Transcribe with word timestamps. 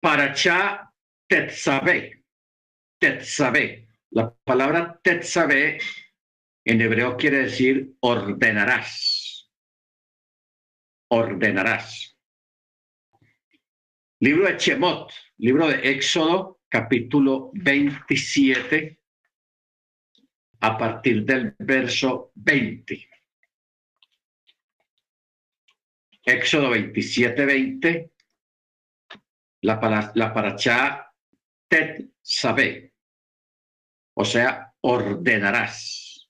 Paracha 0.00 0.90
Tetzabé. 1.28 2.24
Tetzabé. 2.98 3.88
La 4.10 4.34
palabra 4.34 4.98
Tetzabé 5.02 5.78
en 6.64 6.80
hebreo 6.80 7.16
quiere 7.16 7.44
decir 7.44 7.96
ordenarás. 8.00 9.50
Ordenarás. 11.08 12.16
Libro 14.20 14.46
de 14.46 14.56
Chemot, 14.56 15.12
libro 15.38 15.68
de 15.68 15.90
Éxodo, 15.90 16.60
capítulo 16.68 17.50
27, 17.54 19.00
a 20.60 20.78
partir 20.78 21.24
del 21.24 21.54
verso 21.58 22.30
20. 22.34 23.08
Éxodo 26.22 26.70
27, 26.70 27.46
20, 27.46 28.09
la, 29.62 30.12
la 30.14 30.34
paracha 30.34 31.12
tet 31.68 32.10
sabe, 32.22 32.94
o 34.14 34.24
sea, 34.24 34.74
ordenarás. 34.80 36.28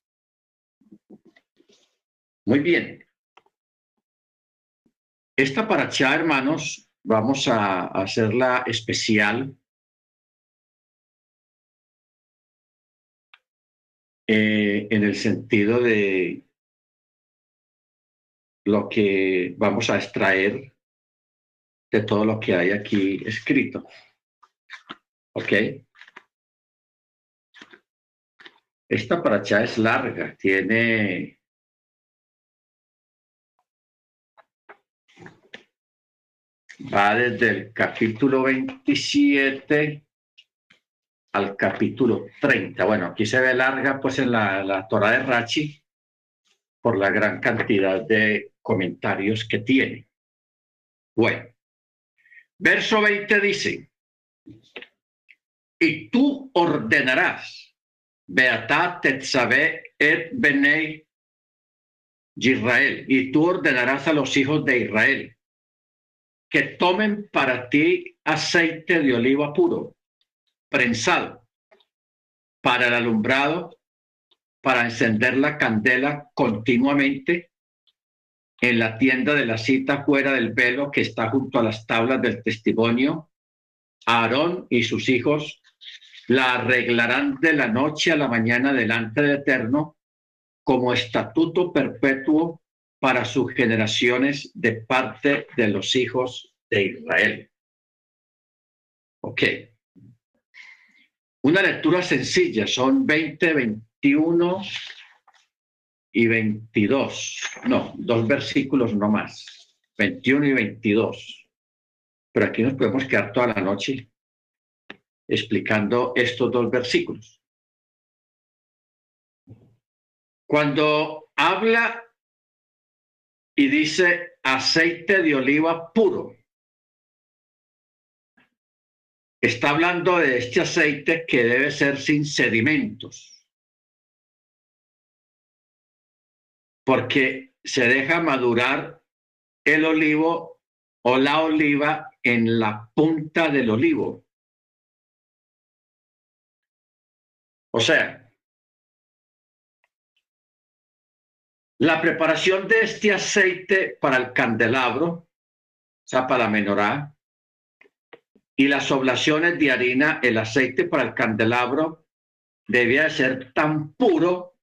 Muy 2.46 2.60
bien. 2.60 3.04
Esta 5.36 5.66
paracha, 5.66 6.14
hermanos, 6.14 6.90
vamos 7.02 7.48
a 7.48 7.86
hacerla 7.86 8.64
especial 8.66 9.56
eh, 14.26 14.86
en 14.90 15.04
el 15.04 15.14
sentido 15.14 15.80
de 15.80 16.44
lo 18.64 18.88
que 18.88 19.54
vamos 19.56 19.88
a 19.88 19.96
extraer 19.96 20.69
de 21.90 22.02
todo 22.02 22.24
lo 22.24 22.38
que 22.38 22.54
hay 22.54 22.70
aquí 22.70 23.22
escrito. 23.26 23.86
¿Ok? 25.32 25.52
Esta 28.88 29.22
paracha 29.22 29.62
es 29.62 29.78
larga, 29.78 30.36
tiene 30.36 31.40
va 36.92 37.14
desde 37.14 37.48
el 37.48 37.72
capítulo 37.72 38.42
27 38.44 40.04
al 41.32 41.56
capítulo 41.56 42.26
30. 42.40 42.84
Bueno, 42.84 43.06
aquí 43.06 43.26
se 43.26 43.40
ve 43.40 43.54
larga 43.54 44.00
pues 44.00 44.18
en 44.18 44.32
la, 44.32 44.64
la 44.64 44.88
Torah 44.88 45.12
de 45.12 45.22
Rachi 45.22 45.80
por 46.80 46.96
la 46.96 47.10
gran 47.10 47.40
cantidad 47.40 48.02
de 48.02 48.54
comentarios 48.62 49.46
que 49.46 49.58
tiene. 49.60 50.08
Bueno, 51.14 51.48
verso 52.60 53.00
20 53.00 53.40
dice, 53.40 53.90
y 55.78 56.10
tú 56.10 56.50
ordenarás, 56.54 57.74
Beatá 58.26 59.00
Tetzabe 59.00 59.94
et 59.98 60.30
Benei 60.34 61.04
Israel, 62.36 63.04
y 63.08 63.32
tú 63.32 63.46
ordenarás 63.46 64.06
a 64.06 64.12
los 64.12 64.36
hijos 64.36 64.64
de 64.64 64.78
Israel 64.78 65.36
que 66.48 66.62
tomen 66.62 67.28
para 67.32 67.68
ti 67.68 68.18
aceite 68.24 69.00
de 69.00 69.14
oliva 69.14 69.52
puro, 69.54 69.96
prensado, 70.68 71.46
para 72.60 72.88
el 72.88 72.94
alumbrado, 72.94 73.78
para 74.60 74.84
encender 74.84 75.36
la 75.36 75.56
candela 75.56 76.28
continuamente 76.34 77.49
en 78.60 78.78
la 78.78 78.98
tienda 78.98 79.34
de 79.34 79.46
la 79.46 79.56
cita 79.56 80.04
fuera 80.04 80.32
del 80.32 80.52
velo 80.52 80.90
que 80.90 81.00
está 81.00 81.30
junto 81.30 81.58
a 81.58 81.62
las 81.62 81.86
tablas 81.86 82.20
del 82.20 82.42
testimonio. 82.42 83.30
Aarón 84.06 84.66
y 84.68 84.82
sus 84.82 85.08
hijos 85.08 85.62
la 86.28 86.54
arreglarán 86.54 87.38
de 87.40 87.54
la 87.54 87.68
noche 87.68 88.12
a 88.12 88.16
la 88.16 88.28
mañana 88.28 88.72
delante 88.72 89.22
del 89.22 89.36
Eterno 89.38 89.96
como 90.62 90.92
estatuto 90.92 91.72
perpetuo 91.72 92.62
para 93.00 93.24
sus 93.24 93.52
generaciones 93.54 94.50
de 94.54 94.72
parte 94.82 95.46
de 95.56 95.68
los 95.68 95.96
hijos 95.96 96.54
de 96.70 96.84
Israel. 96.84 97.50
Ok. 99.22 99.42
Una 101.42 101.62
lectura 101.62 102.02
sencilla, 102.02 102.66
son 102.66 103.06
20, 103.06 103.54
21 103.54 104.62
y 106.12 106.26
22. 106.26 107.40
No, 107.68 107.94
dos 107.96 108.26
versículos 108.26 108.94
no 108.94 109.08
más. 109.10 109.76
21 109.98 110.46
y 110.46 110.52
22. 110.52 111.48
Pero 112.32 112.46
aquí 112.46 112.62
nos 112.62 112.74
podemos 112.74 113.04
quedar 113.06 113.32
toda 113.32 113.48
la 113.48 113.60
noche 113.60 114.10
explicando 115.28 116.12
estos 116.16 116.50
dos 116.50 116.70
versículos. 116.70 117.40
Cuando 120.46 121.30
habla 121.36 122.02
y 123.54 123.68
dice 123.68 124.32
aceite 124.42 125.22
de 125.22 125.34
oliva 125.34 125.92
puro. 125.92 126.36
Está 129.40 129.70
hablando 129.70 130.18
de 130.18 130.38
este 130.38 130.60
aceite 130.60 131.24
que 131.26 131.44
debe 131.44 131.70
ser 131.70 131.98
sin 131.98 132.24
sedimentos, 132.24 133.39
porque 136.90 137.54
se 137.62 137.86
deja 137.86 138.20
madurar 138.20 139.00
el 139.64 139.84
olivo 139.84 140.60
o 141.04 141.18
la 141.18 141.40
oliva 141.40 142.10
en 142.20 142.58
la 142.58 142.90
punta 142.92 143.48
del 143.48 143.70
olivo. 143.70 144.26
O 147.72 147.78
sea, 147.78 148.28
La 151.78 152.02
preparación 152.02 152.66
de 152.66 152.80
este 152.80 153.12
aceite 153.12 153.96
para 154.00 154.16
el 154.16 154.32
candelabro, 154.32 155.06
o 155.08 155.28
sea, 156.04 156.26
para 156.26 156.44
la 156.44 156.50
menorá, 156.50 157.16
y 158.56 158.66
las 158.66 158.90
oblaciones 158.90 159.60
de 159.60 159.70
harina, 159.70 160.18
el 160.24 160.38
aceite 160.38 160.84
para 160.84 161.04
el 161.04 161.14
candelabro, 161.14 162.04
debía 162.66 163.08
ser 163.08 163.52
tan 163.54 163.94
puro 163.94 164.59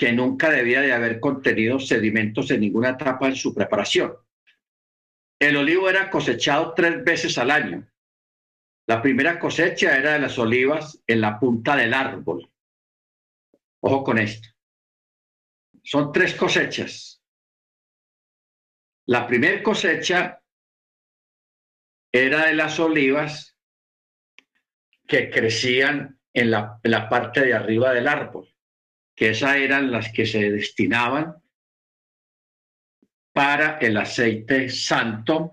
que 0.00 0.14
nunca 0.14 0.48
debía 0.48 0.80
de 0.80 0.94
haber 0.94 1.20
contenido 1.20 1.78
sedimentos 1.78 2.50
en 2.50 2.62
ninguna 2.62 2.88
etapa 2.88 3.28
en 3.28 3.36
su 3.36 3.54
preparación. 3.54 4.16
El 5.38 5.58
olivo 5.58 5.90
era 5.90 6.08
cosechado 6.08 6.72
tres 6.72 7.04
veces 7.04 7.36
al 7.36 7.50
año. 7.50 7.86
La 8.86 9.02
primera 9.02 9.38
cosecha 9.38 9.98
era 9.98 10.14
de 10.14 10.20
las 10.20 10.38
olivas 10.38 11.02
en 11.06 11.20
la 11.20 11.38
punta 11.38 11.76
del 11.76 11.92
árbol. 11.92 12.50
Ojo 13.80 14.02
con 14.02 14.16
esto. 14.16 14.48
Son 15.82 16.10
tres 16.12 16.34
cosechas. 16.34 17.22
La 19.04 19.26
primera 19.26 19.62
cosecha 19.62 20.42
era 22.10 22.46
de 22.46 22.54
las 22.54 22.80
olivas 22.80 23.54
que 25.06 25.28
crecían 25.28 26.18
en 26.32 26.52
la, 26.52 26.80
en 26.82 26.90
la 26.90 27.06
parte 27.10 27.44
de 27.44 27.52
arriba 27.52 27.92
del 27.92 28.08
árbol, 28.08 28.48
que 29.20 29.28
esas 29.28 29.56
eran 29.56 29.92
las 29.92 30.10
que 30.14 30.24
se 30.24 30.50
destinaban 30.50 31.36
para 33.34 33.76
el 33.76 33.98
aceite 33.98 34.70
santo, 34.70 35.52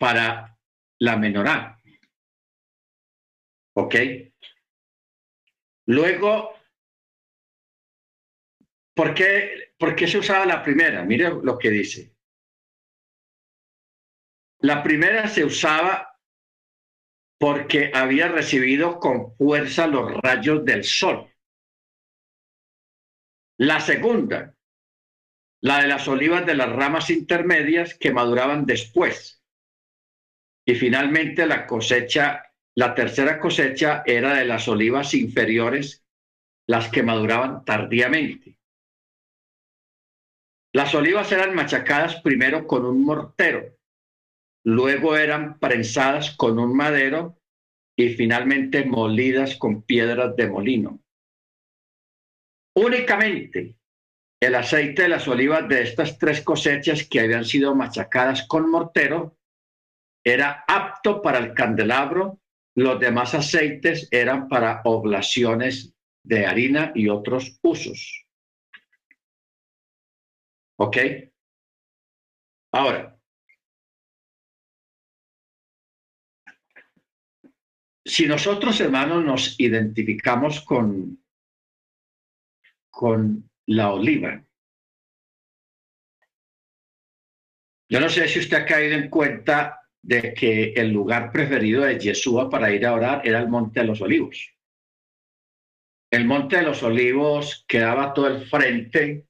para 0.00 0.58
la 0.98 1.16
menorá. 1.16 1.80
¿Ok? 3.74 3.94
Luego 5.86 6.56
¿Por 8.96 9.14
qué, 9.14 9.74
¿Por 9.78 9.94
qué 9.94 10.08
se 10.08 10.18
usaba 10.18 10.44
la 10.44 10.60
primera? 10.64 11.04
Mire 11.04 11.30
lo 11.40 11.56
que 11.56 11.70
dice. 11.70 12.16
La 14.58 14.82
primera 14.82 15.28
se 15.28 15.44
usaba 15.44 16.18
porque 17.38 17.92
había 17.94 18.26
recibido 18.26 18.98
con 18.98 19.36
fuerza 19.36 19.86
los 19.86 20.12
rayos 20.20 20.64
del 20.64 20.82
sol. 20.82 21.32
La 23.60 23.80
segunda, 23.80 24.54
la 25.60 25.82
de 25.82 25.88
las 25.88 26.06
olivas 26.06 26.46
de 26.46 26.54
las 26.54 26.70
ramas 26.70 27.10
intermedias 27.10 27.94
que 27.98 28.12
maduraban 28.12 28.66
después. 28.66 29.42
Y 30.64 30.76
finalmente 30.76 31.44
la 31.44 31.66
cosecha, 31.66 32.52
la 32.76 32.94
tercera 32.94 33.40
cosecha 33.40 34.04
era 34.06 34.34
de 34.34 34.44
las 34.44 34.68
olivas 34.68 35.12
inferiores, 35.14 36.04
las 36.68 36.88
que 36.88 37.02
maduraban 37.02 37.64
tardíamente. 37.64 38.60
Las 40.72 40.94
olivas 40.94 41.32
eran 41.32 41.54
machacadas 41.54 42.20
primero 42.20 42.64
con 42.64 42.84
un 42.84 43.04
mortero, 43.04 43.76
luego 44.64 45.16
eran 45.16 45.58
prensadas 45.58 46.36
con 46.36 46.60
un 46.60 46.76
madero 46.76 47.40
y 47.96 48.10
finalmente 48.10 48.84
molidas 48.84 49.56
con 49.56 49.82
piedras 49.82 50.36
de 50.36 50.48
molino. 50.48 51.00
Únicamente 52.78 53.74
el 54.40 54.54
aceite 54.54 55.02
de 55.02 55.08
las 55.08 55.26
olivas 55.26 55.68
de 55.68 55.82
estas 55.82 56.16
tres 56.16 56.42
cosechas 56.42 57.08
que 57.08 57.18
habían 57.18 57.44
sido 57.44 57.74
machacadas 57.74 58.46
con 58.46 58.70
mortero 58.70 59.36
era 60.24 60.64
apto 60.68 61.20
para 61.20 61.38
el 61.38 61.54
candelabro, 61.54 62.40
los 62.76 63.00
demás 63.00 63.34
aceites 63.34 64.06
eran 64.12 64.46
para 64.46 64.82
oblaciones 64.84 65.92
de 66.22 66.46
harina 66.46 66.92
y 66.94 67.08
otros 67.08 67.58
usos. 67.62 68.26
¿Ok? 70.78 70.98
Ahora, 72.70 73.18
si 78.04 78.28
nosotros, 78.28 78.80
hermanos, 78.80 79.24
nos 79.24 79.58
identificamos 79.58 80.60
con, 80.60 81.18
con 82.98 83.48
la 83.66 83.92
oliva, 83.92 84.42
yo 87.88 88.00
no 88.00 88.08
sé 88.08 88.26
si 88.26 88.40
usted 88.40 88.56
ha 88.56 88.66
caído 88.66 88.96
en 88.96 89.08
cuenta 89.08 89.82
de 90.02 90.34
que 90.34 90.72
el 90.72 90.90
lugar 90.90 91.30
preferido 91.30 91.84
de 91.84 91.96
Yeshua 91.96 92.50
para 92.50 92.72
ir 92.72 92.84
a 92.84 92.94
orar 92.94 93.22
era 93.24 93.38
el 93.38 93.46
Monte 93.46 93.80
de 93.80 93.86
los 93.86 94.00
Olivos. 94.00 94.52
El 96.10 96.24
Monte 96.24 96.56
de 96.56 96.62
los 96.62 96.82
Olivos 96.82 97.64
quedaba 97.68 98.12
todo 98.12 98.26
el 98.26 98.48
frente 98.48 99.28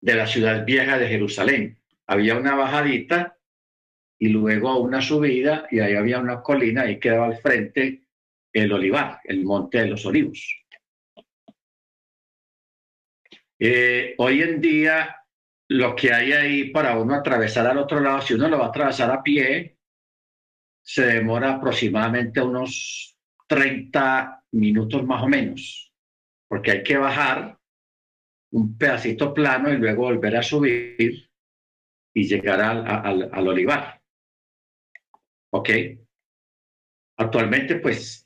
de 0.00 0.14
la 0.14 0.26
ciudad 0.26 0.64
vieja 0.64 0.98
de 0.98 1.08
Jerusalén. 1.08 1.78
Había 2.06 2.38
una 2.38 2.54
bajadita 2.54 3.36
y 4.18 4.30
luego 4.30 4.78
una 4.78 5.02
subida 5.02 5.66
y 5.70 5.80
ahí 5.80 5.94
había 5.94 6.18
una 6.18 6.40
colina 6.40 6.90
y 6.90 6.98
quedaba 6.98 7.26
al 7.26 7.36
frente 7.42 8.04
el 8.54 8.72
olivar, 8.72 9.20
el 9.24 9.44
Monte 9.44 9.82
de 9.82 9.88
los 9.88 10.06
Olivos. 10.06 10.65
Eh, 13.58 14.14
hoy 14.18 14.42
en 14.42 14.60
día 14.60 15.16
lo 15.68 15.96
que 15.96 16.12
hay 16.12 16.32
ahí 16.32 16.70
para 16.70 16.98
uno 16.98 17.14
atravesar 17.14 17.66
al 17.66 17.78
otro 17.78 18.00
lado, 18.00 18.20
si 18.20 18.34
uno 18.34 18.48
lo 18.48 18.58
va 18.58 18.66
a 18.66 18.68
atravesar 18.68 19.10
a 19.10 19.22
pie, 19.22 19.78
se 20.84 21.06
demora 21.06 21.54
aproximadamente 21.54 22.40
unos 22.40 23.16
30 23.48 24.44
minutos 24.52 25.04
más 25.04 25.22
o 25.22 25.28
menos, 25.28 25.92
porque 26.48 26.70
hay 26.70 26.82
que 26.82 26.96
bajar 26.96 27.58
un 28.52 28.76
pedacito 28.78 29.34
plano 29.34 29.72
y 29.72 29.76
luego 29.76 30.04
volver 30.04 30.36
a 30.36 30.42
subir 30.42 31.30
y 32.14 32.28
llegar 32.28 32.60
al, 32.60 33.30
al, 33.32 33.48
olivar. 33.48 34.00
¿Ok? 35.52 35.70
Actualmente, 37.18 37.76
pues, 37.76 38.25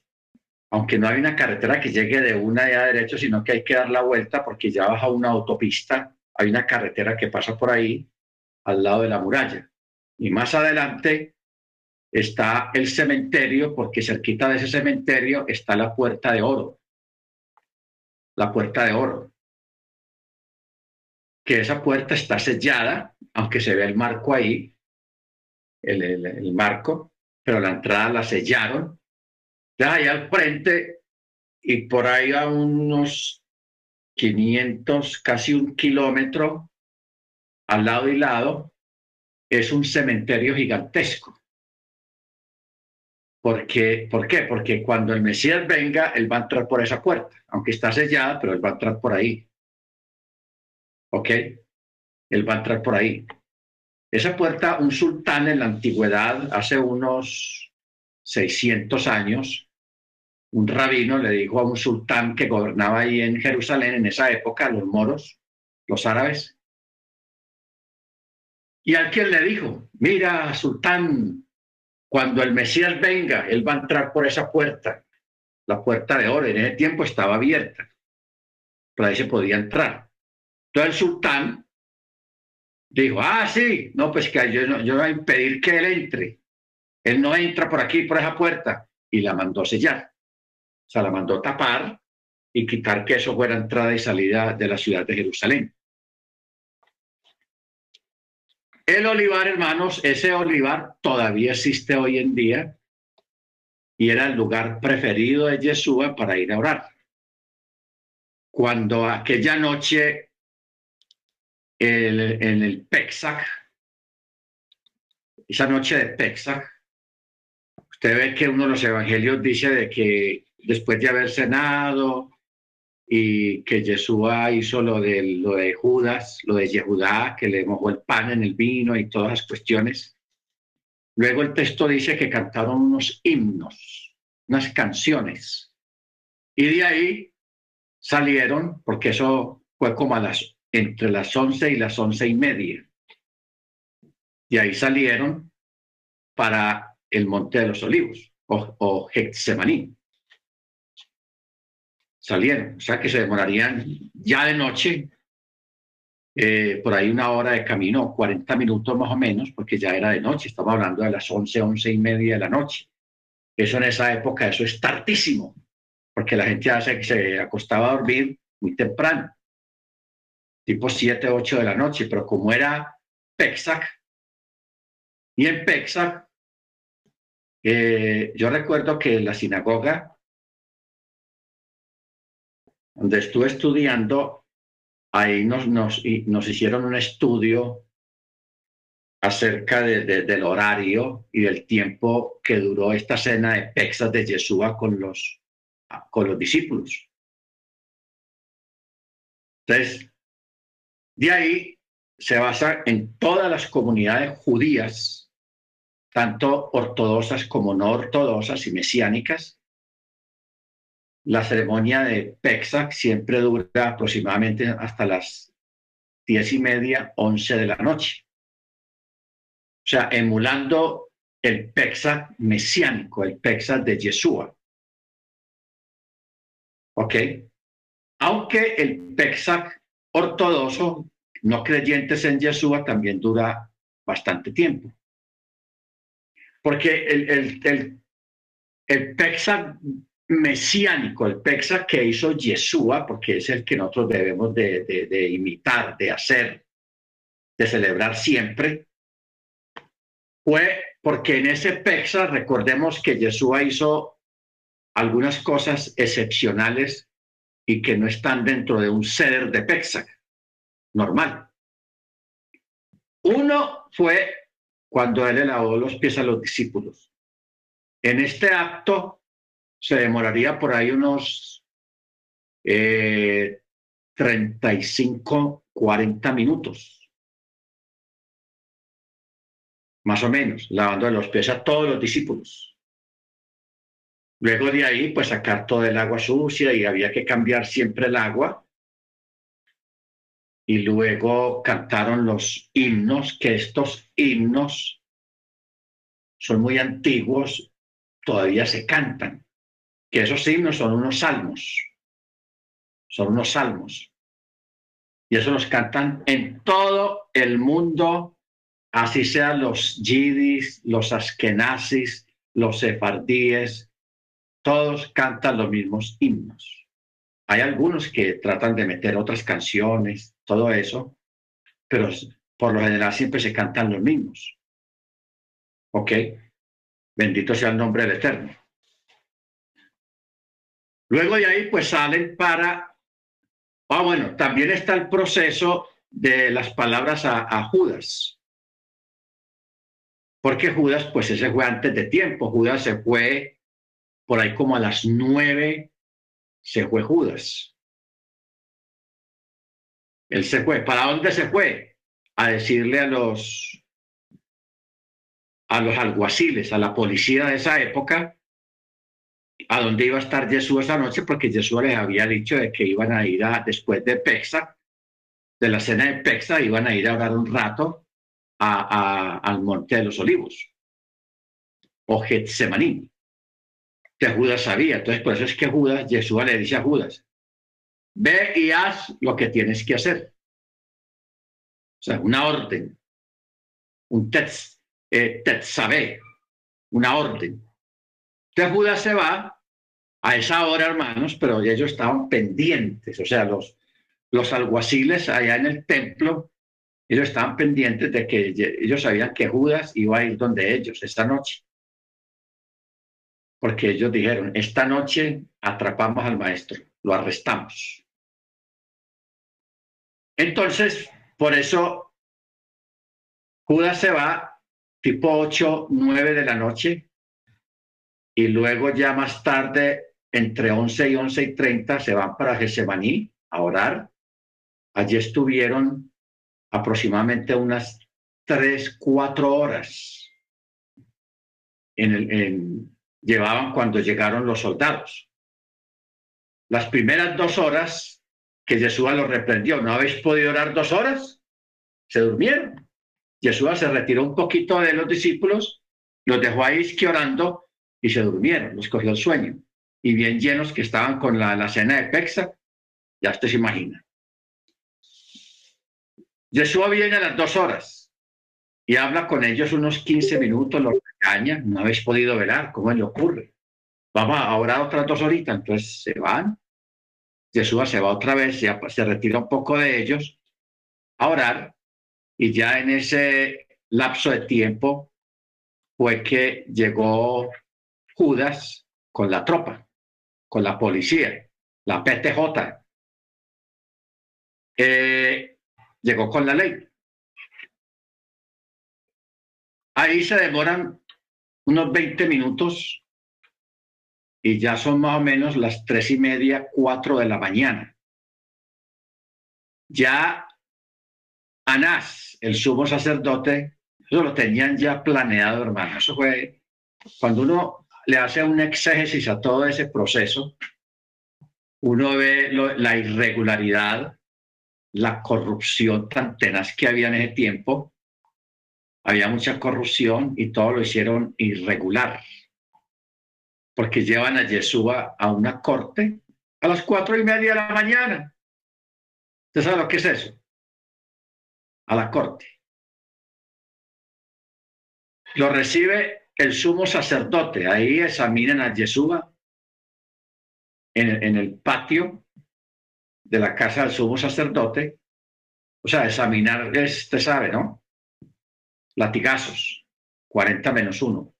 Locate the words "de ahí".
136.66-137.32, 201.16-201.78, 284.70-285.12, 331.36-331.70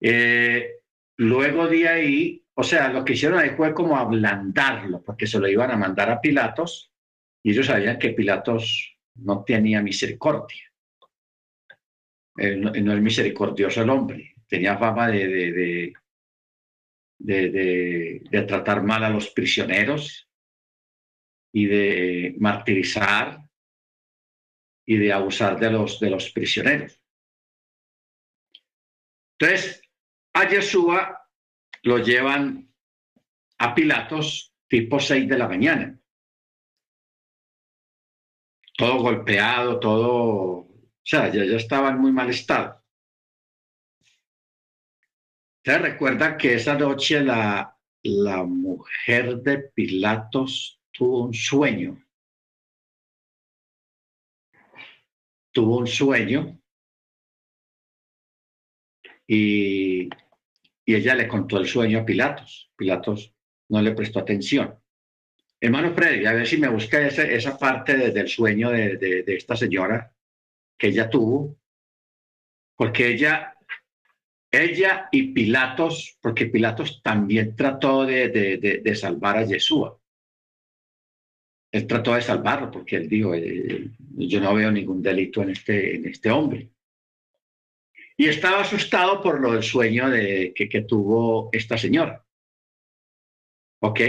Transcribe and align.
Eh, 0.00 0.80
luego 1.16 1.66
de 1.66 1.88
ahí, 1.88 2.46
o 2.54 2.62
sea, 2.62 2.92
lo 2.92 3.04
que 3.04 3.14
hicieron 3.14 3.38
ahí 3.38 3.50
fue 3.50 3.72
como 3.72 3.96
ablandarlo, 3.96 5.02
porque 5.02 5.26
se 5.26 5.38
lo 5.38 5.48
iban 5.48 5.70
a 5.70 5.76
mandar 5.76 6.10
a 6.10 6.20
Pilatos 6.20 6.92
y 7.42 7.52
ellos 7.52 7.66
sabían 7.66 7.98
que 7.98 8.10
Pilatos 8.10 8.98
no 9.14 9.44
tenía 9.44 9.82
misericordia. 9.82 10.67
No, 12.38 12.72
es 12.72 13.00
misericordioso 13.00 13.82
el 13.82 13.90
hombre, 13.90 14.34
tenía 14.46 14.78
fama 14.78 15.08
de, 15.08 15.92
de, 17.18 18.44
tratar 18.46 18.82
mal 18.82 19.04
a 19.04 19.10
los 19.10 19.30
prisioneros 19.30 20.28
y 21.52 21.66
de 21.66 22.36
martirizar 22.38 23.40
y 24.86 24.96
de 24.96 25.12
abusar 25.12 25.58
de 25.58 25.70
los, 25.70 25.98
de 26.00 26.10
los 26.10 26.30
prisioneros. 26.30 27.02
Entonces, 29.38 29.82
a 30.32 30.48
Yeshua 30.48 31.28
lo 31.82 31.98
llevan 31.98 32.72
a 33.58 33.74
Pilatos 33.74 34.54
tipo 34.68 35.00
6 35.00 35.28
de 35.28 35.38
la 35.38 35.48
mañana. 35.48 35.98
Todo 38.76 39.00
golpeado, 39.00 39.80
todo, 39.80 40.67
sea, 41.08 41.32
ya, 41.32 41.44
ya 41.44 41.56
estaba 41.56 41.88
en 41.88 41.98
muy 41.98 42.12
mal 42.12 42.28
estado. 42.28 42.84
¿Se 45.64 45.78
recuerda 45.78 46.36
que 46.36 46.54
esa 46.54 46.74
noche 46.74 47.20
la, 47.22 47.76
la 48.02 48.44
mujer 48.44 49.38
de 49.38 49.58
Pilatos 49.58 50.80
tuvo 50.92 51.24
un 51.24 51.34
sueño? 51.34 52.04
Tuvo 55.50 55.78
un 55.78 55.86
sueño 55.86 56.60
y, 59.26 60.08
y 60.84 60.94
ella 60.94 61.14
le 61.14 61.26
contó 61.26 61.58
el 61.58 61.66
sueño 61.66 62.00
a 62.00 62.04
Pilatos. 62.04 62.70
Pilatos 62.76 63.34
no 63.68 63.80
le 63.82 63.92
prestó 63.92 64.20
atención. 64.20 64.78
Hermano 65.60 65.92
Freddy, 65.92 66.24
a 66.26 66.32
ver 66.34 66.46
si 66.46 66.56
me 66.56 66.68
busca 66.68 67.04
esa 67.06 67.58
parte 67.58 68.10
del 68.10 68.28
sueño 68.28 68.70
de, 68.70 68.96
de, 68.96 69.34
esta 69.34 69.56
señora 69.56 70.14
que 70.78 70.88
ella 70.88 71.10
tuvo, 71.10 71.56
porque 72.76 73.08
ella 73.08 73.58
ella 74.50 75.08
y 75.12 75.32
Pilatos, 75.32 76.16
porque 76.22 76.46
Pilatos 76.46 77.02
también 77.02 77.54
trató 77.54 78.06
de, 78.06 78.92
salvar 78.94 79.38
a 79.38 79.44
Yeshua. 79.44 79.98
Él 81.70 81.86
trató 81.86 82.14
de 82.14 82.22
salvarlo 82.22 82.70
porque 82.70 82.96
él 82.96 83.08
dijo, 83.08 83.34
eh, 83.34 83.90
yo 84.16 84.40
no 84.40 84.54
veo 84.54 84.70
ningún 84.70 85.02
delito 85.02 85.42
en 85.42 85.50
este, 85.50 85.96
en 85.96 86.06
este 86.06 86.30
hombre. 86.30 86.70
Y 88.16 88.26
estaba 88.26 88.62
asustado 88.62 89.22
por 89.22 89.38
lo 89.38 89.52
del 89.52 89.62
sueño 89.62 90.08
de, 90.08 90.52
que, 90.54 90.68
que 90.68 90.80
tuvo 90.82 91.50
esta 91.52 91.76
señora. 91.76 92.24
¿Ok? 93.80 94.00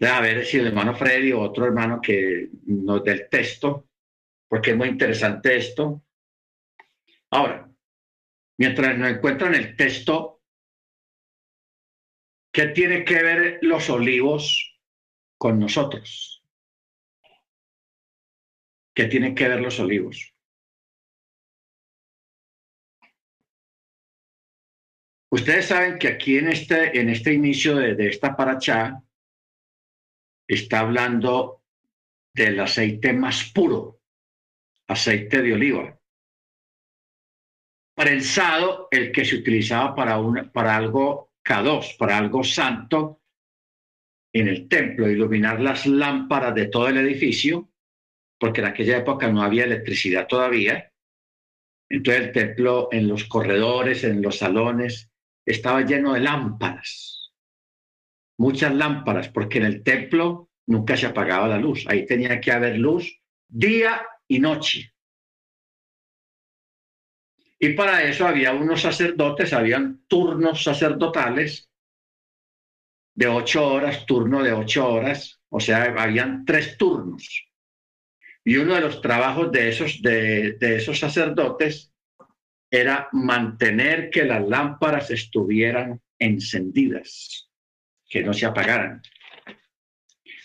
A 0.00 0.20
ver 0.20 0.44
si 0.44 0.58
el 0.58 0.68
hermano 0.68 0.94
Freddy 0.94 1.32
o 1.32 1.40
otro 1.40 1.66
hermano 1.66 2.00
que 2.00 2.48
nos 2.66 3.02
dé 3.02 3.12
el 3.12 3.28
texto, 3.28 3.88
porque 4.54 4.70
es 4.70 4.76
muy 4.76 4.86
interesante 4.86 5.56
esto. 5.56 6.04
Ahora, 7.32 7.68
mientras 8.56 8.96
nos 8.96 9.10
encuentran 9.10 9.52
el 9.52 9.74
texto, 9.74 10.44
¿qué 12.52 12.68
tiene 12.68 13.04
que 13.04 13.20
ver 13.20 13.58
los 13.62 13.90
olivos 13.90 14.80
con 15.36 15.58
nosotros? 15.58 16.40
¿Qué 18.94 19.06
tienen 19.06 19.34
que 19.34 19.48
ver 19.48 19.60
los 19.60 19.80
olivos? 19.80 20.32
Ustedes 25.32 25.66
saben 25.66 25.98
que 25.98 26.06
aquí 26.06 26.38
en 26.38 26.46
este, 26.46 26.96
en 27.00 27.08
este 27.08 27.32
inicio 27.32 27.74
de, 27.74 27.96
de 27.96 28.06
esta 28.06 28.36
paracha 28.36 29.02
está 30.46 30.78
hablando 30.78 31.64
del 32.32 32.60
aceite 32.60 33.12
más 33.12 33.50
puro, 33.52 34.03
aceite 34.88 35.42
de 35.42 35.52
oliva. 35.54 35.98
Prensado 37.96 38.88
el 38.90 39.12
que 39.12 39.24
se 39.24 39.36
utilizaba 39.36 39.94
para, 39.94 40.18
un, 40.18 40.50
para 40.52 40.76
algo 40.76 41.32
K2, 41.44 41.96
para 41.96 42.18
algo 42.18 42.42
santo 42.42 43.20
en 44.32 44.48
el 44.48 44.68
templo, 44.68 45.08
iluminar 45.08 45.60
las 45.60 45.86
lámparas 45.86 46.54
de 46.54 46.66
todo 46.66 46.88
el 46.88 46.96
edificio, 46.98 47.70
porque 48.38 48.60
en 48.60 48.66
aquella 48.66 48.98
época 48.98 49.28
no 49.28 49.42
había 49.42 49.64
electricidad 49.64 50.26
todavía. 50.26 50.92
Entonces 51.88 52.24
el 52.24 52.32
templo 52.32 52.88
en 52.90 53.06
los 53.06 53.24
corredores, 53.24 54.02
en 54.02 54.20
los 54.20 54.38
salones, 54.38 55.10
estaba 55.46 55.82
lleno 55.82 56.14
de 56.14 56.20
lámparas, 56.20 57.32
muchas 58.38 58.74
lámparas, 58.74 59.28
porque 59.28 59.58
en 59.58 59.64
el 59.64 59.82
templo 59.84 60.50
nunca 60.66 60.96
se 60.96 61.06
apagaba 61.06 61.46
la 61.46 61.58
luz, 61.58 61.84
ahí 61.86 62.06
tenía 62.06 62.40
que 62.40 62.50
haber 62.50 62.78
luz 62.78 63.20
día 63.46 64.04
y 64.28 64.38
noche. 64.38 64.92
Y 67.58 67.70
para 67.70 68.02
eso 68.02 68.26
había 68.26 68.52
unos 68.52 68.82
sacerdotes, 68.82 69.52
habían 69.52 70.04
turnos 70.06 70.64
sacerdotales 70.64 71.70
de 73.14 73.26
ocho 73.26 73.66
horas, 73.66 74.04
turno 74.06 74.42
de 74.42 74.52
ocho 74.52 74.88
horas, 74.88 75.40
o 75.48 75.60
sea, 75.60 75.84
habían 75.96 76.44
tres 76.44 76.76
turnos. 76.76 77.46
Y 78.44 78.56
uno 78.56 78.74
de 78.74 78.80
los 78.82 79.00
trabajos 79.00 79.50
de 79.52 79.68
esos, 79.68 80.02
de, 80.02 80.52
de 80.58 80.76
esos 80.76 80.98
sacerdotes 80.98 81.94
era 82.70 83.08
mantener 83.12 84.10
que 84.10 84.24
las 84.24 84.46
lámparas 84.46 85.10
estuvieran 85.10 86.02
encendidas, 86.18 87.48
que 88.08 88.22
no 88.22 88.34
se 88.34 88.46
apagaran. 88.46 89.00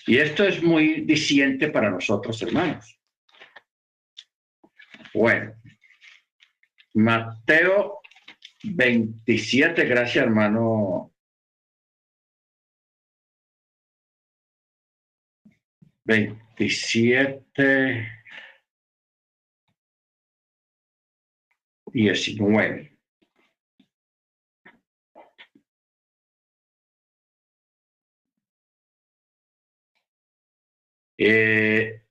Y 0.06 0.18
esto 0.18 0.44
es 0.44 0.62
muy 0.62 1.02
diciente 1.02 1.70
para 1.70 1.90
nosotros, 1.90 2.42
hermanos. 2.42 2.99
Bueno, 5.14 5.56
Mateo 6.94 8.00
27, 8.64 9.86
gracias 9.86 10.26
hermano. 10.26 11.12
27, 16.06 18.08
19. 21.94 22.98
Eh, 31.18 32.02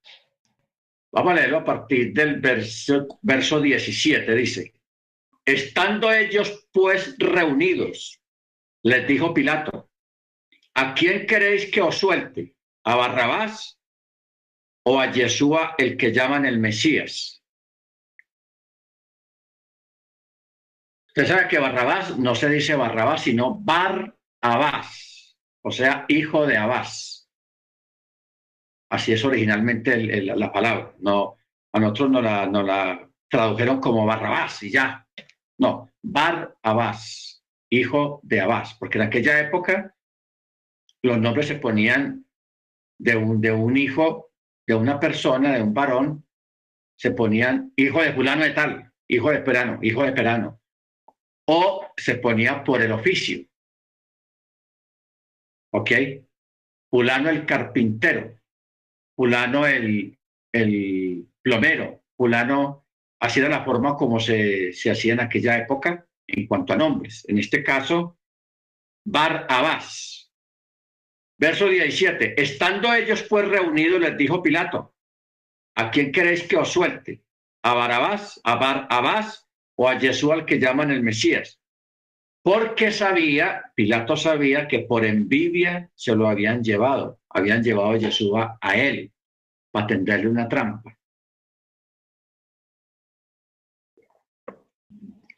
Vamos 1.18 1.32
a 1.32 1.34
leerlo 1.34 1.58
a 1.58 1.64
partir 1.64 2.12
del 2.12 2.38
verso, 2.40 3.18
verso 3.22 3.60
17. 3.60 4.36
Dice, 4.36 4.72
estando 5.44 6.12
ellos 6.12 6.68
pues 6.72 7.16
reunidos, 7.18 8.20
les 8.84 9.04
dijo 9.08 9.34
Pilato, 9.34 9.90
¿a 10.74 10.94
quién 10.94 11.26
queréis 11.26 11.72
que 11.72 11.82
os 11.82 11.98
suelte? 11.98 12.54
¿A 12.84 12.94
Barrabás 12.94 13.80
o 14.84 15.00
a 15.00 15.10
Yeshua 15.10 15.74
el 15.76 15.96
que 15.96 16.12
llaman 16.12 16.46
el 16.46 16.60
Mesías? 16.60 17.42
Usted 21.08 21.26
sabe 21.26 21.48
que 21.48 21.58
Barrabás 21.58 22.16
no 22.16 22.36
se 22.36 22.48
dice 22.48 22.76
Barrabás, 22.76 23.22
sino 23.22 23.56
Bar 23.56 24.16
Abás, 24.40 25.36
o 25.62 25.72
sea, 25.72 26.06
hijo 26.06 26.46
de 26.46 26.56
Abás. 26.56 27.17
Así 28.90 29.12
es 29.12 29.24
originalmente 29.24 30.22
la 30.22 30.52
palabra. 30.52 30.94
No, 30.98 31.36
a 31.72 31.80
nosotros 31.80 32.10
no 32.10 32.22
la, 32.22 32.46
no 32.46 32.62
la 32.62 33.08
tradujeron 33.28 33.80
como 33.80 34.06
Barrabás 34.06 34.62
y 34.62 34.70
ya. 34.70 35.06
No, 35.58 35.90
Bar 36.02 36.56
Abás, 36.62 37.44
hijo 37.70 38.20
de 38.22 38.40
Abás, 38.40 38.74
porque 38.74 38.98
en 38.98 39.04
aquella 39.04 39.38
época 39.40 39.94
los 41.02 41.18
nombres 41.18 41.48
se 41.48 41.56
ponían 41.56 42.26
de 42.98 43.16
un, 43.16 43.40
de 43.40 43.52
un 43.52 43.76
hijo, 43.76 44.32
de 44.66 44.74
una 44.74 44.98
persona, 44.98 45.54
de 45.54 45.62
un 45.62 45.74
varón, 45.74 46.26
se 46.96 47.12
ponían 47.12 47.72
hijo 47.76 48.02
de 48.02 48.12
fulano 48.12 48.44
de 48.44 48.50
tal, 48.50 48.92
hijo 49.06 49.30
de 49.30 49.40
perano, 49.40 49.78
hijo 49.82 50.02
de 50.02 50.12
perano, 50.12 50.60
o 51.46 51.86
se 51.96 52.16
ponía 52.16 52.64
por 52.64 52.82
el 52.82 52.92
oficio. 52.92 53.46
¿Ok? 55.72 55.90
Fulano 56.90 57.28
el 57.28 57.46
carpintero, 57.46 58.37
fulano 59.18 59.66
el, 59.66 60.16
plomero, 61.42 62.04
fulano, 62.16 62.86
así 63.20 63.40
era 63.40 63.48
la 63.48 63.64
forma 63.64 63.96
como 63.96 64.20
se, 64.20 64.72
se 64.72 64.92
hacía 64.92 65.14
en 65.14 65.20
aquella 65.20 65.58
época 65.58 66.06
en 66.24 66.46
cuanto 66.46 66.72
a 66.72 66.76
nombres. 66.76 67.24
En 67.28 67.36
este 67.38 67.64
caso, 67.64 68.16
Bar 69.04 69.46
Abbas. 69.48 70.32
Verso 71.36 71.68
17. 71.68 72.40
Estando 72.40 72.94
ellos 72.94 73.24
pues 73.24 73.48
reunidos, 73.48 74.00
les 74.00 74.16
dijo 74.16 74.40
Pilato, 74.40 74.94
¿a 75.74 75.90
quién 75.90 76.12
queréis 76.12 76.44
que 76.44 76.56
os 76.56 76.72
suelte? 76.72 77.24
¿A 77.64 77.74
Barabás, 77.74 78.40
a 78.44 78.54
Bar 78.54 78.86
Abbas 78.88 79.48
o 79.76 79.88
a 79.88 79.98
Jesús 79.98 80.30
al 80.30 80.46
que 80.46 80.60
llaman 80.60 80.92
el 80.92 81.02
Mesías? 81.02 81.60
Porque 82.48 82.92
sabía, 82.92 83.72
Pilato 83.74 84.16
sabía 84.16 84.68
que 84.68 84.78
por 84.78 85.04
envidia 85.04 85.90
se 85.94 86.16
lo 86.16 86.26
habían 86.26 86.64
llevado, 86.64 87.20
habían 87.28 87.62
llevado 87.62 87.90
a 87.90 88.00
Jesús 88.00 88.30
a 88.58 88.74
él 88.74 89.12
para 89.70 89.86
tenderle 89.86 90.28
una 90.28 90.48
trampa. 90.48 90.98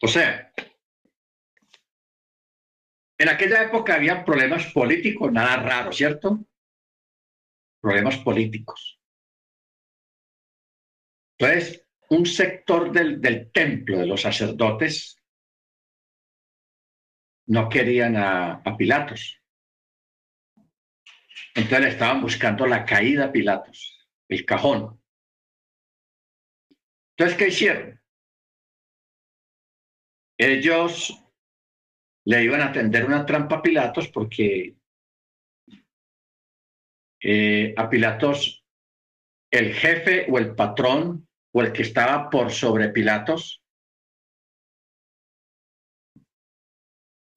O 0.01 0.07
sea, 0.07 0.53
en 3.18 3.29
aquella 3.29 3.64
época 3.64 3.96
había 3.96 4.25
problemas 4.25 4.73
políticos, 4.73 5.33
nada 5.33 5.57
raro, 5.57 5.92
¿cierto? 5.92 6.46
Problemas 7.81 8.18
políticos. 8.18 9.01
Entonces, 11.37 11.85
un 12.11 12.25
sector 12.25 12.92
del, 12.92 13.51
templo 13.51 13.99
de 13.99 14.07
los 14.07 14.20
sacerdotes 14.20 15.19
no 17.51 17.69
querían 17.69 18.17
a, 18.17 18.63
Pilatos. 18.79 19.43
Entonces 21.57 21.95
estaban 21.95 22.23
buscando 22.23 22.65
la 22.65 22.85
caída 22.85 23.25
a 23.25 23.33
Pilatos, 23.33 24.09
el 24.29 24.45
cajón. 24.47 25.03
Entonces, 27.17 27.37
¿qué 27.37 27.49
hicieron? 27.49 28.01
Ellos 30.39 31.13
le 32.25 32.45
iban 32.45 32.63
a 32.63 32.73
tender 32.73 33.05
una 33.05 33.27
trampa 33.27 33.57
a 33.57 33.63
Pilatos 33.63 34.07
porque 34.09 34.77
eh, 37.21 37.75
a 37.77 37.91
Pilatos 37.91 38.65
el 39.51 39.75
jefe 39.75 40.27
o 40.31 40.39
el 40.39 40.55
patrón 40.55 41.29
o 41.53 41.63
el 41.63 41.73
que 41.73 41.83
estaba 41.83 42.31
por 42.31 42.53
sobre 42.53 42.91
Pilatos 42.91 43.60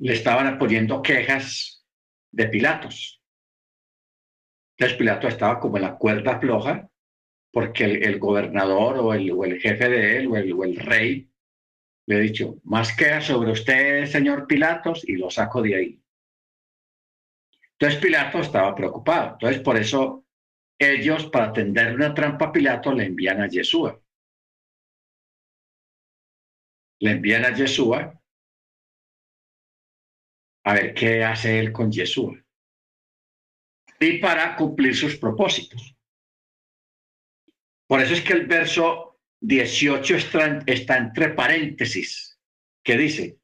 le 0.04 0.14
estaban 0.14 0.60
poniendo 0.60 1.02
quejas 1.02 1.86
de 2.30 2.48
Pilatos. 2.48 3.24
Entonces 4.76 4.98
Pilato 4.98 5.30
estaba 5.30 5.62
como 5.62 5.78
en 5.78 5.84
la 5.84 5.96
cuerda 5.96 6.42
floja 6.42 6.90
porque 7.54 7.86
el, 7.86 8.20
gobernador 8.20 8.98
o 8.98 9.14
el, 9.14 9.32
o 9.32 9.46
el, 9.46 9.62
jefe 9.62 9.88
de 9.88 10.18
él 10.18 10.28
o 10.28 10.36
el, 10.36 10.52
o 10.52 10.66
el 10.66 10.76
rey 10.76 11.32
le 12.06 12.18
he 12.18 12.20
dicho, 12.20 12.58
más 12.66 12.94
queda 12.98 13.22
sobre 13.22 13.52
usted, 13.52 14.06
señor 14.06 14.46
Pilatos, 14.46 15.08
y 15.08 15.14
lo 15.14 15.30
saco 15.30 15.62
de 15.62 15.76
ahí. 15.76 16.04
Entonces 17.80 18.02
Pilato 18.02 18.40
estaba 18.40 18.76
preocupado. 18.76 19.34
Entonces 19.34 19.62
por 19.62 19.78
eso 19.78 20.26
ellos, 20.78 21.28
para 21.28 21.54
tender 21.54 21.96
una 21.96 22.14
trampa 22.14 22.48
a 22.48 22.52
Pilato, 22.52 22.92
le 22.92 23.06
envían 23.06 23.40
a 23.40 23.48
Yeshua. 23.48 24.02
Le 27.00 27.12
envían 27.12 27.46
a 27.46 27.56
Yeshua 27.56 28.20
a 30.64 30.74
ver 30.74 30.94
qué 30.94 31.24
hace 31.24 31.60
él 31.60 31.72
con 31.72 31.92
Yeshua. 31.92 32.38
Y 34.00 34.18
para 34.18 34.56
cumplir 34.56 34.96
sus 34.96 35.18
propósitos. 35.18 35.96
Por 37.88 38.02
eso 38.02 38.14
es 38.14 38.22
que 38.22 38.34
el 38.34 38.48
verso 38.48 39.20
18 39.42 40.16
está, 40.16 40.98
entre 40.98 41.30
paréntesis, 41.30 42.40
que 42.84 42.98
dice, 42.98 43.38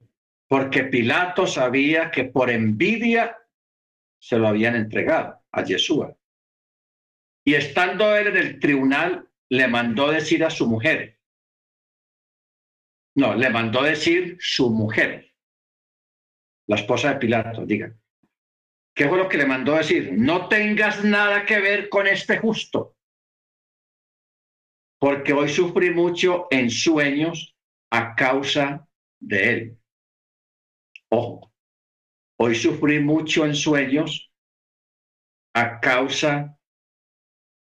porque 0.47 0.85
Pilato 0.85 1.45
sabía 1.45 2.09
que 2.09 2.25
por 2.25 2.49
envidia 2.49 3.37
se 4.19 4.37
lo 4.37 4.47
habían 4.47 4.75
entregado 4.75 5.41
a 5.51 5.63
Yeshua. 5.63 6.15
Y 7.45 7.53
estando 7.53 8.15
él 8.15 8.27
en 8.27 8.37
el 8.37 8.59
tribunal, 8.59 9.29
le 9.49 9.67
mandó 9.67 10.11
decir 10.11 10.43
a 10.43 10.49
su 10.49 10.67
mujer, 10.67 11.19
no, 13.15 13.35
le 13.35 13.49
mandó 13.49 13.83
decir 13.83 14.37
su 14.39 14.69
mujer, 14.69 15.28
la 16.69 16.75
esposa 16.75 17.13
de 17.13 17.19
Pilato, 17.19 17.65
diga, 17.65 17.91
¿qué 18.95 19.09
fue 19.09 19.17
lo 19.17 19.27
que 19.27 19.37
le 19.37 19.47
mandó 19.47 19.73
decir? 19.75 20.13
No 20.13 20.47
tengas 20.47 21.03
nada 21.03 21.43
que 21.45 21.59
ver 21.59 21.89
con 21.89 22.05
este 22.05 22.37
justo 22.37 22.95
porque 24.99 25.33
hoy 25.33 25.49
sufrí 25.49 25.89
mucho 25.91 26.47
en 26.51 26.69
sueños 26.69 27.55
a 27.89 28.13
causa 28.15 28.87
de 29.19 29.49
él. 29.49 29.79
Ojo, 31.09 31.51
hoy 32.37 32.53
sufrí 32.53 32.99
mucho 32.99 33.45
en 33.45 33.55
sueños 33.55 34.31
a 35.55 35.79
causa 35.79 36.59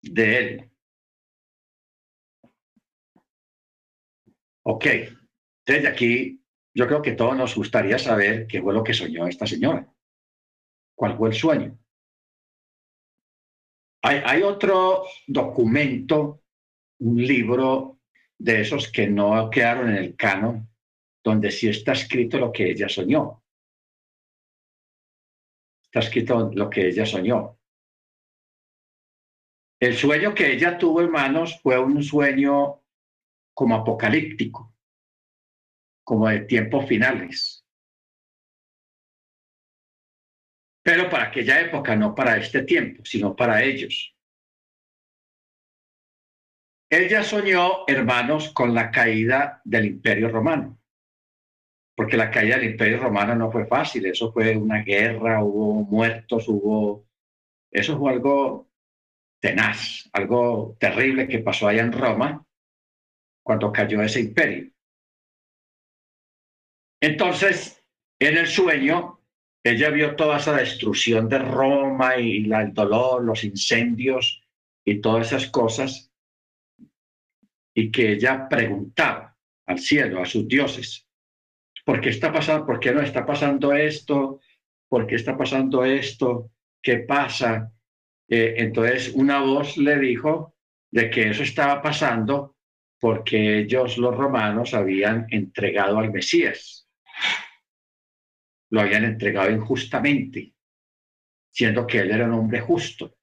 de 0.02 0.38
él. 0.38 0.72
Ok, 4.64 4.86
desde 5.66 5.88
aquí 5.88 6.42
yo 6.78 6.86
creo 6.86 7.02
que 7.02 7.14
todos 7.14 7.36
nos 7.36 7.56
gustaría 7.56 7.98
saber 7.98 8.46
qué 8.46 8.62
fue 8.62 8.72
lo 8.72 8.84
que 8.84 8.94
soñó 8.94 9.26
esta 9.26 9.48
señora. 9.48 9.92
¿Cuál 10.96 11.18
fue 11.18 11.30
el 11.30 11.36
sueño? 11.36 11.80
Hay, 14.04 14.22
hay 14.24 14.44
otro 14.44 15.06
documento 15.26 16.44
un 17.00 17.18
libro 17.18 18.02
de 18.38 18.62
esos 18.62 18.92
que 18.92 19.08
no 19.08 19.50
quedaron 19.50 19.90
en 19.90 19.96
el 19.96 20.16
canon, 20.16 20.70
donde 21.24 21.50
sí 21.50 21.68
está 21.68 21.94
escrito 21.94 22.38
lo 22.38 22.52
que 22.52 22.70
ella 22.70 22.88
soñó. 22.88 23.44
Está 25.84 26.02
escrito 26.02 26.52
lo 26.54 26.70
que 26.70 26.90
ella 26.90 27.08
soñó. 27.08 27.58
El 29.80 29.98
sueño 29.98 30.36
que 30.36 30.54
ella 30.54 30.78
tuvo, 30.78 31.02
hermanos, 31.02 31.60
fue 31.60 31.80
un 31.80 32.04
sueño 32.04 32.84
como 33.56 33.76
apocalíptico, 33.76 34.77
como 36.08 36.30
de 36.30 36.40
tiempos 36.40 36.88
finales. 36.88 37.66
Pero 40.82 41.10
para 41.10 41.26
aquella 41.26 41.60
época, 41.60 41.98
no 41.98 42.16
para 42.16 42.38
este 42.38 42.64
tiempo, 42.64 43.04
sino 43.04 43.36
para 43.36 43.62
ellos. 43.62 44.16
Ella 46.90 47.24
soñó, 47.24 47.86
hermanos, 47.88 48.54
con 48.54 48.74
la 48.74 48.90
caída 48.90 49.62
del 49.66 49.88
imperio 49.88 50.30
romano, 50.30 50.80
porque 51.94 52.16
la 52.16 52.32
caída 52.32 52.56
del 52.56 52.72
imperio 52.72 53.02
romano 53.02 53.36
no 53.36 53.52
fue 53.52 53.66
fácil, 53.66 54.06
eso 54.06 54.32
fue 54.32 54.56
una 54.56 54.84
guerra, 54.84 55.44
hubo 55.44 55.84
muertos, 55.84 56.48
hubo... 56.48 57.06
Eso 57.70 58.00
fue 58.00 58.14
algo 58.14 58.70
tenaz, 59.42 60.10
algo 60.14 60.78
terrible 60.80 61.28
que 61.28 61.40
pasó 61.40 61.68
allá 61.68 61.82
en 61.82 61.92
Roma 61.92 62.46
cuando 63.44 63.74
cayó 63.74 64.02
ese 64.02 64.22
imperio. 64.22 64.72
Entonces, 67.02 67.84
en 68.20 68.38
el 68.38 68.48
sueño, 68.48 69.22
ella 69.64 69.90
vio 69.90 70.16
toda 70.16 70.38
esa 70.38 70.56
destrucción 70.56 71.28
de 71.30 71.40
Roma 71.40 72.18
y 72.18 72.52
el 72.52 72.74
dolor, 72.74 73.24
los 73.24 73.44
incendios 73.44 74.42
y 74.86 75.02
todas 75.02 75.28
esas 75.28 75.50
cosas 75.50 76.12
y 77.74 77.92
que 77.92 78.14
ella 78.14 78.50
preguntaba 78.50 79.38
al 79.68 79.78
cielo, 79.78 80.22
a 80.22 80.26
sus 80.26 80.48
dioses, 80.48 81.08
¿por 81.86 82.02
qué 82.02 82.10
está 82.10 82.34
pasando? 82.34 82.66
¿Por 82.66 82.80
qué 82.80 82.92
no 82.92 83.02
está 83.02 83.24
pasando 83.24 83.72
esto? 83.72 84.40
¿Por 84.90 85.06
qué 85.06 85.16
está 85.16 85.38
pasando 85.38 85.86
esto? 85.86 86.50
¿Qué 86.82 87.00
pasa? 87.00 87.72
Eh, 88.28 88.56
entonces 88.58 89.12
una 89.14 89.42
voz 89.42 89.78
le 89.78 90.00
dijo 90.00 90.56
de 90.92 91.10
que 91.10 91.30
eso 91.30 91.44
estaba 91.44 91.82
pasando 91.82 92.56
porque 93.00 93.60
ellos, 93.60 93.98
los 93.98 94.16
romanos, 94.16 94.74
habían 94.74 95.28
entregado 95.30 96.00
al 96.00 96.12
Mesías. 96.12 96.77
Lo 98.70 98.82
habían 98.82 99.06
entregado 99.06 99.50
injustamente, 99.50 100.54
siendo 101.50 101.88
que 101.88 102.00
él 102.00 102.12
era 102.12 102.26
un 102.26 102.34
hombre 102.34 102.60
justo. 102.62 103.18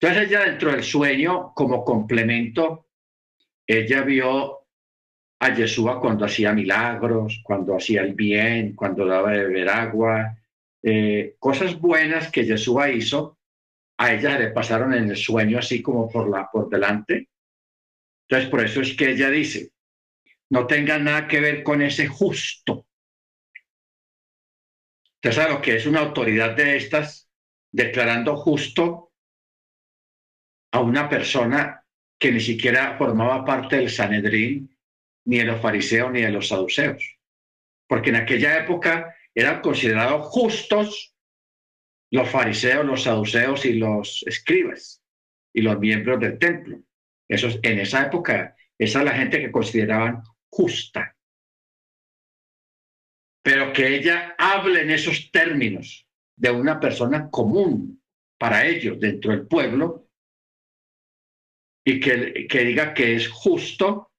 Entonces 0.00 0.28
ella 0.28 0.44
dentro 0.44 0.72
del 0.72 0.82
sueño, 0.82 1.52
como 1.54 1.84
complemento, 1.84 2.88
ella 3.66 4.02
vio 4.02 4.66
a 5.38 5.54
Yeshua 5.54 6.00
cuando 6.00 6.24
hacía 6.24 6.52
milagros, 6.52 7.40
cuando 7.44 7.76
hacía 7.76 8.02
el 8.02 8.14
bien, 8.14 8.74
cuando 8.74 9.06
daba 9.06 9.32
de 9.32 9.44
beber 9.44 9.68
agua, 9.68 10.38
eh, 10.82 11.36
cosas 11.38 11.78
buenas 11.80 12.30
que 12.30 12.44
Yeshua 12.44 12.90
hizo, 12.90 13.38
a 13.98 14.12
ella 14.12 14.38
le 14.38 14.50
pasaron 14.50 14.94
en 14.94 15.10
el 15.10 15.16
sueño 15.16 15.58
así 15.58 15.80
como 15.80 16.08
por, 16.08 16.28
la, 16.28 16.50
por 16.50 16.68
delante. 16.68 17.28
Entonces, 18.28 18.50
por 18.50 18.64
eso 18.64 18.80
es 18.80 18.94
que 18.96 19.10
ella 19.10 19.30
dice, 19.30 19.70
no 20.50 20.66
tenga 20.66 20.98
nada 20.98 21.28
que 21.28 21.40
ver 21.40 21.62
con 21.62 21.82
ese 21.82 22.08
justo. 22.08 22.86
Sabe 25.30 25.60
que 25.60 25.76
es 25.76 25.86
una 25.86 26.00
autoridad 26.00 26.56
de 26.56 26.76
estas 26.76 27.30
declarando 27.70 28.36
justo 28.36 29.12
a 30.72 30.80
una 30.80 31.08
persona 31.08 31.84
que 32.18 32.32
ni 32.32 32.40
siquiera 32.40 32.96
formaba 32.98 33.44
parte 33.44 33.76
del 33.76 33.90
Sanedrín, 33.90 34.76
ni 35.24 35.38
de 35.38 35.44
los 35.44 35.60
fariseos, 35.60 36.10
ni 36.10 36.22
de 36.22 36.30
los 36.30 36.48
saduceos. 36.48 37.18
Porque 37.86 38.10
en 38.10 38.16
aquella 38.16 38.58
época 38.58 39.14
eran 39.34 39.60
considerados 39.60 40.26
justos 40.26 41.14
los 42.10 42.28
fariseos, 42.28 42.84
los 42.84 43.04
saduceos 43.04 43.64
y 43.64 43.74
los 43.74 44.22
escribas 44.26 45.02
y 45.54 45.62
los 45.62 45.78
miembros 45.78 46.20
del 46.20 46.38
templo. 46.38 46.78
Eso, 47.28 47.48
en 47.62 47.78
esa 47.78 48.06
época, 48.06 48.54
esa 48.78 48.98
es 48.98 49.04
la 49.04 49.12
gente 49.12 49.40
que 49.40 49.50
consideraban 49.50 50.22
justa. 50.50 51.11
Pero 53.42 53.72
que 53.72 53.96
ella 53.96 54.34
hable 54.38 54.82
en 54.82 54.90
esos 54.90 55.30
términos 55.30 56.06
de 56.36 56.50
una 56.50 56.78
persona 56.78 57.28
común 57.30 58.02
para 58.38 58.66
ellos 58.66 58.98
dentro 58.98 59.32
del 59.32 59.46
pueblo 59.46 60.08
y 61.84 62.00
que, 62.00 62.46
que 62.48 62.60
diga 62.60 62.94
que 62.94 63.16
es 63.16 63.28
justo. 63.28 64.12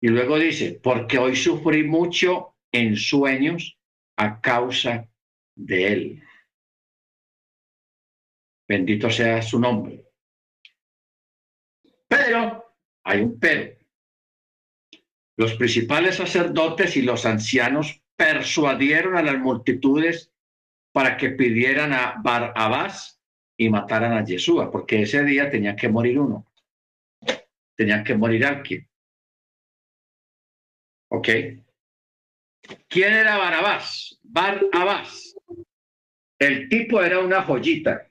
Y 0.00 0.08
luego 0.08 0.38
dice, 0.38 0.80
porque 0.82 1.18
hoy 1.18 1.36
sufrí 1.36 1.84
mucho 1.84 2.56
en 2.72 2.96
sueños 2.96 3.78
a 4.16 4.40
causa 4.40 5.08
de 5.54 5.92
él. 5.92 6.22
Bendito 8.68 9.10
sea 9.10 9.42
su 9.42 9.60
nombre. 9.60 10.04
Pero, 12.08 12.74
hay 13.04 13.20
un 13.20 13.38
pero. 13.38 13.75
Los 15.36 15.54
principales 15.54 16.16
sacerdotes 16.16 16.96
y 16.96 17.02
los 17.02 17.26
ancianos 17.26 18.02
persuadieron 18.16 19.16
a 19.16 19.22
las 19.22 19.38
multitudes 19.38 20.32
para 20.92 21.18
que 21.18 21.30
pidieran 21.30 21.92
a 21.92 22.14
Barabás 22.22 23.20
y 23.58 23.68
mataran 23.68 24.12
a 24.12 24.24
Yeshua, 24.24 24.70
porque 24.70 25.02
ese 25.02 25.24
día 25.24 25.50
tenía 25.50 25.76
que 25.76 25.88
morir 25.88 26.18
uno. 26.18 26.46
Tenía 27.74 28.02
que 28.02 28.14
morir 28.14 28.46
alguien. 28.46 28.88
¿Ok? 31.10 31.28
¿Quién 32.88 33.12
era 33.12 33.36
Barabás? 33.36 34.18
Barabás. 34.22 35.36
El 36.38 36.68
tipo 36.68 37.02
era 37.02 37.20
una 37.20 37.42
joyita. 37.42 38.10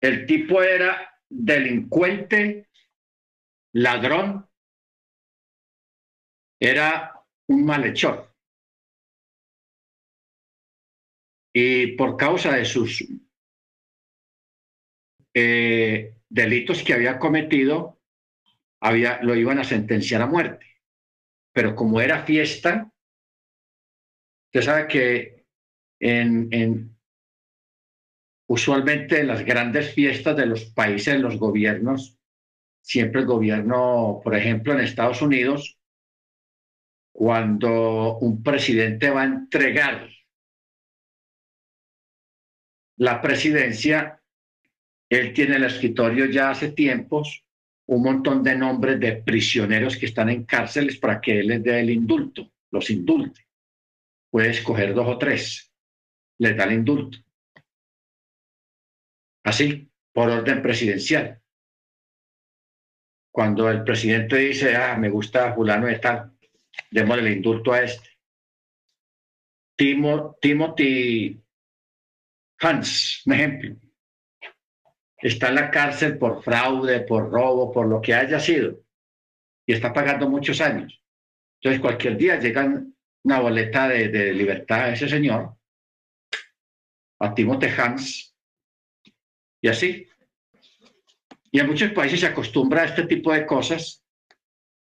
El 0.00 0.26
tipo 0.26 0.62
era 0.62 1.20
delincuente, 1.28 2.68
ladrón, 3.72 4.47
era 6.60 7.22
un 7.48 7.64
malhechor. 7.64 8.34
Y 11.52 11.96
por 11.96 12.16
causa 12.16 12.52
de 12.52 12.64
sus 12.64 13.04
eh, 15.34 16.14
delitos 16.28 16.82
que 16.82 16.94
había 16.94 17.18
cometido, 17.18 18.00
había, 18.80 19.20
lo 19.22 19.34
iban 19.34 19.58
a 19.58 19.64
sentenciar 19.64 20.22
a 20.22 20.26
muerte. 20.26 20.66
Pero 21.52 21.74
como 21.74 22.00
era 22.00 22.24
fiesta, 22.24 22.92
usted 24.46 24.62
sabe 24.62 24.86
que 24.88 25.46
en, 26.00 26.48
en, 26.52 26.96
usualmente 28.48 29.20
en 29.20 29.28
las 29.28 29.44
grandes 29.44 29.92
fiestas 29.92 30.36
de 30.36 30.46
los 30.46 30.66
países, 30.66 31.20
los 31.20 31.38
gobiernos, 31.38 32.18
siempre 32.80 33.22
el 33.22 33.26
gobierno, 33.26 34.20
por 34.22 34.34
ejemplo, 34.34 34.72
en 34.72 34.80
Estados 34.80 35.20
Unidos, 35.22 35.77
cuando 37.18 38.18
un 38.18 38.44
presidente 38.44 39.10
va 39.10 39.22
a 39.22 39.24
entregar 39.24 40.08
la 42.96 43.20
presidencia, 43.20 44.22
él 45.10 45.32
tiene 45.32 45.56
el 45.56 45.64
escritorio 45.64 46.26
ya 46.26 46.50
hace 46.50 46.70
tiempos 46.70 47.44
un 47.86 48.04
montón 48.04 48.44
de 48.44 48.54
nombres 48.54 49.00
de 49.00 49.16
prisioneros 49.16 49.96
que 49.96 50.06
están 50.06 50.28
en 50.28 50.44
cárceles 50.44 50.96
para 50.98 51.20
que 51.20 51.40
él 51.40 51.48
les 51.48 51.64
dé 51.64 51.80
el 51.80 51.90
indulto, 51.90 52.52
los 52.70 52.88
indulte. 52.88 53.48
Puede 54.30 54.50
escoger 54.50 54.94
dos 54.94 55.08
o 55.08 55.18
tres, 55.18 55.72
les 56.38 56.56
da 56.56 56.66
el 56.66 56.74
indulto 56.74 57.18
así, 59.42 59.90
por 60.12 60.30
orden 60.30 60.62
presidencial. 60.62 61.42
Cuando 63.32 63.68
el 63.68 63.82
presidente 63.82 64.36
dice, 64.36 64.76
ah, 64.76 64.96
me 64.96 65.10
gusta 65.10 65.52
fulano 65.52 65.86
de 65.88 65.98
tal, 65.98 66.37
démosle 66.90 67.28
el 67.28 67.36
indulto 67.36 67.72
a 67.72 67.82
este. 67.82 68.08
Timothy 69.76 71.40
Hans, 72.60 73.22
un 73.26 73.32
ejemplo, 73.32 73.76
está 75.16 75.48
en 75.48 75.54
la 75.54 75.70
cárcel 75.70 76.18
por 76.18 76.42
fraude, 76.42 77.00
por 77.02 77.30
robo, 77.30 77.72
por 77.72 77.86
lo 77.86 78.00
que 78.00 78.14
haya 78.14 78.40
sido, 78.40 78.80
y 79.66 79.72
está 79.72 79.92
pagando 79.92 80.28
muchos 80.28 80.60
años. 80.60 81.00
Entonces, 81.60 81.80
cualquier 81.80 82.16
día 82.16 82.40
llega 82.40 82.82
una 83.22 83.40
boleta 83.40 83.88
de, 83.88 84.08
de 84.08 84.32
libertad 84.32 84.80
a 84.80 84.92
ese 84.92 85.08
señor, 85.08 85.54
a 87.20 87.34
Timothy 87.34 87.66
Hans, 87.76 88.36
y 89.60 89.68
así. 89.68 90.08
Y 91.50 91.60
en 91.60 91.66
muchos 91.66 91.92
países 91.92 92.20
se 92.20 92.26
acostumbra 92.26 92.82
a 92.82 92.86
este 92.86 93.04
tipo 93.04 93.32
de 93.32 93.46
cosas, 93.46 94.04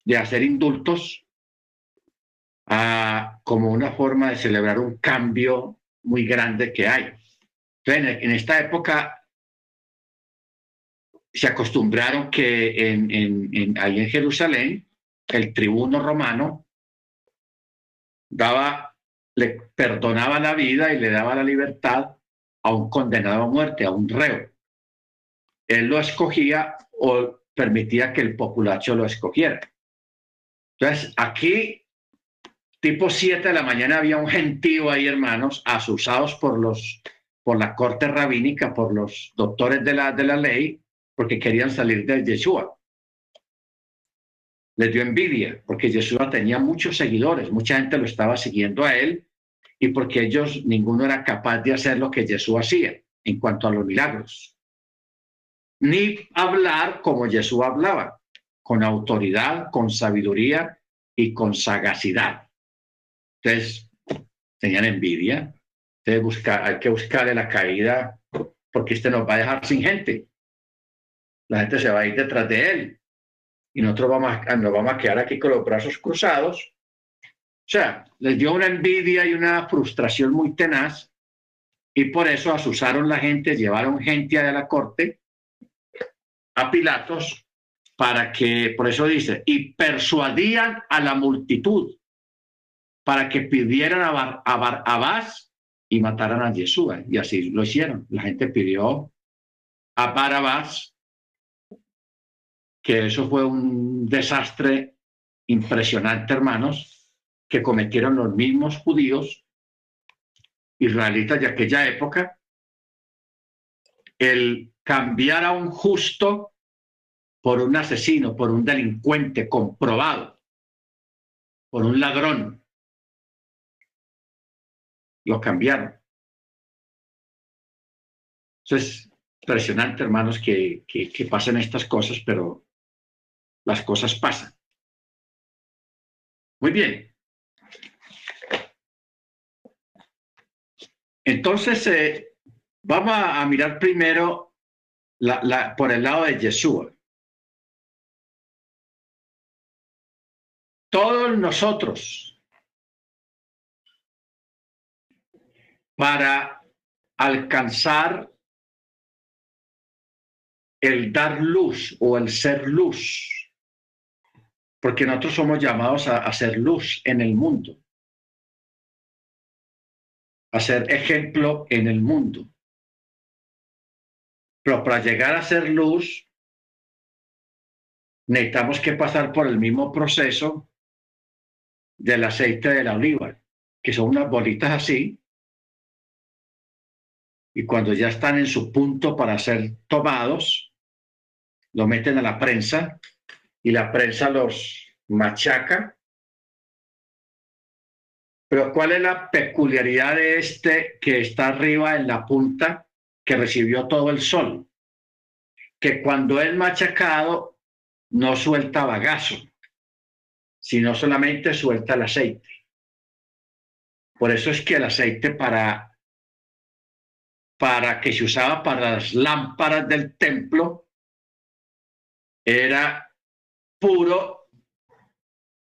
de 0.06 0.18
hacer 0.18 0.44
indultos, 0.44 1.27
como 3.44 3.72
una 3.72 3.92
forma 3.94 4.30
de 4.30 4.36
celebrar 4.36 4.80
un 4.80 4.98
cambio 4.98 5.80
muy 6.04 6.26
grande 6.26 6.74
que 6.74 6.88
hay. 6.88 7.14
Entonces, 7.84 8.24
en 8.24 8.32
esta 8.32 8.60
época 8.60 9.24
se 11.34 11.48
acostumbraron 11.48 12.30
que 12.30 12.92
en, 12.92 13.78
ahí 13.78 14.00
en 14.00 14.10
Jerusalén 14.10 14.88
el 15.28 15.54
tribuno 15.54 16.02
romano 16.02 16.66
daba, 18.30 18.96
le 19.36 19.62
perdonaba 19.76 20.40
la 20.40 20.54
vida 20.54 20.94
y 20.94 21.00
le 21.00 21.10
daba 21.10 21.36
la 21.36 21.44
libertad 21.44 22.18
a 22.64 22.74
un 22.74 22.90
condenado 22.90 23.44
a 23.44 23.48
muerte, 23.48 23.86
a 23.86 23.92
un 23.92 24.10
reo 24.10 24.50
él 25.68 25.88
lo 25.88 26.00
escogía 26.00 26.78
o 27.00 27.42
permitía 27.54 28.14
que 28.14 28.22
el 28.22 28.36
populacho 28.36 28.96
lo 28.96 29.06
escogiera. 29.06 29.60
Entonces, 30.80 31.14
aquí, 31.18 31.86
tipo 32.92 33.10
7 33.10 33.48
de 33.48 33.54
la 33.54 33.64
mañana, 33.64 33.98
había 33.98 34.18
un 34.18 34.28
gentío 34.28 34.90
ahí, 34.90 35.08
hermanos, 35.08 35.62
asusados 35.66 36.36
por, 36.36 36.58
los, 36.58 37.02
por 37.44 37.58
la 37.58 37.76
corte 37.76 38.08
rabínica, 38.08 38.74
por 38.74 38.94
los 38.94 39.34
doctores 39.36 39.84
de 39.84 39.94
la, 39.94 40.12
de 40.12 40.24
la 40.24 40.38
ley, 40.38 40.80
porque 41.16 41.40
querían 41.40 41.72
salir 41.72 42.06
de 42.06 42.24
Yeshua. 42.24 42.78
Les 44.78 44.94
dio 44.94 45.02
envidia, 45.02 45.62
porque 45.66 45.90
Yeshua 45.90 46.30
tenía 46.30 46.60
muchos 46.60 46.98
seguidores, 46.98 47.52
mucha 47.52 47.78
gente 47.78 47.98
lo 47.98 48.06
estaba 48.06 48.38
siguiendo 48.38 48.86
a 48.86 48.96
él, 48.96 49.26
y 49.80 49.90
porque 49.90 50.22
ellos, 50.22 50.66
ninguno 50.66 51.06
era 51.06 51.24
capaz 51.24 51.60
de 51.60 51.74
hacer 51.74 51.98
lo 51.98 52.10
que 52.10 52.26
Jesús 52.26 52.56
hacía 52.58 53.00
en 53.24 53.40
cuanto 53.40 53.68
a 53.68 53.72
los 53.72 53.86
milagros 53.86 54.58
ni 55.80 56.18
hablar 56.34 57.02
como 57.02 57.30
Jesús 57.30 57.62
hablaba, 57.64 58.20
con 58.64 58.84
autoridad, 58.84 59.70
con 59.72 59.90
sabiduría 59.90 60.80
y 61.16 61.34
con 61.34 61.54
sagacidad. 61.54 62.47
Entonces, 63.42 63.90
tenían 64.60 64.86
envidia. 64.86 65.54
Hay 66.06 66.80
que 66.80 66.90
buscarle 66.90 67.36
la 67.36 67.50
caída 67.50 68.20
porque 68.72 68.94
este 68.94 69.10
nos 69.10 69.28
va 69.28 69.36
a 69.36 69.40
dejar 69.40 69.66
sin 69.66 69.82
gente. 69.82 70.28
La 71.50 71.62
gente 71.62 71.80
se 71.80 71.90
va 71.90 72.02
a 72.02 72.06
ir 72.06 72.16
detrás 72.16 72.48
de 72.48 72.72
él 72.72 73.00
y 73.74 73.82
nosotros 73.82 74.10
vamos 74.10 74.32
a, 74.48 74.56
nos 74.56 74.74
vamos 74.74 74.94
a 74.94 74.98
quedar 74.98 75.20
aquí 75.20 75.38
con 75.38 75.52
los 75.52 75.64
brazos 75.64 75.98
cruzados. 75.98 76.74
O 77.24 77.70
sea, 77.70 78.06
les 78.20 78.38
dio 78.38 78.54
una 78.54 78.66
envidia 78.66 79.26
y 79.26 79.34
una 79.34 79.68
frustración 79.68 80.32
muy 80.32 80.56
tenaz 80.56 81.12
y 81.94 82.06
por 82.06 82.28
eso 82.28 82.54
asusaron 82.54 83.10
la 83.10 83.18
gente, 83.18 83.56
llevaron 83.56 84.00
gente 84.00 84.40
a 84.40 84.52
la 84.52 84.68
corte 84.68 85.20
a 86.56 86.72
Pilatos 86.72 87.46
para 87.96 88.32
que, 88.32 88.74
por 88.78 88.88
eso 88.88 89.06
dice, 89.06 89.44
y 89.46 89.74
persuadían 89.74 90.84
a 90.90 91.00
la 91.00 91.16
multitud 91.16 91.96
para 93.08 93.30
que 93.30 93.40
pidieran 93.40 94.02
a, 94.02 94.12
Bar, 94.12 94.84
a 94.86 95.28
y 95.88 96.02
mataran 96.02 96.42
a 96.42 96.52
Yeshua. 96.52 97.06
Y 97.08 97.16
así 97.16 97.52
lo 97.52 97.64
hicieron. 97.64 98.06
La 98.10 98.24
gente 98.24 98.50
pidió 98.50 99.14
a 99.96 100.12
Barabás, 100.12 100.94
que 102.84 103.06
eso 103.06 103.30
fue 103.30 103.46
un 103.46 104.08
desastre 104.08 104.98
impresionante, 105.48 106.34
hermanos, 106.34 107.10
que 107.48 107.64
cometieron 107.64 108.18
los 108.18 108.36
mismos 108.36 108.76
judíos 108.80 109.46
israelitas 110.78 111.40
de 111.40 111.48
aquella 111.48 111.88
época, 111.88 112.38
el 114.20 114.74
cambiar 114.84 115.46
a 115.46 115.54
un 115.54 115.70
justo 115.70 116.52
por 117.42 117.62
un 117.62 117.74
asesino, 117.78 118.36
por 118.36 118.52
un 118.52 118.66
delincuente 118.66 119.48
comprobado, 119.48 120.42
por 121.70 121.86
un 121.86 122.02
ladrón. 122.02 122.57
Lo 125.28 125.42
cambiaron. 125.42 125.94
Eso 128.64 128.78
es 128.78 129.12
impresionante, 129.42 130.04
hermanos, 130.04 130.40
que, 130.40 130.86
que, 130.88 131.26
pasen 131.26 131.58
estas 131.58 131.86
cosas, 131.86 132.22
pero 132.26 132.66
las 133.66 133.82
cosas 133.84 134.16
pasan. 134.16 134.54
Muy 136.62 136.72
bien. 136.72 137.14
Entonces, 141.26 141.86
eh, 141.88 142.38
vamos 142.84 143.14
a, 143.14 143.46
mirar 143.46 143.80
primero 143.80 144.56
la, 145.20 145.76
por 145.76 145.92
el 145.92 146.04
lado 146.04 146.24
de 146.24 146.40
Yeshua. 146.40 146.94
Todos 150.90 151.38
nosotros, 151.38 152.37
para 155.98 156.62
alcanzar 157.18 158.32
el 160.80 161.12
dar 161.12 161.42
luz 161.42 161.98
o 162.00 162.18
el 162.18 162.30
ser 162.30 162.70
luz, 162.70 163.52
porque 164.80 165.06
nosotros 165.06 165.34
somos 165.34 165.60
llamados 165.60 166.08
a, 166.08 166.20
a 166.20 166.32
ser 166.32 166.58
luz 166.58 167.02
en 167.04 167.20
el 167.20 167.36
mundo 167.36 167.78
a 170.52 170.60
ser 170.60 170.92
ejemplo 170.92 171.66
en 171.70 171.88
el 171.88 172.02
mundo. 172.02 172.50
Pero 174.64 174.84
para 174.84 175.04
llegar 175.04 175.36
a 175.36 175.42
ser 175.42 175.70
luz, 175.70 176.28
necesitamos 178.28 178.80
que 178.80 178.94
pasar 178.94 179.32
por 179.32 179.48
el 179.48 179.60
mismo 179.60 179.92
proceso 179.92 180.70
del 181.98 182.24
aceite 182.24 182.70
de 182.70 182.84
la 182.84 182.96
oliva, 182.96 183.40
que 183.82 183.94
son 183.94 184.10
unas 184.10 184.30
bolitas 184.30 184.72
así, 184.72 185.20
y 187.58 187.66
cuando 187.66 187.92
ya 187.92 188.10
están 188.10 188.38
en 188.38 188.46
su 188.46 188.72
punto 188.72 189.16
para 189.16 189.40
ser 189.40 189.78
tomados, 189.88 190.72
lo 191.74 191.88
meten 191.88 192.20
a 192.20 192.22
la 192.22 192.38
prensa 192.38 193.00
y 193.64 193.72
la 193.72 193.92
prensa 193.92 194.30
los 194.30 194.96
machaca 195.08 195.98
pero 198.48 198.72
¿cuál 198.72 198.92
es 198.92 199.02
la 199.02 199.32
peculiaridad 199.32 200.18
de 200.18 200.38
este 200.38 201.00
que 201.02 201.20
está 201.22 201.48
arriba 201.48 201.96
en 201.96 202.06
la 202.06 202.28
punta 202.28 202.88
que 203.26 203.36
recibió 203.36 203.88
todo 203.88 204.12
el 204.12 204.22
sol? 204.22 204.70
Que 205.80 206.04
cuando 206.04 206.40
es 206.40 206.56
machacado 206.56 207.58
no 208.12 208.36
suelta 208.36 208.86
bagazo, 208.86 209.36
sino 210.60 210.94
solamente 210.94 211.56
suelta 211.56 211.96
el 211.96 212.04
aceite. 212.04 212.48
Por 214.14 214.32
eso 214.32 214.52
es 214.52 214.62
que 214.62 214.76
el 214.76 214.84
aceite 214.84 215.32
para, 215.32 215.97
para 217.58 218.00
que 218.00 218.14
se 218.14 218.24
usaba 218.24 218.62
para 218.62 218.92
las 218.92 219.14
lámparas 219.14 219.88
del 219.88 220.16
templo 220.16 220.88
era 222.46 223.12
puro 223.80 224.48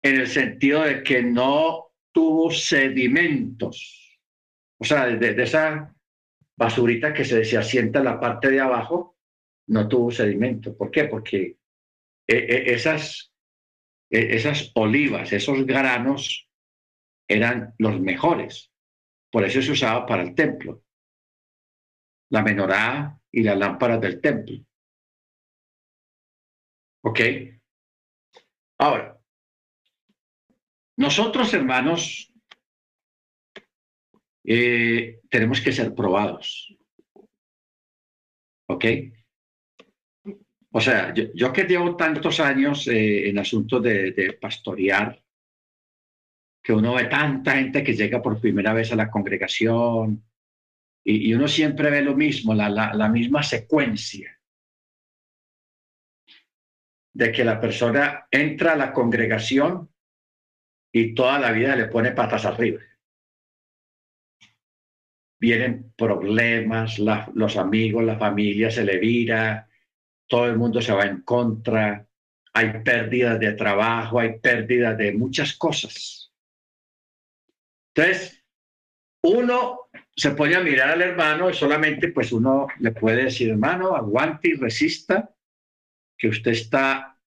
en 0.02 0.20
el 0.20 0.26
sentido 0.26 0.82
de 0.82 1.02
que 1.02 1.22
no 1.22 1.92
tuvo 2.12 2.50
sedimentos. 2.50 4.18
O 4.78 4.84
sea, 4.84 5.06
de, 5.06 5.42
esa 5.42 5.94
basurita 6.56 7.14
que 7.14 7.24
se, 7.24 7.56
asienta 7.56 8.00
en 8.00 8.06
la 8.06 8.18
parte 8.18 8.50
de 8.50 8.60
abajo, 8.60 9.16
no 9.68 9.86
tuvo 9.86 10.10
sedimento. 10.10 10.76
¿Por 10.76 10.90
qué? 10.90 11.04
Porque 11.04 11.58
e, 12.26 12.36
e, 12.36 12.72
esas, 12.74 13.32
e, 14.10 14.34
esas 14.34 14.72
olivas, 14.74 15.32
esos 15.32 15.64
granos 15.64 16.48
eran 17.28 17.74
los 17.78 18.00
mejores. 18.00 18.72
Por 19.30 19.44
eso 19.44 19.62
se 19.62 19.72
usaba 19.72 20.04
para 20.04 20.22
el 20.22 20.34
templo. 20.34 20.81
La 22.32 22.42
menorá 22.42 23.20
y 23.30 23.42
las 23.42 23.58
lámparas 23.58 24.00
del 24.00 24.20
templo. 24.20 24.56
¿Ok? 27.04 27.20
Ahora, 28.78 29.20
nosotros, 30.96 31.52
hermanos, 31.52 32.32
eh, 34.44 35.20
tenemos 35.28 35.60
que 35.60 35.72
ser 35.72 35.94
probados. 35.94 36.74
¿Ok? 38.68 38.84
O 40.72 40.80
sea, 40.80 41.12
yo, 41.12 41.52
que 41.52 41.64
llevo 41.64 41.96
tantos 41.96 42.40
años 42.40 42.88
eh, 42.88 43.28
en 43.28 43.38
asuntos 43.38 43.82
de, 43.82 44.38
pastorear, 44.40 45.22
que 46.62 46.72
uno 46.72 46.94
ve 46.94 47.04
tanta 47.04 47.56
gente 47.56 47.84
que 47.84 47.94
llega 47.94 48.22
por 48.22 48.40
primera 48.40 48.72
vez 48.72 48.90
a 48.90 48.96
la 48.96 49.10
congregación 49.10 50.24
y, 51.04 51.34
uno 51.34 51.48
siempre 51.48 51.90
ve 51.90 52.02
lo 52.02 52.14
mismo, 52.14 52.54
la 52.54 53.08
misma 53.08 53.42
secuencia 53.42 54.38
de 57.14 57.30
que 57.30 57.44
la 57.44 57.60
persona 57.60 58.26
entra 58.30 58.72
a 58.72 58.76
la 58.76 58.92
congregación 58.92 59.90
y 60.92 61.14
toda 61.14 61.38
la 61.38 61.52
vida 61.52 61.76
le 61.76 61.86
pone 61.86 62.12
patas 62.12 62.44
arriba. 62.44 62.80
Vienen 65.40 65.92
problemas, 65.96 66.98
los 66.98 67.56
amigos, 67.56 68.04
la 68.04 68.18
familia 68.18 68.70
se 68.70 68.84
le 68.84 68.98
vira, 68.98 69.68
todo 70.26 70.46
el 70.46 70.56
mundo 70.56 70.80
se 70.80 70.92
va 70.92 71.04
en 71.04 71.22
contra, 71.22 72.06
hay 72.54 72.82
pérdidas 72.84 73.40
de 73.40 73.52
trabajo, 73.54 74.20
hay 74.20 74.38
pérdidas 74.38 74.96
de 74.96 75.12
muchas 75.12 75.54
cosas. 75.54 76.32
Entonces, 77.94 78.41
uno 79.22 79.88
se 80.14 80.32
pone 80.32 80.56
a 80.56 80.60
mirar 80.60 80.90
al 80.90 81.02
hermano 81.02 81.50
y 81.50 81.54
solamente 81.54 82.08
pues 82.08 82.32
uno 82.32 82.66
le 82.78 82.92
puede 82.92 83.24
decir, 83.24 83.50
hermano, 83.50 83.94
aguante 83.94 84.48
y 84.48 84.54
resista, 84.54 85.34
que 86.18 86.28
usted 86.28 86.52
está 86.52 87.18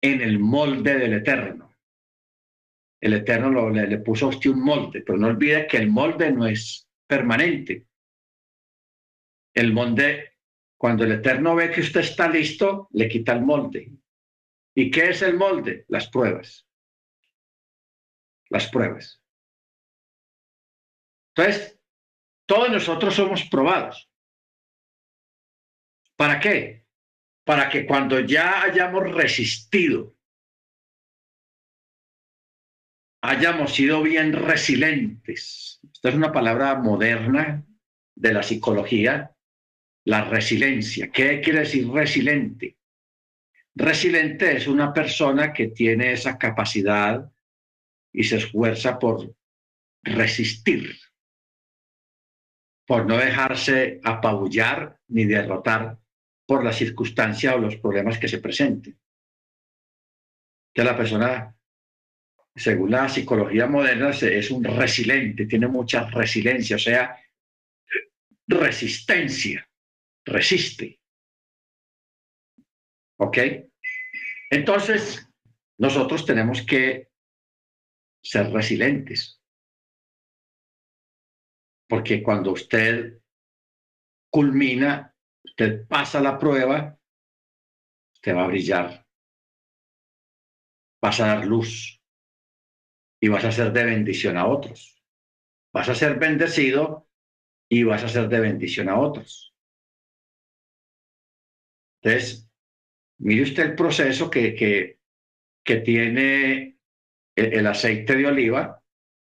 en 0.00 0.20
el 0.20 0.38
molde 0.38 0.98
del 0.98 1.14
eterno 1.14 1.72
el 3.02 3.14
Eterno 3.14 3.68
le, 3.68 3.98
puso 3.98 4.26
a 4.26 4.28
usted 4.28 4.50
un 4.50 4.62
molde, 4.62 5.02
pero 5.02 5.18
no 5.18 5.26
olvide 5.26 5.66
que 5.66 5.76
el 5.76 5.90
molde 5.90 6.30
no 6.30 6.46
es 6.46 6.88
permanente. 7.04 7.88
El 9.52 9.72
molde, 9.72 10.34
cuando 10.76 11.02
el 11.02 11.12
Eterno 11.12 11.56
ve 11.56 11.72
que 11.72 11.80
usted 11.80 12.00
está 12.00 12.28
listo, 12.28 12.88
le 12.92 13.08
quita 13.08 13.32
el 13.32 13.42
molde. 13.42 13.90
¿Y 14.76 14.90
qué 14.92 15.10
es 15.10 15.22
el 15.22 15.34
molde? 15.34 15.84
Las 15.88 16.08
pruebas. 16.08 16.64
Las 18.50 18.68
pruebas. 18.68 19.21
Entonces, 21.34 21.78
todos 22.46 22.70
nosotros 22.70 23.14
somos 23.14 23.44
probados. 23.44 24.10
¿Para 26.16 26.38
qué? 26.38 26.86
Para 27.44 27.68
que 27.68 27.86
cuando 27.86 28.20
ya 28.20 28.62
hayamos 28.62 29.10
resistido 29.10 30.14
hayamos 33.22 33.74
sido 33.74 34.02
bien 34.02 34.32
resilientes. 34.32 35.80
Esta 35.92 36.08
es 36.08 36.14
una 36.14 36.32
palabra 36.32 36.74
moderna 36.74 37.64
de 38.14 38.34
la 38.34 38.42
psicología, 38.42 39.34
la 40.04 40.24
resiliencia. 40.24 41.10
¿Qué 41.10 41.40
quiere 41.40 41.60
decir 41.60 41.88
resiliente? 41.88 42.76
Resiliente 43.74 44.56
es 44.56 44.66
una 44.66 44.92
persona 44.92 45.52
que 45.52 45.68
tiene 45.68 46.12
esa 46.12 46.36
capacidad 46.36 47.30
y 48.12 48.24
se 48.24 48.36
esfuerza 48.36 48.98
por 48.98 49.34
resistir, 50.02 50.98
por 52.92 53.06
no 53.06 53.16
dejarse 53.16 54.02
apabullar 54.04 55.00
ni 55.08 55.24
derrotar 55.24 55.98
por 56.46 56.62
la 56.62 56.74
circunstancia 56.74 57.54
o 57.54 57.58
los 57.58 57.76
problemas 57.76 58.18
que 58.18 58.28
se 58.28 58.36
presenten. 58.36 59.00
Que 60.74 60.84
la 60.84 60.94
persona 60.94 61.56
según 62.54 62.90
la 62.90 63.08
psicología 63.08 63.66
moderna, 63.66 64.10
es 64.10 64.50
un 64.50 64.62
resiliente, 64.62 65.46
tiene 65.46 65.68
mucha 65.68 66.04
resiliencia, 66.10 66.76
o 66.76 66.78
sea, 66.78 67.18
resistencia, 68.46 69.66
resiste. 70.26 71.00
¿Ok? 73.20 73.38
Entonces, 74.50 75.26
nosotros 75.78 76.26
tenemos 76.26 76.60
que 76.60 77.08
ser 78.22 78.50
resilientes. 78.50 79.41
Porque 81.88 82.22
cuando 82.22 82.52
usted 82.52 83.20
culmina, 84.30 85.14
usted 85.44 85.86
pasa 85.86 86.20
la 86.20 86.38
prueba, 86.38 86.98
usted 88.14 88.34
va 88.34 88.44
a 88.44 88.46
brillar, 88.46 89.06
va 91.04 91.10
a 91.10 91.26
dar 91.26 91.44
luz 91.44 92.00
y 93.20 93.28
vas 93.28 93.44
a 93.44 93.52
ser 93.52 93.72
de 93.72 93.84
bendición 93.84 94.36
a 94.36 94.46
otros. 94.46 95.02
Vas 95.72 95.88
a 95.88 95.94
ser 95.94 96.18
bendecido 96.18 97.08
y 97.68 97.82
vas 97.82 98.04
a 98.04 98.08
ser 98.08 98.28
de 98.28 98.40
bendición 98.40 98.88
a 98.88 98.98
otros. 98.98 99.54
Entonces, 102.00 102.52
Mire 103.22 103.42
usted 103.42 103.62
el 103.62 103.76
proceso 103.76 104.28
que, 104.28 104.52
que, 104.56 104.98
que 105.64 105.76
tiene 105.76 106.76
el, 107.36 107.66
aceite 107.68 108.16
de 108.16 108.26
oliva 108.26 108.82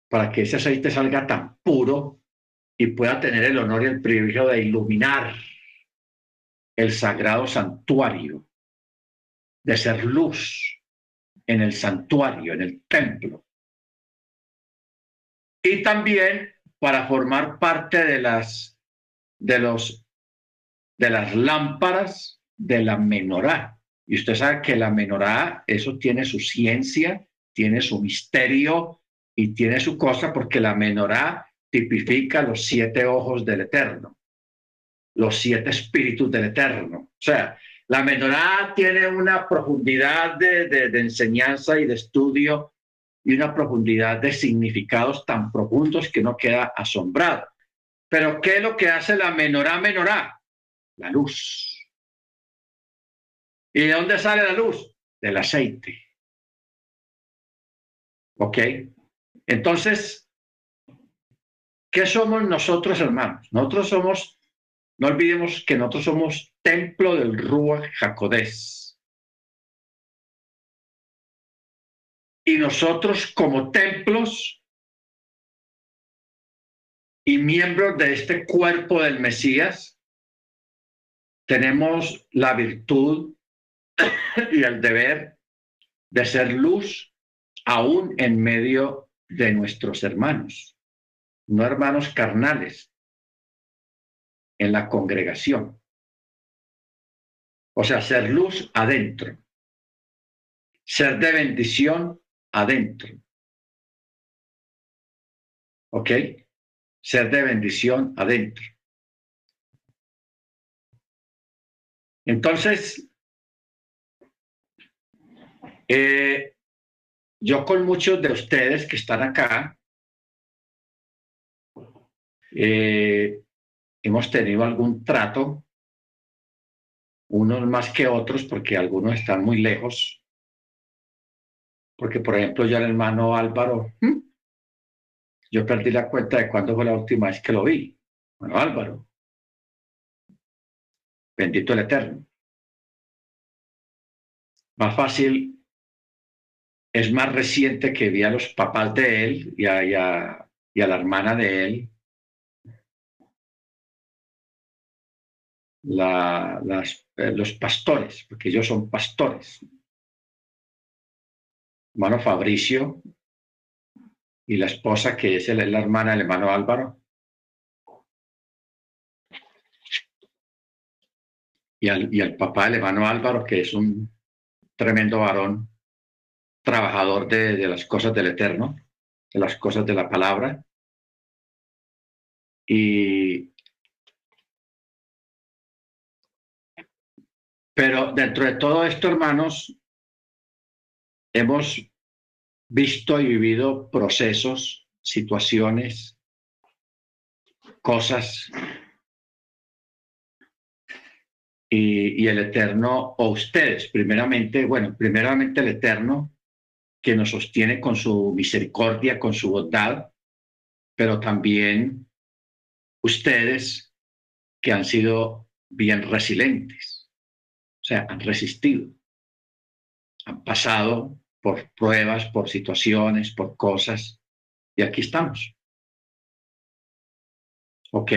para 0.09 0.29
que 0.29 0.41
ese 0.41 0.57
aceite 0.57 0.91
salga 0.91 1.25
tan 1.25 1.57
puro 1.63 2.14
y 2.77 2.87
pueda 2.87 3.19
tener 3.19 3.43
el 3.43 3.57
honor 3.57 3.83
y 3.83 3.87
el 3.87 4.01
privilegio 4.01 4.47
de 4.47 4.61
iluminar 4.61 5.35
el 6.75 6.91
sagrado 6.91 7.47
santuario, 7.47 8.45
de 9.63 9.77
ser 9.77 10.03
luz 10.03 10.81
en 11.47 11.61
el 11.61 11.73
santuario, 11.73 12.53
en 12.53 12.61
el 12.61 12.83
templo. 12.87 13.45
Y 15.63 15.81
también 15.81 16.53
para 16.79 17.07
formar 17.07 17.59
parte 17.59 18.03
de 18.03 18.21
las 18.21 18.77
de 19.39 19.59
los 19.59 20.05
de 20.97 21.09
las 21.09 21.35
lámparas 21.35 22.41
de 22.57 22.83
la 22.83 22.97
menorá. 22.97 23.79
Y 24.07 24.15
usted 24.15 24.35
sabe 24.35 24.61
que 24.61 24.75
la 24.75 24.91
menorá, 24.91 25.63
eso 25.67 25.97
tiene 25.97 26.25
su 26.25 26.39
ciencia, 26.39 27.25
tiene 27.53 27.81
su 27.81 28.01
misterio 28.01 29.01
y 29.35 29.53
tiene 29.53 29.79
su 29.79 29.97
cosa, 29.97 30.31
porque 30.31 30.59
la 30.59 30.75
menorá 30.75 31.47
tipifica 31.75 32.41
los 32.41 32.65
siete 32.65 33.05
ojos 33.05 33.43
del 33.43 33.61
Eterno, 33.61 34.17
los 35.15 35.37
siete 35.37 35.71
espíritus 35.71 36.31
del 36.31 36.45
Eterno. 36.45 36.99
O 36.99 37.17
sea, 37.19 37.59
la 37.87 38.01
menorá 38.01 38.71
tiene 38.73 39.05
una 39.07 39.45
profundidad 39.45 40.35
de, 40.35 40.69
de 40.69 40.99
enseñanza 41.01 41.77
y 41.77 41.85
de 41.85 41.95
estudio 41.95 42.73
y 43.25 43.35
una 43.35 43.53
profundidad 43.53 44.21
de 44.21 44.31
significados 44.31 45.25
tan 45.25 45.51
profundos 45.51 46.09
que 46.09 46.21
no 46.21 46.37
queda 46.37 46.71
asombrado. 46.77 47.45
Pero 48.07 48.39
¿qué 48.39 48.57
es 48.57 48.63
lo 48.63 48.77
que 48.77 48.87
hace 48.87 49.17
la 49.17 49.31
menorá 49.31 49.77
menorá? 49.77 50.41
La 50.97 51.09
luz. 51.11 51.85
¿Y 53.73 53.81
de 53.81 53.91
dónde 53.91 54.17
sale 54.17 54.43
la 54.43 54.53
luz? 54.53 54.95
Del 55.19 55.35
aceite. 55.35 56.05
¿Ok? 58.37 58.59
Entonces, 59.45 60.24
¿qué 61.95 62.05
somos 62.05 62.43
nosotros, 62.43 62.99
hermanos? 62.99 63.47
Nosotros 63.53 63.87
somos, 63.87 64.37
no 64.97 65.07
olvidemos 65.07 65.63
que 65.65 65.77
nosotros 65.77 66.03
somos 66.03 66.53
templo 66.61 67.15
del 67.15 67.37
Ruach 67.37 67.89
Jacodés. 67.93 68.99
Y 72.45 72.57
nosotros 72.57 73.31
como 73.33 73.71
templos 73.71 74.61
y 77.23 77.37
miembros 77.37 77.97
de 77.97 78.11
este 78.11 78.45
cuerpo 78.45 79.01
del 79.01 79.21
Mesías, 79.21 79.97
tenemos 81.47 82.27
la 82.31 82.55
virtud 82.55 83.35
y 84.51 84.63
el 84.63 84.81
deber 84.81 85.39
de 86.09 86.25
ser 86.25 86.51
luz 86.51 87.15
aún 87.63 88.15
en 88.17 88.43
medio 88.43 89.09
de 89.29 89.53
nuestros 89.53 90.03
hermanos, 90.03 90.74
no 91.47 91.63
hermanos 91.63 92.13
carnales, 92.13 92.91
en 94.57 94.71
la 94.71 94.87
congregación. 94.87 95.81
O 97.73 97.83
sea, 97.83 98.01
ser 98.01 98.29
luz 98.29 98.71
adentro, 98.73 99.37
ser 100.85 101.19
de 101.19 101.31
bendición 101.31 102.21
adentro. 102.51 103.09
¿Ok? 105.91 106.09
Ser 107.01 107.29
de 107.29 107.43
bendición 107.43 108.13
adentro. 108.17 108.63
Entonces, 112.25 113.07
eh, 115.87 116.55
yo 117.39 117.65
con 117.65 117.85
muchos 117.85 118.21
de 118.21 118.31
ustedes 118.31 118.87
que 118.87 118.95
están 118.95 119.21
acá, 119.21 119.74
eh, 122.55 123.43
hemos 124.01 124.31
tenido 124.31 124.63
algún 124.63 125.03
trato, 125.03 125.63
unos 127.29 127.67
más 127.67 127.91
que 127.91 128.07
otros, 128.07 128.43
porque 128.45 128.77
algunos 128.77 129.13
están 129.13 129.43
muy 129.43 129.61
lejos. 129.61 130.23
Porque, 131.97 132.19
por 132.19 132.35
ejemplo, 132.35 132.65
yo 132.65 132.77
el 132.77 132.83
hermano 132.83 133.35
Álvaro, 133.35 133.93
yo 135.51 135.65
perdí 135.65 135.91
la 135.91 136.09
cuenta 136.09 136.37
de 136.37 136.49
cuándo 136.49 136.75
fue 136.75 136.85
la 136.85 136.93
última 136.93 137.27
vez 137.27 137.41
que 137.41 137.53
lo 137.53 137.63
vi. 137.63 137.97
Bueno, 138.39 138.57
Álvaro, 138.57 139.07
bendito 141.37 141.73
el 141.73 141.79
Eterno. 141.79 142.25
Más 144.77 144.95
fácil 144.95 145.55
es 146.93 147.11
más 147.11 147.33
reciente 147.33 147.91
que 147.93 148.09
vi 148.09 148.23
a 148.23 148.29
los 148.29 148.49
papás 148.53 148.93
de 148.93 149.25
él 149.25 149.53
y 149.57 149.65
a, 149.65 149.83
y 149.83 149.93
a, 149.93 150.87
la 150.87 150.95
hermana 150.95 151.35
de 151.35 151.65
él. 151.65 151.89
Las, 155.85 157.07
eh, 157.15 157.31
los 157.31 157.53
pastores, 157.53 158.25
porque 158.27 158.49
ellos 158.49 158.67
son 158.67 158.89
pastores. 158.89 159.65
Hermano 161.93 162.19
Fabricio 162.19 163.01
y 164.47 164.57
la 164.57 164.65
esposa 164.65 165.15
que 165.15 165.37
es 165.37 165.47
la 165.47 165.79
hermana 165.79 166.11
del 166.11 166.21
hermano 166.21 166.49
Álvaro. 166.49 167.01
Y 171.79 171.89
al, 171.89 172.13
y 172.13 172.21
al 172.21 172.35
papá 172.35 172.65
del 172.65 172.75
hermano 172.75 173.07
Álvaro, 173.07 173.43
que 173.43 173.61
es 173.61 173.73
un 173.73 174.11
tremendo 174.75 175.19
varón 175.19 175.69
trabajador 176.65 177.27
de, 177.27 177.67
las 177.67 177.85
cosas 177.85 178.13
del 178.13 178.27
Eterno, 178.27 178.75
de 179.31 179.39
las 179.39 179.55
cosas 179.57 179.85
de 179.85 179.93
la 179.93 180.09
palabra. 180.09 180.65
Y 182.67 183.24
Pero 187.75 188.13
dentro 188.13 188.45
de 188.45 188.55
todo 188.55 188.85
esto, 188.85 189.09
hermanos, 189.09 189.77
hemos 191.33 191.91
visto 192.69 193.19
y 193.19 193.25
vivido 193.25 193.91
procesos, 193.91 194.87
situaciones, 195.01 196.17
cosas. 197.81 198.49
Y, 201.69 202.25
el 202.27 202.39
Eterno, 202.39 203.15
o 203.17 203.29
ustedes, 203.31 203.89
primeramente, 203.89 204.65
bueno, 204.65 204.95
primeramente 204.97 205.59
el 205.59 205.67
Eterno, 205.67 206.33
que 207.03 207.15
nos 207.17 207.31
sostiene 207.31 207.81
con 207.81 207.97
su 207.97 208.33
misericordia, 208.33 209.19
con 209.19 209.33
su 209.33 209.51
bondad, 209.51 210.07
pero 210.95 211.19
también 211.19 212.07
ustedes 213.03 213.93
que 214.61 214.71
han 214.71 214.85
sido 214.85 215.49
bien 215.69 216.09
resilientes, 216.09 216.94
sea, 217.85 218.07
han 218.09 218.19
resistido, 218.19 218.89
han 220.25 220.43
pasado 220.43 221.19
por 221.39 221.71
pruebas, 221.75 222.25
por 222.31 222.49
situaciones, 222.49 223.35
por 223.35 223.55
cosas, 223.55 224.19
y 224.75 224.81
aquí 224.81 225.01
estamos. 225.01 225.55
¿Ok? 227.91 228.11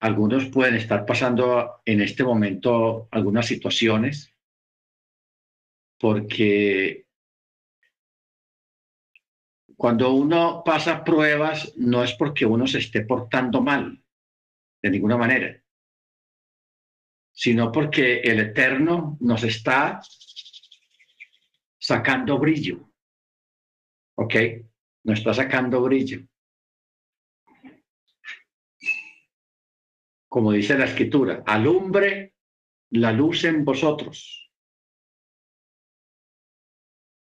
Algunos 0.00 0.50
pueden 0.50 0.74
estar 0.74 1.06
pasando 1.06 1.80
en 1.86 2.02
este 2.02 2.22
momento 2.22 3.08
algunas 3.10 3.46
situaciones 3.46 4.30
porque 5.98 7.06
cuando 9.74 10.12
uno 10.12 10.62
pasa 10.62 11.02
pruebas, 11.02 11.72
no 11.78 12.04
es 12.04 12.12
porque 12.12 12.44
uno 12.44 12.66
se 12.66 12.78
esté 12.78 13.06
portando 13.06 13.62
mal, 13.62 14.04
de 14.82 14.90
ninguna 14.90 15.16
manera, 15.16 15.63
sino 17.34 17.72
porque 17.72 18.20
el 18.20 18.38
Eterno 18.40 19.18
nos 19.20 19.42
está 19.42 20.00
sacando 21.78 22.38
brillo. 22.38 22.90
¿Ok? 24.16 24.34
Nos 25.02 25.18
está 25.18 25.34
sacando 25.34 25.82
brillo. 25.82 26.20
Como 30.28 30.52
dice 30.52 30.78
la 30.78 30.86
escritura, 30.86 31.42
alumbre 31.44 32.34
la 32.90 33.12
luz 33.12 33.44
en 33.44 33.64
vosotros, 33.64 34.50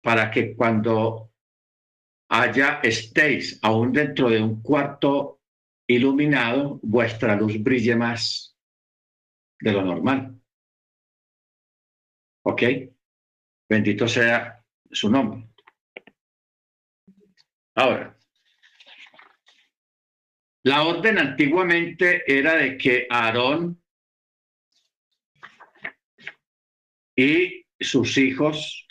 para 0.02 0.30
que 0.30 0.56
cuando 0.56 1.32
allá 2.30 2.80
estéis 2.84 3.60
aún 3.64 3.92
dentro 3.92 4.30
de 4.30 4.42
un 4.42 4.62
cuarto 4.62 5.42
iluminado, 5.88 6.80
vuestra 6.84 7.36
luz 7.36 7.62
brille 7.62 7.96
más 7.96 8.53
de 9.64 9.72
lo 9.72 9.82
normal. 9.82 10.42
¿Ok? 12.44 12.64
Bendito 13.70 14.10
sea 14.10 14.62
su 14.92 15.10
nombre. 15.10 15.48
Ahora, 17.76 18.18
la 20.64 20.84
orden 20.84 21.18
antiguamente 21.18 22.24
era 22.28 22.58
de 22.58 22.78
que 22.78 23.08
Aarón 23.10 23.82
y 27.16 27.66
sus 27.80 28.18
hijos 28.18 28.86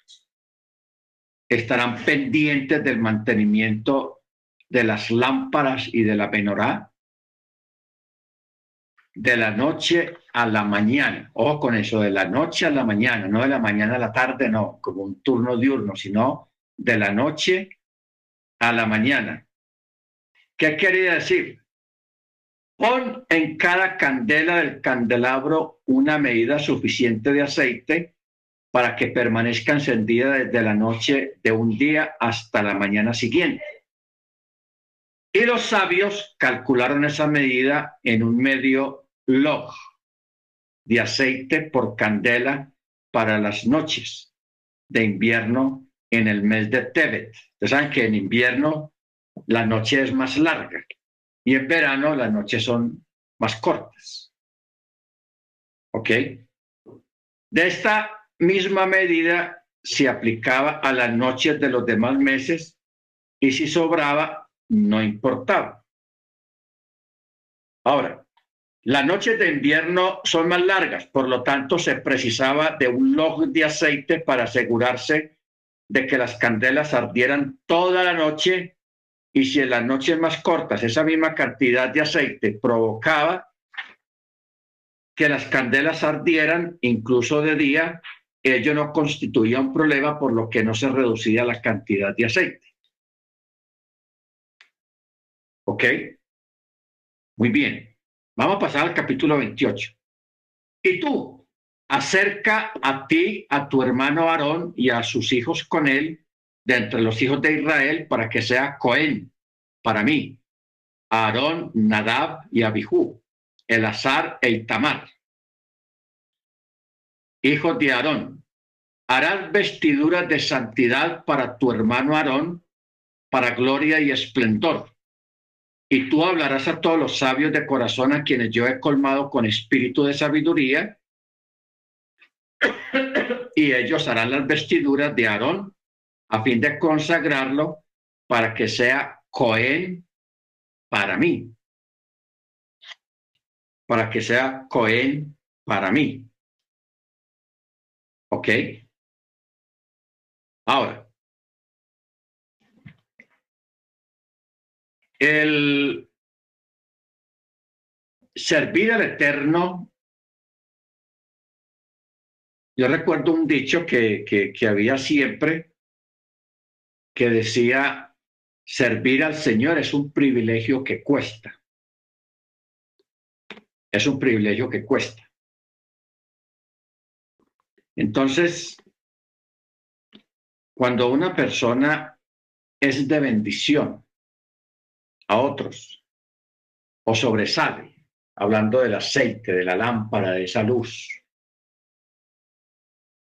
estarán 1.51 2.03
pendientes 2.03 2.83
del 2.83 2.99
mantenimiento 2.99 4.23
de 4.71 4.85
las 4.85 5.11
lámparas 5.11 5.87
y 5.93 6.03
de 6.03 6.17
la 6.17 6.29
menorá 6.29 6.92
de 9.15 9.37
la 9.37 9.51
noche 9.51 10.15
a 10.33 10.47
la 10.47 10.65
mañana. 10.65 11.31
Ojo 11.35 11.61
con 11.61 11.75
eso, 11.75 12.01
de 12.01 12.11
la 12.11 12.25
noche 12.25 12.67
a 12.67 12.71
la 12.71 12.85
mañana, 12.85 13.29
no 13.29 13.43
de 13.43 13.49
la 13.49 13.59
mañana 13.59 13.97
a 13.97 13.99
la 13.99 14.13
tarde, 14.13 14.49
no, 14.49 14.79
como 14.81 15.03
un 15.03 15.23
turno 15.23 15.57
diurno, 15.57 15.95
sino 15.97 16.53
de 16.77 16.99
la 16.99 17.13
noche 17.13 17.69
a 18.59 18.73
la 18.73 18.87
mañana. 18.87 19.47
¿Qué 20.57 20.77
quería 20.77 21.15
decir? 21.15 21.63
Pon 22.77 23.25
en 23.29 23.57
cada 23.57 23.97
candela 23.97 24.57
del 24.57 24.81
candelabro 24.81 25.83
una 25.87 26.19
medida 26.19 26.59
suficiente 26.59 27.33
de 27.33 27.43
aceite 27.43 28.15
para 28.71 28.97
que 28.97 29.09
permanezca 29.09 29.73
encendida 29.73 30.33
desde 30.33 30.63
la 30.63 30.75
noche 30.75 31.35
de 31.43 31.53
un 31.53 31.77
día 31.77 32.17
hasta 32.19 32.63
la 32.63 32.75
mañana 32.75 33.13
siguiente. 33.13 33.63
Y 35.35 35.45
los 35.45 35.63
sabios 35.63 36.35
calcularon 36.39 37.05
esa 37.05 37.27
medida 37.27 37.99
en 38.03 38.23
un 38.23 38.37
medio 38.37 39.02
log 39.27 39.73
de 40.85 41.01
aceite 41.01 41.63
por 41.63 41.97
candela 41.97 42.73
para 43.11 43.39
las 43.39 43.67
noches 43.67 44.35
de 44.89 45.05
invierno 45.05 45.87
en 46.11 46.29
el 46.29 46.43
mes 46.43 46.71
de 46.71 46.83
Tebet. 46.83 47.35
Ustedes 47.55 47.71
saben 47.71 47.91
que 47.91 48.07
en 48.07 48.15
invierno 48.15 48.93
la 49.47 49.65
noche 49.65 50.03
es 50.03 50.13
más 50.13 50.37
larga 50.37 50.85
y 51.45 51.55
en 51.55 51.69
verano 51.69 52.15
las 52.15 52.33
noches 52.33 52.65
son 52.65 53.05
más 53.39 53.57
cortas. 53.57 54.35
¿Ok? 55.95 56.11
De 57.51 57.67
esta 57.67 58.11
misma 58.39 58.87
medida 58.87 59.65
se 59.83 60.09
aplicaba 60.09 60.79
a 60.79 60.93
las 60.93 61.13
noches 61.13 61.61
de 61.61 61.69
los 61.69 61.85
demás 61.85 62.19
meses 62.19 62.79
y 63.41 63.53
si 63.53 63.67
sobraba, 63.67 64.49
no 64.69 65.03
importaba. 65.03 65.85
Ahora, 67.85 68.22
las 68.85 69.07
noches 69.07 69.39
de 69.39 69.49
invierno 69.49 70.21
son 70.25 70.49
más 70.49 70.65
largas, 70.65 71.07
por 71.07 71.29
lo 71.29 71.43
tanto 71.43 71.79
se 71.79 71.97
precisaba 71.97 72.77
de 72.79 72.89
un 72.89 73.15
log 73.15 73.47
de 73.47 73.65
aceite 73.65 74.21
para 74.21 74.45
asegurarse 74.45 75.39
de 75.89 76.07
que 76.07 76.19
las 76.19 76.37
candelas 76.37 76.93
ardieran 76.93 77.61
toda 77.67 78.03
la 78.03 78.13
noche 78.13 78.77
y 79.33 79.45
si 79.45 79.61
en 79.61 79.71
las 79.71 79.85
noches 79.85 80.19
más 80.19 80.43
cortas 80.43 80.83
esa 80.83 81.05
misma 81.05 81.35
cantidad 81.35 81.91
de 81.91 82.01
aceite 82.01 82.59
provocaba 82.61 83.49
que 85.15 85.29
las 85.29 85.45
candelas 85.45 86.03
ardieran 86.03 86.79
incluso 86.81 87.41
de 87.41 87.55
día, 87.55 88.03
ello 88.43 88.75
no 88.75 88.93
constituía 88.93 89.61
un 89.61 89.73
problema 89.73 90.19
por 90.19 90.33
lo 90.33 90.51
que 90.51 90.65
no 90.65 90.75
se 90.75 90.89
reducía 90.89 91.45
la 91.45 91.61
cantidad 91.61 92.17
de 92.17 92.25
aceite. 92.25 92.67
¿Ok? 95.65 95.85
Muy 97.37 97.51
bien. 97.51 97.92
Vamos 98.37 98.57
a 98.57 98.59
pasar 98.59 98.89
al 98.89 98.95
capítulo 98.95 99.37
28. 99.37 99.93
Y 100.85 101.01
tú, 101.01 101.47
acerca 101.89 102.73
a 102.83 103.07
ti, 103.07 103.47
a 103.51 103.69
tu 103.69 103.83
hermano 103.83 104.29
Aarón 104.29 104.73
y 104.77 104.89
a 104.91 105.03
sus 105.03 105.33
hijos 105.33 105.65
con 105.65 105.87
él, 105.87 106.25
de 106.65 106.77
entre 106.77 107.03
los 107.03 107.21
hijos 107.21 107.43
de 107.43 107.61
Israel 107.61 108.07
para 108.07 108.29
que 108.29 108.41
sea 108.41 108.79
Cohen 108.79 109.33
para 109.83 110.03
mí, 110.03 110.39
Aarón, 111.11 111.73
Nadab 111.75 112.49
y 112.51 112.63
Abihu, 112.63 113.23
Elazar 113.67 114.39
e 114.41 114.51
Itamar. 114.51 115.11
Hijos 117.43 117.79
de 117.79 117.93
Aarón, 117.93 118.45
harás 119.09 119.51
vestiduras 119.53 120.29
de 120.29 120.39
santidad 120.39 121.25
para 121.25 121.59
tu 121.59 121.73
hermano 121.73 122.17
Aarón, 122.17 122.65
para 123.31 123.51
gloria 123.51 124.01
y 124.01 124.11
esplendor. 124.11 124.92
Y 125.93 126.09
tú 126.09 126.25
hablarás 126.25 126.69
a 126.69 126.81
todos 126.81 126.99
los 126.99 127.19
sabios 127.19 127.53
de 127.53 127.67
corazón 127.67 128.15
a 128.15 128.25
quienes 128.25 128.49
yo 128.49 128.67
he 128.67 128.81
colmado 128.81 129.29
con 129.29 129.45
espíritu 129.45 130.05
de 130.05 130.15
sabiduría, 130.15 130.99
y 133.55 133.73
ellos 133.75 134.09
harán 134.09 134.31
las 134.31 134.47
vestiduras 134.47 135.15
de 135.15 135.29
Aarón 135.29 135.77
a 136.31 136.43
fin 136.43 136.63
de 136.63 136.79
consagrarlo 136.79 137.85
para 138.27 138.55
que 138.55 138.69
sea 138.69 139.21
Cohen 139.29 140.09
para 140.89 141.19
mí. 141.19 141.55
Para 143.87 144.09
que 144.09 144.23
sea 144.23 144.65
Cohen 144.71 145.37
para 145.63 145.93
mí. 145.93 146.27
¿Ok? 148.31 148.49
Ahora, 150.65 151.02
el 155.23 156.11
servir 158.35 158.91
al 158.91 159.03
Eterno, 159.03 159.93
yo 162.77 162.89
recuerdo 162.89 163.33
un 163.33 163.47
dicho 163.47 163.87
que, 163.87 164.25
que, 164.25 164.67
había 164.67 164.99
siempre 164.99 165.77
que 167.15 167.31
decía, 167.31 168.17
servir 168.65 169.23
al 169.23 169.37
Señor 169.37 169.79
es 169.79 169.95
un 169.95 170.11
privilegio 170.11 170.83
que 170.83 171.05
cuesta. 171.05 171.63
Es 173.93 174.05
un 174.09 174.19
privilegio 174.19 174.69
que 174.69 174.85
cuesta. 174.85 175.31
Entonces, 177.95 178.77
cuando 180.75 181.13
una 181.13 181.37
persona 181.37 182.19
es 182.81 183.07
de 183.07 183.21
bendición 183.21 184.05
a 185.29 185.41
otros 185.41 186.05
o 187.05 187.15
sobresale, 187.15 188.07
hablando 188.37 188.81
del 188.81 188.95
aceite, 188.95 189.53
de 189.53 189.65
la 189.65 189.77
lámpara, 189.77 190.33
de 190.33 190.45
esa 190.45 190.63
luz, 190.63 191.09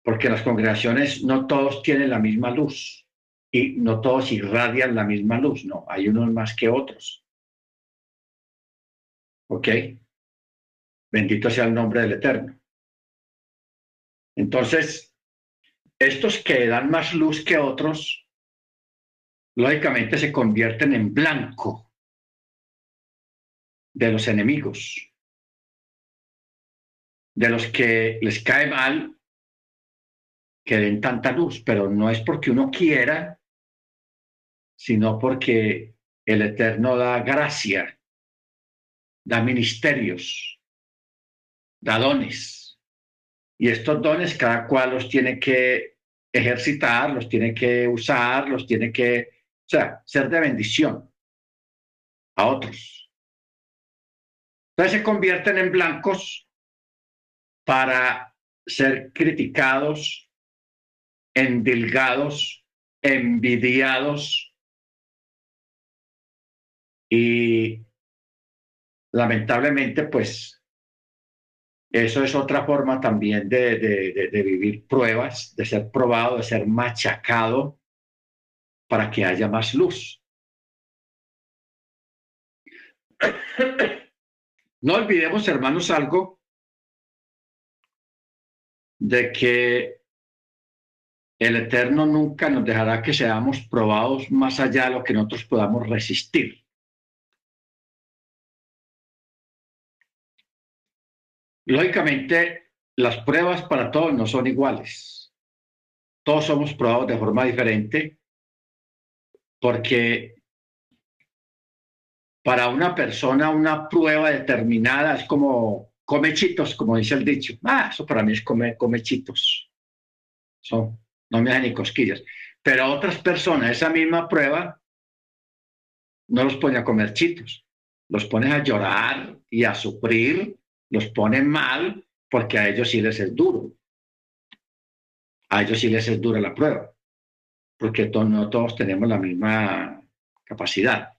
porque 0.02 0.28
las 0.28 0.42
congregaciones 0.42 1.24
no 1.24 1.46
todos 1.46 1.82
tienen 1.82 2.10
la 2.10 2.20
misma 2.20 2.50
luz 2.50 3.06
y 3.50 3.72
no 3.72 4.00
todos 4.00 4.30
irradian 4.30 4.94
la 4.94 5.04
misma 5.04 5.38
luz, 5.38 5.64
no, 5.64 5.84
hay 5.88 6.08
unos 6.08 6.30
más 6.32 6.54
que 6.54 6.68
otros. 6.68 7.24
¿Ok? 9.48 9.68
Bendito 11.10 11.50
sea 11.50 11.64
el 11.64 11.74
nombre 11.74 12.02
del 12.02 12.12
Eterno. 12.12 12.58
Entonces, 14.36 15.16
estos 15.98 16.38
que 16.38 16.66
dan 16.66 16.90
más 16.90 17.14
luz 17.14 17.44
que 17.44 17.56
otros, 17.56 18.25
lógicamente 19.56 20.18
se 20.18 20.30
convierten 20.30 20.92
en 20.92 21.12
blanco 21.12 21.90
de 23.94 24.12
los 24.12 24.28
enemigos, 24.28 25.10
de 27.34 27.48
los 27.48 27.66
que 27.66 28.18
les 28.20 28.42
cae 28.42 28.68
mal 28.68 29.18
que 30.64 30.76
den 30.78 31.00
tanta 31.00 31.32
luz, 31.32 31.62
pero 31.62 31.88
no 31.88 32.10
es 32.10 32.20
porque 32.20 32.50
uno 32.50 32.70
quiera, 32.70 33.40
sino 34.76 35.18
porque 35.18 35.94
el 36.26 36.42
Eterno 36.42 36.96
da 36.96 37.20
gracia, 37.20 37.98
da 39.24 39.42
ministerios, 39.42 40.60
da 41.80 41.98
dones. 41.98 42.78
Y 43.58 43.68
estos 43.68 44.02
dones 44.02 44.36
cada 44.36 44.66
cual 44.66 44.90
los 44.90 45.08
tiene 45.08 45.38
que 45.38 45.98
ejercitar, 46.32 47.10
los 47.10 47.28
tiene 47.28 47.54
que 47.54 47.86
usar, 47.88 48.48
los 48.48 48.66
tiene 48.66 48.92
que, 48.92 49.35
o 49.66 49.68
sea, 49.68 50.00
ser 50.04 50.28
de 50.28 50.40
bendición 50.40 51.12
a 52.36 52.46
otros. 52.46 53.10
Entonces 54.76 54.98
se 54.98 55.02
convierten 55.02 55.58
en 55.58 55.72
blancos 55.72 56.48
para 57.64 58.32
ser 58.64 59.12
criticados, 59.12 60.30
endilgados, 61.34 62.64
envidiados 63.02 64.54
y 67.10 67.84
lamentablemente 69.12 70.04
pues 70.04 70.62
eso 71.90 72.22
es 72.22 72.34
otra 72.34 72.64
forma 72.66 73.00
también 73.00 73.48
de, 73.48 73.78
de, 73.78 74.42
vivir 74.42 74.86
pruebas, 74.86 75.54
de 75.56 75.64
ser 75.64 75.90
probado, 75.90 76.36
de 76.36 76.42
ser 76.42 76.66
machacado 76.66 77.80
para 78.88 79.10
que 79.10 79.24
haya 79.24 79.48
más 79.48 79.74
luz. 79.74 80.22
No 84.80 84.94
olvidemos, 84.94 85.48
hermanos, 85.48 85.90
algo 85.90 86.40
de 88.98 89.32
que 89.32 90.02
el 91.38 91.56
Eterno 91.56 92.06
nunca 92.06 92.48
nos 92.48 92.64
dejará 92.64 93.02
que 93.02 93.12
seamos 93.12 93.60
probados 93.68 94.30
más 94.30 94.58
allá 94.60 94.84
de 94.84 94.90
lo 94.92 95.04
que 95.04 95.12
nosotros 95.12 95.44
podamos 95.44 95.88
resistir. 95.88 96.64
Lógicamente, 101.66 102.70
las 102.96 103.18
pruebas 103.24 103.62
para 103.64 103.90
todos 103.90 104.14
no 104.14 104.26
son 104.26 104.46
iguales. 104.46 105.34
todos 106.22 106.44
somos 106.46 106.74
probados 106.74 107.06
de 107.06 107.18
forma 107.18 107.44
diferente 107.44 108.18
porque 109.60 110.36
para 112.42 112.68
una 112.68 112.94
persona 112.94 113.50
una 113.50 113.88
prueba 113.88 114.30
determinada 114.30 115.16
es 115.16 115.24
como 115.24 115.92
come 116.04 116.32
chitos, 116.32 116.74
como 116.76 116.96
dice 116.96 117.14
el 117.14 117.24
dicho. 117.24 117.54
Ah, 117.64 117.90
eso 117.92 118.06
para 118.06 118.22
mí 118.22 118.32
es 118.32 118.42
come, 118.42 118.76
come 118.76 119.02
chitos. 119.02 119.70
Son, 120.60 120.98
no 121.30 121.42
me 121.42 121.50
hacen 121.50 121.64
ni 121.64 121.74
cosquillas. 121.74 122.22
Pero 122.62 122.84
a 122.84 122.94
otras 122.94 123.18
personas 123.18 123.72
esa 123.72 123.90
misma 123.90 124.28
prueba 124.28 124.80
no 126.28 126.44
los 126.44 126.56
pone 126.56 126.78
a 126.78 126.84
comer 126.84 127.12
chitos, 127.12 127.64
los 128.08 128.24
pone 128.26 128.52
a 128.52 128.62
llorar 128.62 129.38
y 129.50 129.64
a 129.64 129.74
sufrir, 129.74 130.56
los 130.90 131.06
pone 131.08 131.42
mal 131.42 132.04
porque 132.30 132.58
a 132.58 132.68
ellos 132.68 132.90
sí 132.90 133.00
les 133.00 133.20
es 133.20 133.34
duro. 133.34 133.72
A 135.48 135.62
ellos 135.62 135.78
sí 135.78 135.88
les 135.88 136.08
es 136.08 136.20
dura 136.20 136.40
la 136.40 136.54
prueba, 136.54 136.92
porque 137.78 138.08
no 138.08 138.48
todos 138.48 138.76
tenemos 138.76 139.08
la 139.08 139.18
misma 139.18 140.02
capacidad. 140.44 141.12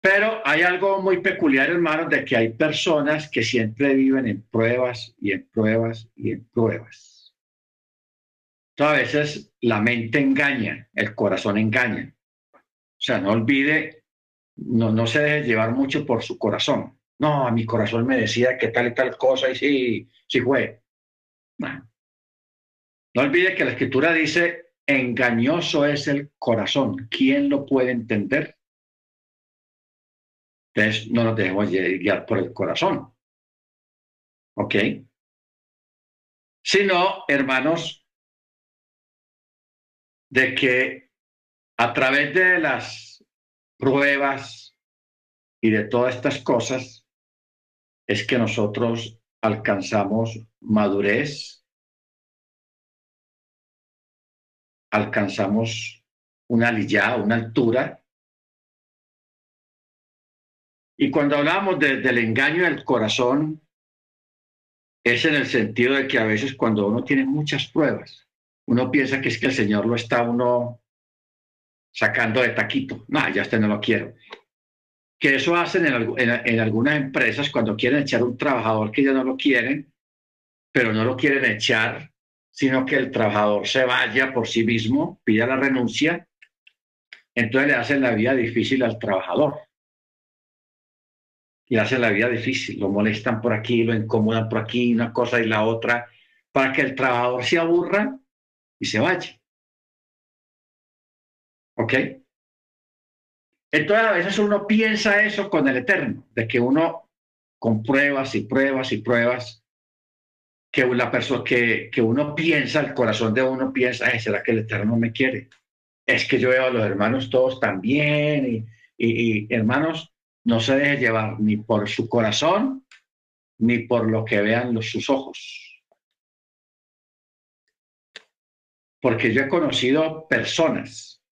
Pero 0.00 0.42
hay 0.44 0.62
algo 0.62 1.00
muy 1.00 1.20
peculiar, 1.20 1.70
hermanos, 1.70 2.10
de 2.10 2.24
que 2.24 2.36
hay 2.36 2.48
personas 2.50 3.30
que 3.30 3.42
siempre 3.44 3.94
viven 3.94 4.26
en 4.26 4.42
pruebas 4.42 5.14
y 5.20 5.30
en 5.30 5.46
pruebas 5.46 6.08
y 6.16 6.32
en 6.32 6.44
pruebas. 6.46 7.32
Entonces, 8.76 8.98
a 8.98 9.00
veces 9.00 9.54
la 9.60 9.80
mente 9.80 10.18
engaña, 10.18 10.88
el 10.94 11.14
corazón 11.14 11.56
engaña. 11.56 12.12
O 12.52 12.58
sea, 12.98 13.20
no 13.20 13.30
olvide, 13.30 14.04
no, 14.56 14.90
no 14.90 15.06
se 15.06 15.20
deje 15.20 15.46
llevar 15.46 15.72
mucho 15.72 16.04
por 16.04 16.22
su 16.22 16.36
corazón. 16.36 16.98
No, 17.18 17.46
a 17.46 17.52
mi 17.52 17.64
corazón 17.64 18.04
me 18.04 18.16
decía 18.16 18.58
que 18.58 18.68
tal 18.68 18.88
y 18.88 18.94
tal 18.94 19.16
cosa 19.16 19.50
y 19.50 19.54
sí, 19.54 20.08
sí 20.26 20.40
fue. 20.40 20.82
No 23.14 23.22
olvide 23.22 23.54
que 23.54 23.64
la 23.64 23.72
escritura 23.72 24.12
dice, 24.12 24.72
engañoso 24.86 25.84
es 25.84 26.08
el 26.08 26.32
corazón. 26.38 27.08
¿Quién 27.10 27.48
lo 27.48 27.66
puede 27.66 27.90
entender? 27.90 28.58
Entonces, 30.74 31.10
no 31.10 31.24
nos 31.24 31.36
dejemos 31.36 31.68
guiar 31.70 32.24
por 32.24 32.38
el 32.38 32.52
corazón. 32.52 33.14
¿Ok? 34.56 34.74
Sino, 36.64 37.24
hermanos, 37.28 38.06
de 40.30 40.54
que 40.54 41.10
a 41.78 41.92
través 41.92 42.34
de 42.34 42.58
las 42.58 43.24
pruebas 43.78 44.76
y 45.60 45.70
de 45.70 45.84
todas 45.84 46.16
estas 46.16 46.40
cosas 46.42 47.06
es 48.06 48.26
que 48.26 48.38
nosotros 48.38 49.20
alcanzamos 49.42 50.46
madurez, 50.60 51.61
alcanzamos 54.92 56.04
una 56.48 56.70
lilla, 56.70 57.16
una 57.16 57.34
altura. 57.34 58.02
Y 60.98 61.10
cuando 61.10 61.36
hablamos 61.36 61.78
del 61.78 62.18
engaño 62.18 62.64
del 62.64 62.84
corazón, 62.84 63.60
es 65.04 65.24
en 65.24 65.34
el 65.34 65.46
sentido 65.46 65.94
de 65.94 66.06
que 66.06 66.18
a 66.18 66.24
veces 66.24 66.54
cuando 66.54 66.86
uno 66.86 67.02
tiene 67.02 67.24
muchas 67.24 67.66
pruebas, 67.66 68.28
uno 68.66 68.90
piensa 68.90 69.20
que 69.20 69.28
es 69.28 69.38
que 69.38 69.46
el 69.46 69.52
Señor 69.52 69.86
lo 69.86 69.96
está 69.96 70.22
uno 70.22 70.80
sacando 71.92 72.42
de 72.42 72.50
taquito. 72.50 73.04
No, 73.08 73.28
ya 73.30 73.42
este 73.42 73.58
no 73.58 73.68
lo 73.68 73.80
quiero. 73.80 74.14
Que 75.18 75.36
eso 75.36 75.56
hacen 75.56 75.86
en, 75.86 76.60
algunas 76.60 76.96
empresas 76.96 77.50
cuando 77.50 77.76
quieren 77.76 78.02
echar 78.02 78.22
un 78.22 78.36
trabajador 78.36 78.92
que 78.92 79.02
ya 79.02 79.12
no 79.12 79.24
lo 79.24 79.36
quieren, 79.36 79.92
pero 80.70 80.92
no 80.92 81.04
lo 81.04 81.16
quieren 81.16 81.44
echar, 81.44 82.11
sino 82.52 82.84
que 82.84 82.96
el 82.96 83.10
trabajador 83.10 83.66
se 83.66 83.84
vaya 83.84 84.32
por 84.32 84.46
sí 84.46 84.62
mismo, 84.64 85.20
pida 85.24 85.46
la 85.46 85.56
renuncia, 85.56 86.28
entonces 87.34 87.70
le 87.70 87.76
hacen 87.76 88.02
la 88.02 88.14
vida 88.14 88.34
difícil 88.34 88.82
al 88.82 88.98
trabajador. 88.98 89.60
Y 91.66 91.76
le 91.76 91.80
hacen 91.80 92.02
la 92.02 92.10
vida 92.10 92.28
difícil, 92.28 92.78
lo 92.78 92.90
molestan 92.90 93.40
por 93.40 93.54
aquí, 93.54 93.82
lo 93.82 93.94
incomodan 93.94 94.50
por 94.50 94.58
aquí, 94.58 94.94
una 94.94 95.12
cosa 95.12 95.40
y 95.40 95.46
la 95.46 95.64
otra, 95.64 96.06
para 96.52 96.72
que 96.72 96.82
el 96.82 96.94
trabajador 96.94 97.42
se 97.42 97.58
aburra 97.58 98.18
y 98.78 98.84
se 98.84 99.00
vaya. 99.00 99.40
¿Ok? 101.76 101.94
Entonces 103.70 104.06
a 104.06 104.12
veces 104.12 104.38
uno 104.38 104.66
piensa 104.66 105.24
eso 105.24 105.48
con 105.48 105.66
el 105.66 105.78
Eterno, 105.78 106.26
de 106.34 106.46
que 106.46 106.60
uno 106.60 107.08
con 107.58 107.82
pruebas 107.82 108.34
y 108.34 108.42
pruebas 108.42 108.92
y 108.92 108.98
pruebas, 108.98 109.61
que 110.72 110.86
la 110.86 111.10
persona 111.10 111.44
que, 111.44 111.90
que 111.92 112.00
uno 112.00 112.34
piensa, 112.34 112.80
el 112.80 112.94
corazón 112.94 113.34
de 113.34 113.42
uno 113.42 113.72
piensa, 113.72 114.18
¿será 114.18 114.42
que 114.42 114.52
el 114.52 114.60
Eterno 114.60 114.96
me 114.96 115.12
quiere? 115.12 115.50
Es 116.06 116.26
que 116.26 116.38
yo 116.38 116.48
veo 116.48 116.64
a 116.64 116.70
los 116.70 116.82
hermanos 116.82 117.28
todos 117.28 117.60
también 117.60 118.46
y, 118.46 118.66
y, 118.96 119.46
y 119.46 119.54
hermanos, 119.54 120.12
no 120.44 120.60
se 120.60 120.76
deje 120.76 120.96
llevar 120.96 121.38
ni 121.38 121.58
por 121.58 121.88
su 121.88 122.08
corazón 122.08 122.86
ni 123.58 123.80
por 123.80 124.10
lo 124.10 124.24
que 124.24 124.40
vean 124.40 124.74
los, 124.74 124.90
sus 124.90 125.08
ojos. 125.10 125.82
Porque 129.00 129.32
yo 129.32 129.42
he 129.42 129.48
conocido 129.48 130.26
personas 130.26 131.22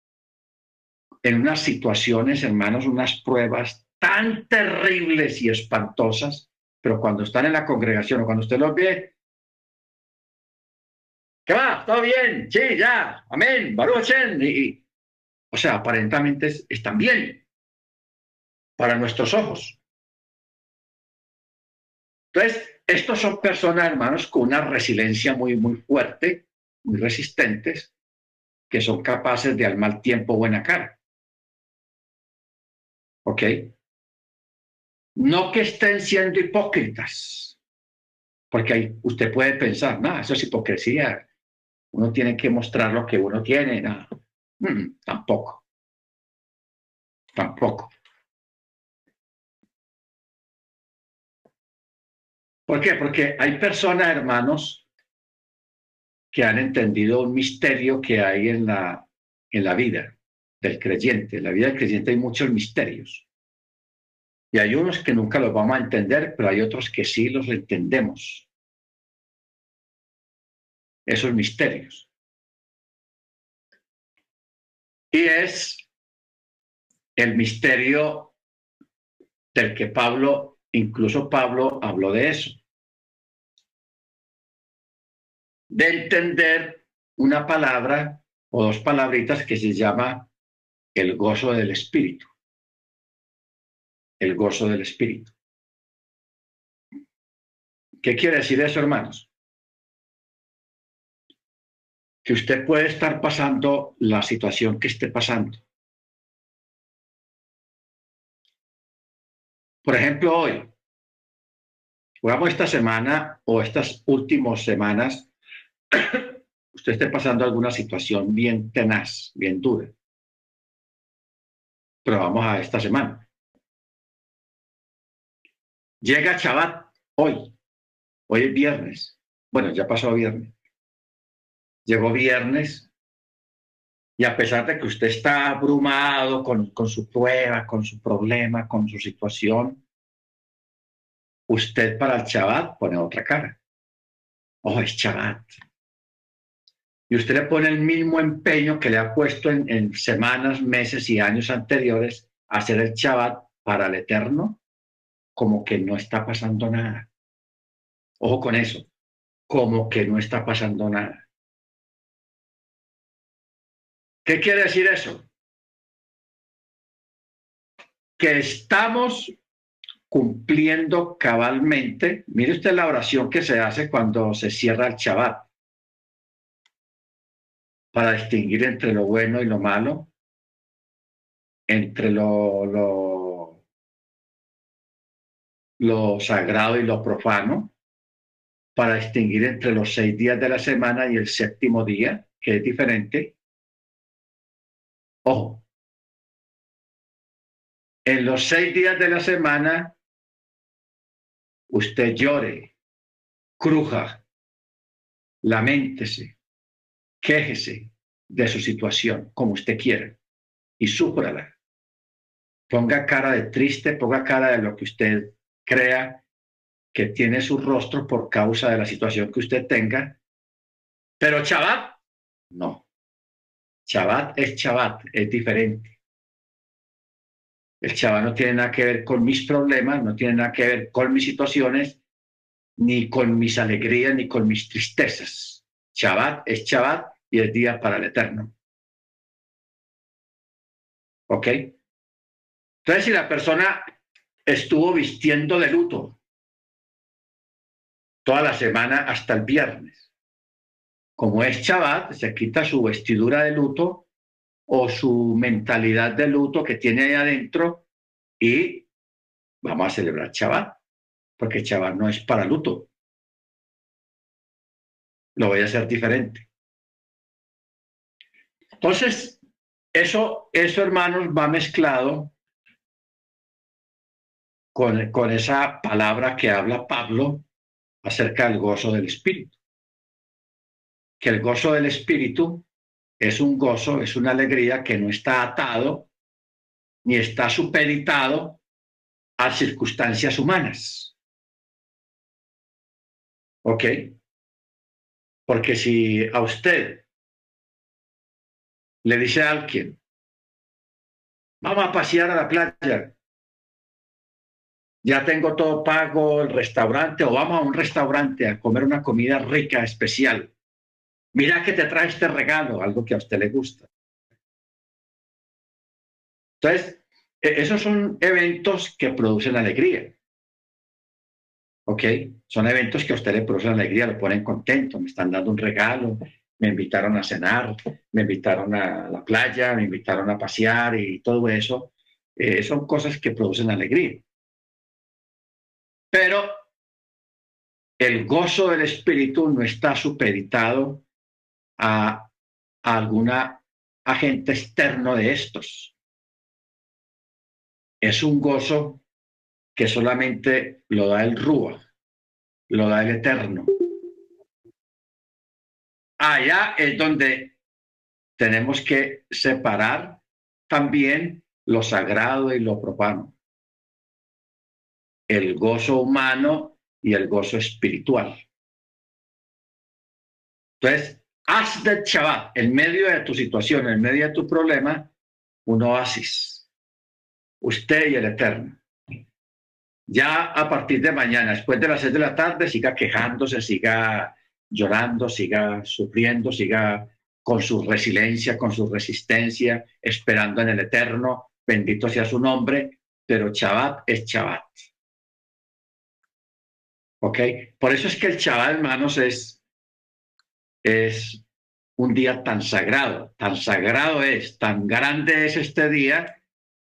en 1.22 1.40
unas 1.40 1.60
situaciones, 1.60 2.42
hermanos, 2.42 2.86
unas 2.86 3.20
pruebas 3.22 3.86
tan 3.98 4.46
terribles 4.48 5.40
y 5.42 5.48
espantosas, 5.48 6.50
pero 6.80 7.00
cuando 7.00 7.24
están 7.24 7.46
en 7.46 7.52
la 7.52 7.64
congregación 7.64 8.20
o 8.20 8.24
cuando 8.24 8.42
usted 8.42 8.58
los 8.58 8.74
ve, 8.74 9.14
¿qué 11.44 11.54
va? 11.54 11.84
¿Todo 11.84 12.02
bien? 12.02 12.50
Sí, 12.50 12.76
ya, 12.76 13.24
amén, 13.30 13.74
Baruch 13.76 14.10
y, 14.40 14.84
O 15.52 15.56
sea, 15.56 15.76
aparentemente 15.76 16.52
están 16.68 16.98
bien 16.98 17.46
para 18.76 18.96
nuestros 18.96 19.34
ojos. 19.34 19.78
Entonces, 22.32 22.82
estos 22.86 23.20
son 23.20 23.40
personas, 23.40 23.86
hermanos, 23.86 24.26
con 24.26 24.42
una 24.42 24.60
resiliencia 24.60 25.34
muy, 25.34 25.56
muy 25.56 25.76
fuerte, 25.76 26.48
muy 26.84 26.98
resistentes, 26.98 27.94
que 28.70 28.80
son 28.80 29.02
capaces 29.02 29.56
de 29.56 29.66
al 29.66 29.76
mal 29.76 30.00
tiempo 30.00 30.36
buena 30.36 30.62
cara. 30.62 30.98
¿Ok? 33.24 33.42
No 35.16 35.52
que 35.52 35.60
estén 35.62 36.00
siendo 36.00 36.40
hipócritas, 36.40 37.60
porque 38.48 38.72
ahí 38.72 38.98
usted 39.02 39.32
puede 39.32 39.54
pensar, 39.54 40.00
no, 40.00 40.18
eso 40.18 40.34
es 40.34 40.44
hipocresía, 40.44 41.28
uno 41.92 42.12
tiene 42.12 42.36
que 42.36 42.50
mostrar 42.50 42.92
lo 42.92 43.06
que 43.06 43.18
uno 43.18 43.42
tiene, 43.42 43.80
no, 43.80 44.06
mm, 44.60 44.98
tampoco, 45.04 45.64
tampoco. 47.34 47.90
¿Por 52.66 52.80
qué? 52.80 52.94
Porque 52.94 53.36
hay 53.36 53.58
personas, 53.58 54.08
hermanos, 54.08 54.88
que 56.30 56.44
han 56.44 56.58
entendido 56.58 57.22
un 57.22 57.34
misterio 57.34 58.00
que 58.00 58.20
hay 58.20 58.48
en 58.48 58.66
la, 58.66 59.04
en 59.50 59.64
la 59.64 59.74
vida 59.74 60.16
del 60.60 60.78
creyente. 60.78 61.38
En 61.38 61.44
la 61.44 61.50
vida 61.50 61.66
del 61.66 61.76
creyente 61.76 62.12
hay 62.12 62.16
muchos 62.16 62.50
misterios. 62.50 63.26
Y 64.52 64.58
hay 64.58 64.74
unos 64.74 65.00
que 65.00 65.14
nunca 65.14 65.40
los 65.40 65.52
vamos 65.52 65.76
a 65.76 65.80
entender, 65.80 66.34
pero 66.36 66.48
hay 66.48 66.60
otros 66.60 66.90
que 66.90 67.04
sí 67.04 67.28
los 67.28 67.48
entendemos. 67.48 68.48
Esos 71.10 71.34
misterios. 71.34 72.08
Y 75.10 75.24
es 75.24 75.90
el 77.16 77.34
misterio 77.34 78.36
del 79.52 79.74
que 79.74 79.88
Pablo, 79.88 80.60
incluso 80.70 81.28
Pablo 81.28 81.80
habló 81.82 82.12
de 82.12 82.28
eso. 82.28 82.50
De 85.68 86.04
entender 86.04 86.86
una 87.16 87.44
palabra 87.44 88.22
o 88.50 88.62
dos 88.66 88.78
palabritas 88.78 89.44
que 89.44 89.56
se 89.56 89.72
llama 89.72 90.30
el 90.94 91.16
gozo 91.16 91.52
del 91.52 91.72
Espíritu. 91.72 92.28
El 94.20 94.36
gozo 94.36 94.68
del 94.68 94.82
Espíritu. 94.82 95.32
¿Qué 98.00 98.14
quiere 98.14 98.36
decir 98.36 98.60
eso, 98.60 98.78
hermanos? 98.78 99.29
Que 102.30 102.34
usted 102.34 102.64
puede 102.64 102.86
estar 102.86 103.20
pasando 103.20 103.96
la 103.98 104.22
situación 104.22 104.78
que 104.78 104.86
esté 104.86 105.08
pasando. 105.08 105.58
Por 109.82 109.96
ejemplo, 109.96 110.38
hoy, 110.38 110.70
jugamos 112.20 112.50
esta 112.50 112.68
semana 112.68 113.40
o 113.46 113.60
estas 113.60 114.04
últimas 114.06 114.62
semanas, 114.62 115.28
usted 116.72 116.92
esté 116.92 117.10
pasando 117.10 117.44
alguna 117.44 117.72
situación 117.72 118.32
bien 118.32 118.70
tenaz, 118.70 119.32
bien 119.34 119.60
dura 119.60 119.92
pero 122.04 122.20
vamos 122.20 122.44
a 122.46 122.60
esta 122.60 122.78
semana. 122.78 123.28
Llega 126.00 126.38
Shabbat 126.38 126.94
hoy, 127.16 127.52
hoy 128.28 128.42
es 128.44 128.54
viernes, 128.54 129.20
bueno, 129.50 129.74
ya 129.74 129.88
pasó 129.88 130.14
viernes. 130.14 130.59
Llegó 131.90 132.12
viernes 132.12 132.88
y 134.16 134.24
a 134.24 134.36
pesar 134.36 134.64
de 134.66 134.78
que 134.78 134.86
usted 134.86 135.08
está 135.08 135.48
abrumado 135.48 136.44
con, 136.44 136.70
con 136.70 136.88
su 136.88 137.08
prueba, 137.08 137.66
con 137.66 137.84
su 137.84 138.00
problema, 138.00 138.68
con 138.68 138.88
su 138.88 138.98
situación, 138.98 139.84
usted 141.48 141.98
para 141.98 142.16
el 142.16 142.24
Shabbat 142.24 142.78
pone 142.78 142.96
otra 142.96 143.24
cara. 143.24 143.58
Oh, 144.62 144.80
es 144.80 144.92
Shabbat. 144.92 145.42
Y 147.08 147.16
usted 147.16 147.34
le 147.34 147.42
pone 147.46 147.68
el 147.68 147.80
mismo 147.80 148.20
empeño 148.20 148.78
que 148.78 148.90
le 148.90 148.98
ha 148.98 149.14
puesto 149.14 149.50
en, 149.50 149.92
semanas, 149.94 150.62
meses 150.62 151.10
y 151.10 151.18
años 151.18 151.50
anteriores 151.50 152.28
a 152.48 152.58
hacer 152.58 152.78
el 152.78 152.92
Shabbat 152.92 153.42
para 153.64 153.86
el 153.86 153.96
Eterno, 153.96 154.60
como 155.34 155.64
que 155.64 155.78
no 155.78 155.96
está 155.96 156.24
pasando 156.24 156.70
nada. 156.70 157.08
Ojo 158.18 158.38
con 158.38 158.54
eso, 158.54 158.86
como 159.48 159.88
que 159.88 160.06
no 160.06 160.18
está 160.18 160.44
pasando 160.44 160.88
nada. 160.88 161.29
¿Qué 164.24 164.40
quiere 164.40 164.64
decir 164.64 164.86
eso? 164.86 165.28
Que 168.18 168.38
estamos 168.38 169.32
cumpliendo 170.08 171.16
cabalmente. 171.16 172.24
Mire 172.26 172.52
usted 172.52 172.72
la 172.72 172.86
oración 172.86 173.30
que 173.30 173.42
se 173.42 173.60
hace 173.60 173.88
cuando 173.88 174.34
se 174.34 174.50
cierra 174.50 174.88
el 174.88 174.96
Shabbat 174.96 175.48
para 177.92 178.12
distinguir 178.12 178.64
entre 178.64 178.92
lo 178.92 179.04
bueno 179.06 179.40
y 179.40 179.46
lo 179.46 179.58
malo, 179.58 180.12
entre 181.66 182.10
lo, 182.10 182.66
lo, 182.66 183.64
lo 185.78 186.20
sagrado 186.20 186.78
y 186.78 186.82
lo 186.82 187.02
profano, 187.02 187.72
para 188.74 188.96
distinguir 188.96 189.44
entre 189.44 189.72
los 189.72 189.94
seis 189.94 190.16
días 190.16 190.38
de 190.38 190.48
la 190.48 190.58
semana 190.58 191.10
y 191.10 191.16
el 191.16 191.26
séptimo 191.26 191.84
día, 191.84 192.26
que 192.40 192.56
es 192.56 192.62
diferente. 192.62 193.36
En 198.04 198.24
los 198.24 198.48
seis 198.48 198.74
días 198.74 198.98
de 198.98 199.08
la 199.08 199.20
semana 199.20 199.96
usted 201.68 202.14
llore, 202.14 202.76
cruja, 203.56 204.24
lamentese, 205.42 206.38
quéjese 207.20 207.92
de 208.28 208.48
su 208.48 208.60
situación 208.60 209.30
como 209.34 209.52
usted 209.52 209.78
quiera 209.78 210.16
y 210.78 210.86
súprala. 210.86 211.56
Ponga 212.68 213.04
cara 213.06 213.32
de 213.32 213.50
triste, 213.50 213.94
ponga 213.94 214.24
cara 214.24 214.52
de 214.52 214.62
lo 214.62 214.76
que 214.76 214.84
usted 214.84 215.34
crea 215.64 216.24
que 216.92 217.06
tiene 217.06 217.40
su 217.40 217.58
rostro 217.58 218.06
por 218.06 218.28
causa 218.30 218.70
de 218.70 218.78
la 218.78 218.86
situación 218.86 219.30
que 219.30 219.40
usted 219.40 219.66
tenga. 219.66 220.18
Pero 221.18 221.42
Chabat, 221.42 221.96
no. 222.50 222.89
Chabat 223.90 224.38
es 224.38 224.54
Chabat, 224.54 225.02
es 225.12 225.28
diferente. 225.28 226.00
El 227.80 227.90
Shabbat 227.90 228.22
no 228.22 228.34
tiene 228.34 228.54
nada 228.54 228.70
que 228.70 228.84
ver 228.84 229.04
con 229.04 229.24
mis 229.24 229.44
problemas, 229.48 230.04
no 230.04 230.14
tiene 230.14 230.34
nada 230.34 230.52
que 230.52 230.64
ver 230.64 230.92
con 230.92 231.12
mis 231.12 231.24
situaciones, 231.24 232.00
ni 232.76 233.10
con 233.10 233.36
mis 233.36 233.58
alegrías, 233.58 234.14
ni 234.14 234.28
con 234.28 234.46
mis 234.46 234.68
tristezas. 234.68 235.66
Shabbat 235.92 236.42
es 236.46 236.64
Shabbat 236.64 237.12
y 237.30 237.40
es 237.40 237.52
día 237.52 237.80
para 237.80 237.96
el 237.96 238.04
Eterno. 238.04 238.54
¿Ok? 241.26 241.48
Entonces, 241.48 243.04
si 243.04 243.10
la 243.10 243.28
persona 243.28 243.84
estuvo 244.46 244.92
vistiendo 244.92 245.58
de 245.58 245.68
luto 245.68 246.20
toda 248.22 248.42
la 248.42 248.54
semana 248.54 248.98
hasta 249.08 249.34
el 249.34 249.42
viernes, 249.42 250.09
como 251.20 251.44
es 251.44 251.58
Shabbat, 251.58 252.14
se 252.14 252.34
quita 252.34 252.64
su 252.64 252.82
vestidura 252.82 253.44
de 253.44 253.50
luto 253.50 254.08
o 254.64 254.88
su 254.88 255.34
mentalidad 255.36 256.12
de 256.12 256.26
luto 256.26 256.64
que 256.64 256.76
tiene 256.76 257.02
ahí 257.02 257.12
adentro 257.12 257.88
y 258.40 258.88
vamos 259.62 259.88
a 259.88 259.90
celebrar 259.90 260.30
Shabbat, 260.30 260.78
porque 261.36 261.62
Shabbat 261.62 261.94
no 261.94 262.08
es 262.08 262.20
para 262.20 262.46
luto. 262.46 262.88
Lo 265.36 265.48
voy 265.48 265.60
a 265.60 265.66
hacer 265.66 265.86
diferente. 265.86 266.48
Entonces, 268.70 269.42
eso, 269.92 270.48
eso 270.54 270.82
hermanos, 270.82 271.28
va 271.36 271.48
mezclado 271.48 272.32
con, 274.72 275.12
con 275.12 275.30
esa 275.32 275.82
palabra 275.82 276.34
que 276.34 276.50
habla 276.50 276.86
Pablo 276.86 277.44
acerca 278.04 278.48
del 278.48 278.58
gozo 278.58 278.90
del 278.90 279.04
Espíritu. 279.04 279.59
Que 281.20 281.28
el 281.28 281.40
gozo 281.40 281.72
del 281.72 281.86
Espíritu 281.86 282.64
es 283.20 283.40
un 283.40 283.58
gozo, 283.58 284.00
es 284.00 284.16
una 284.16 284.30
alegría 284.30 284.82
que 284.82 284.96
no 284.96 285.10
está 285.10 285.42
atado 285.42 286.08
ni 287.04 287.16
está 287.16 287.48
supeditado 287.50 288.60
a 289.38 289.52
circunstancias 289.52 290.38
humanas. 290.38 291.16
¿Ok? 293.62 293.84
Porque 295.46 295.74
si 295.76 296.26
a 296.28 296.40
usted 296.40 297.04
le 299.04 299.16
dice 299.16 299.42
a 299.42 299.50
alguien, 299.50 300.00
vamos 301.62 301.84
a 301.84 301.92
pasear 301.92 302.30
a 302.30 302.36
la 302.36 302.48
playa, 302.48 303.14
ya 305.02 305.24
tengo 305.24 305.56
todo 305.56 305.82
pago, 305.82 306.42
el 306.42 306.50
restaurante, 306.50 307.24
o 307.24 307.32
vamos 307.32 307.60
a 307.60 307.64
un 307.64 307.74
restaurante 307.74 308.46
a 308.46 308.60
comer 308.60 308.84
una 308.84 309.02
comida 309.02 309.38
rica, 309.38 309.82
especial, 309.82 310.54
mira 311.34 311.62
que 311.62 311.72
te 311.72 311.84
trae 311.84 312.08
este 312.08 312.28
regalo, 312.28 312.82
algo 312.82 313.04
que 313.04 313.14
a 313.14 313.18
usted 313.18 313.38
le 313.38 313.48
gusta. 313.48 313.88
Entonces, 316.60 317.02
e-, 317.40 317.60
esos 317.62 317.82
son 317.82 318.18
eventos 318.20 318.96
que 318.96 319.10
producen 319.10 319.56
alegría. 319.56 320.14
¿Ok? 321.86 322.04
Son 322.46 322.66
eventos 322.66 323.04
que 323.04 323.12
a 323.12 323.16
usted 323.16 323.32
le 323.32 323.42
producen 323.42 323.72
alegría, 323.72 324.06
lo 324.06 324.18
ponen 324.18 324.44
contento, 324.44 325.00
me 325.00 325.06
están 325.06 325.30
dando 325.30 325.50
un 325.50 325.58
regalo, 325.58 326.18
me 326.58 326.68
invitaron 326.68 327.16
a 327.16 327.22
cenar, 327.22 327.74
me 328.12 328.22
invitaron 328.22 328.74
a 328.74 329.08
la 329.08 329.24
playa, 329.24 329.74
me 329.74 329.84
invitaron 329.84 330.28
a 330.30 330.38
pasear 330.38 330.98
y 330.98 331.20
todo 331.20 331.48
eso. 331.48 331.92
Eh, 332.36 332.62
son 332.62 332.86
cosas 332.86 333.18
que 333.18 333.32
producen 333.32 333.70
alegría. 333.70 334.20
Pero 336.10 336.44
el 337.98 338.26
gozo 338.26 338.68
del 338.68 338.82
espíritu 338.82 339.48
no 339.48 339.62
está 339.62 339.96
supeditado 339.96 341.02
a, 341.80 342.30
alguna 342.82 343.62
agente 344.04 344.52
externo 344.52 345.16
de 345.16 345.32
estos. 345.32 345.96
Es 348.00 348.22
un 348.22 348.40
gozo 348.40 349.02
que 349.74 349.86
solamente 349.86 350.84
lo 350.88 351.08
da 351.08 351.24
el 351.24 351.36
Rúa, 351.36 351.80
lo 352.68 352.88
da 352.88 353.02
el 353.02 353.16
Eterno. 353.16 353.66
Allá 356.18 356.74
es 356.76 356.96
donde 356.96 357.58
tenemos 358.38 358.80
que 358.80 359.26
separar 359.30 360.20
también 360.68 361.44
lo 361.66 361.82
sagrado 361.82 362.54
y 362.54 362.60
lo 362.60 362.80
profano. 362.80 363.36
El 365.28 365.54
gozo 365.54 366.00
humano 366.00 366.78
y 367.02 367.14
el 367.14 367.28
gozo 367.28 367.58
espiritual. 367.58 368.36
Entonces, 370.80 371.19
de 371.82 372.02
Shabbat, 372.04 372.56
en 372.56 372.72
medio 372.72 373.10
de 373.10 373.20
tu 373.20 373.34
situación, 373.34 373.88
en 373.88 374.00
medio 374.00 374.28
de 374.28 374.34
tu 374.34 374.46
problema, 374.46 375.10
un 375.66 375.82
oasis. 375.82 376.70
Usted 377.60 378.10
y 378.10 378.14
el 378.14 378.24
Eterno. 378.26 378.78
Ya 380.06 380.52
a 380.52 380.68
partir 380.68 381.00
de 381.00 381.12
mañana, 381.12 381.52
después 381.52 381.80
de 381.80 381.88
las 381.88 382.00
seis 382.00 382.12
de 382.12 382.18
la 382.18 382.34
tarde, 382.34 382.68
siga 382.68 382.94
quejándose, 382.94 383.60
siga 383.60 384.34
llorando, 384.68 385.28
siga 385.28 385.84
sufriendo, 385.84 386.50
siga 386.50 387.08
con 387.42 387.60
su 387.60 387.82
resiliencia, 387.82 388.56
con 388.56 388.72
su 388.72 388.88
resistencia, 388.92 389.84
esperando 390.00 390.62
en 390.62 390.70
el 390.70 390.80
Eterno. 390.80 391.50
Bendito 391.66 392.08
sea 392.08 392.24
su 392.24 392.38
nombre, 392.38 392.98
pero 393.26 393.52
Shabbat 393.52 394.02
es 394.06 394.24
Shabbat. 394.24 394.64
¿Ok? 397.22 397.38
Por 397.78 397.92
eso 397.92 398.08
es 398.08 398.16
que 398.16 398.28
el 398.28 398.36
Shabbat, 398.36 398.76
hermanos, 398.76 399.18
es 399.18 399.59
es 400.82 401.44
un 401.96 402.14
día 402.14 402.42
tan 402.42 402.62
sagrado, 402.62 403.34
tan 403.36 403.56
sagrado 403.56 404.22
es, 404.22 404.58
tan 404.58 404.86
grande 404.86 405.46
es 405.46 405.56
este 405.56 405.88
día 405.90 406.42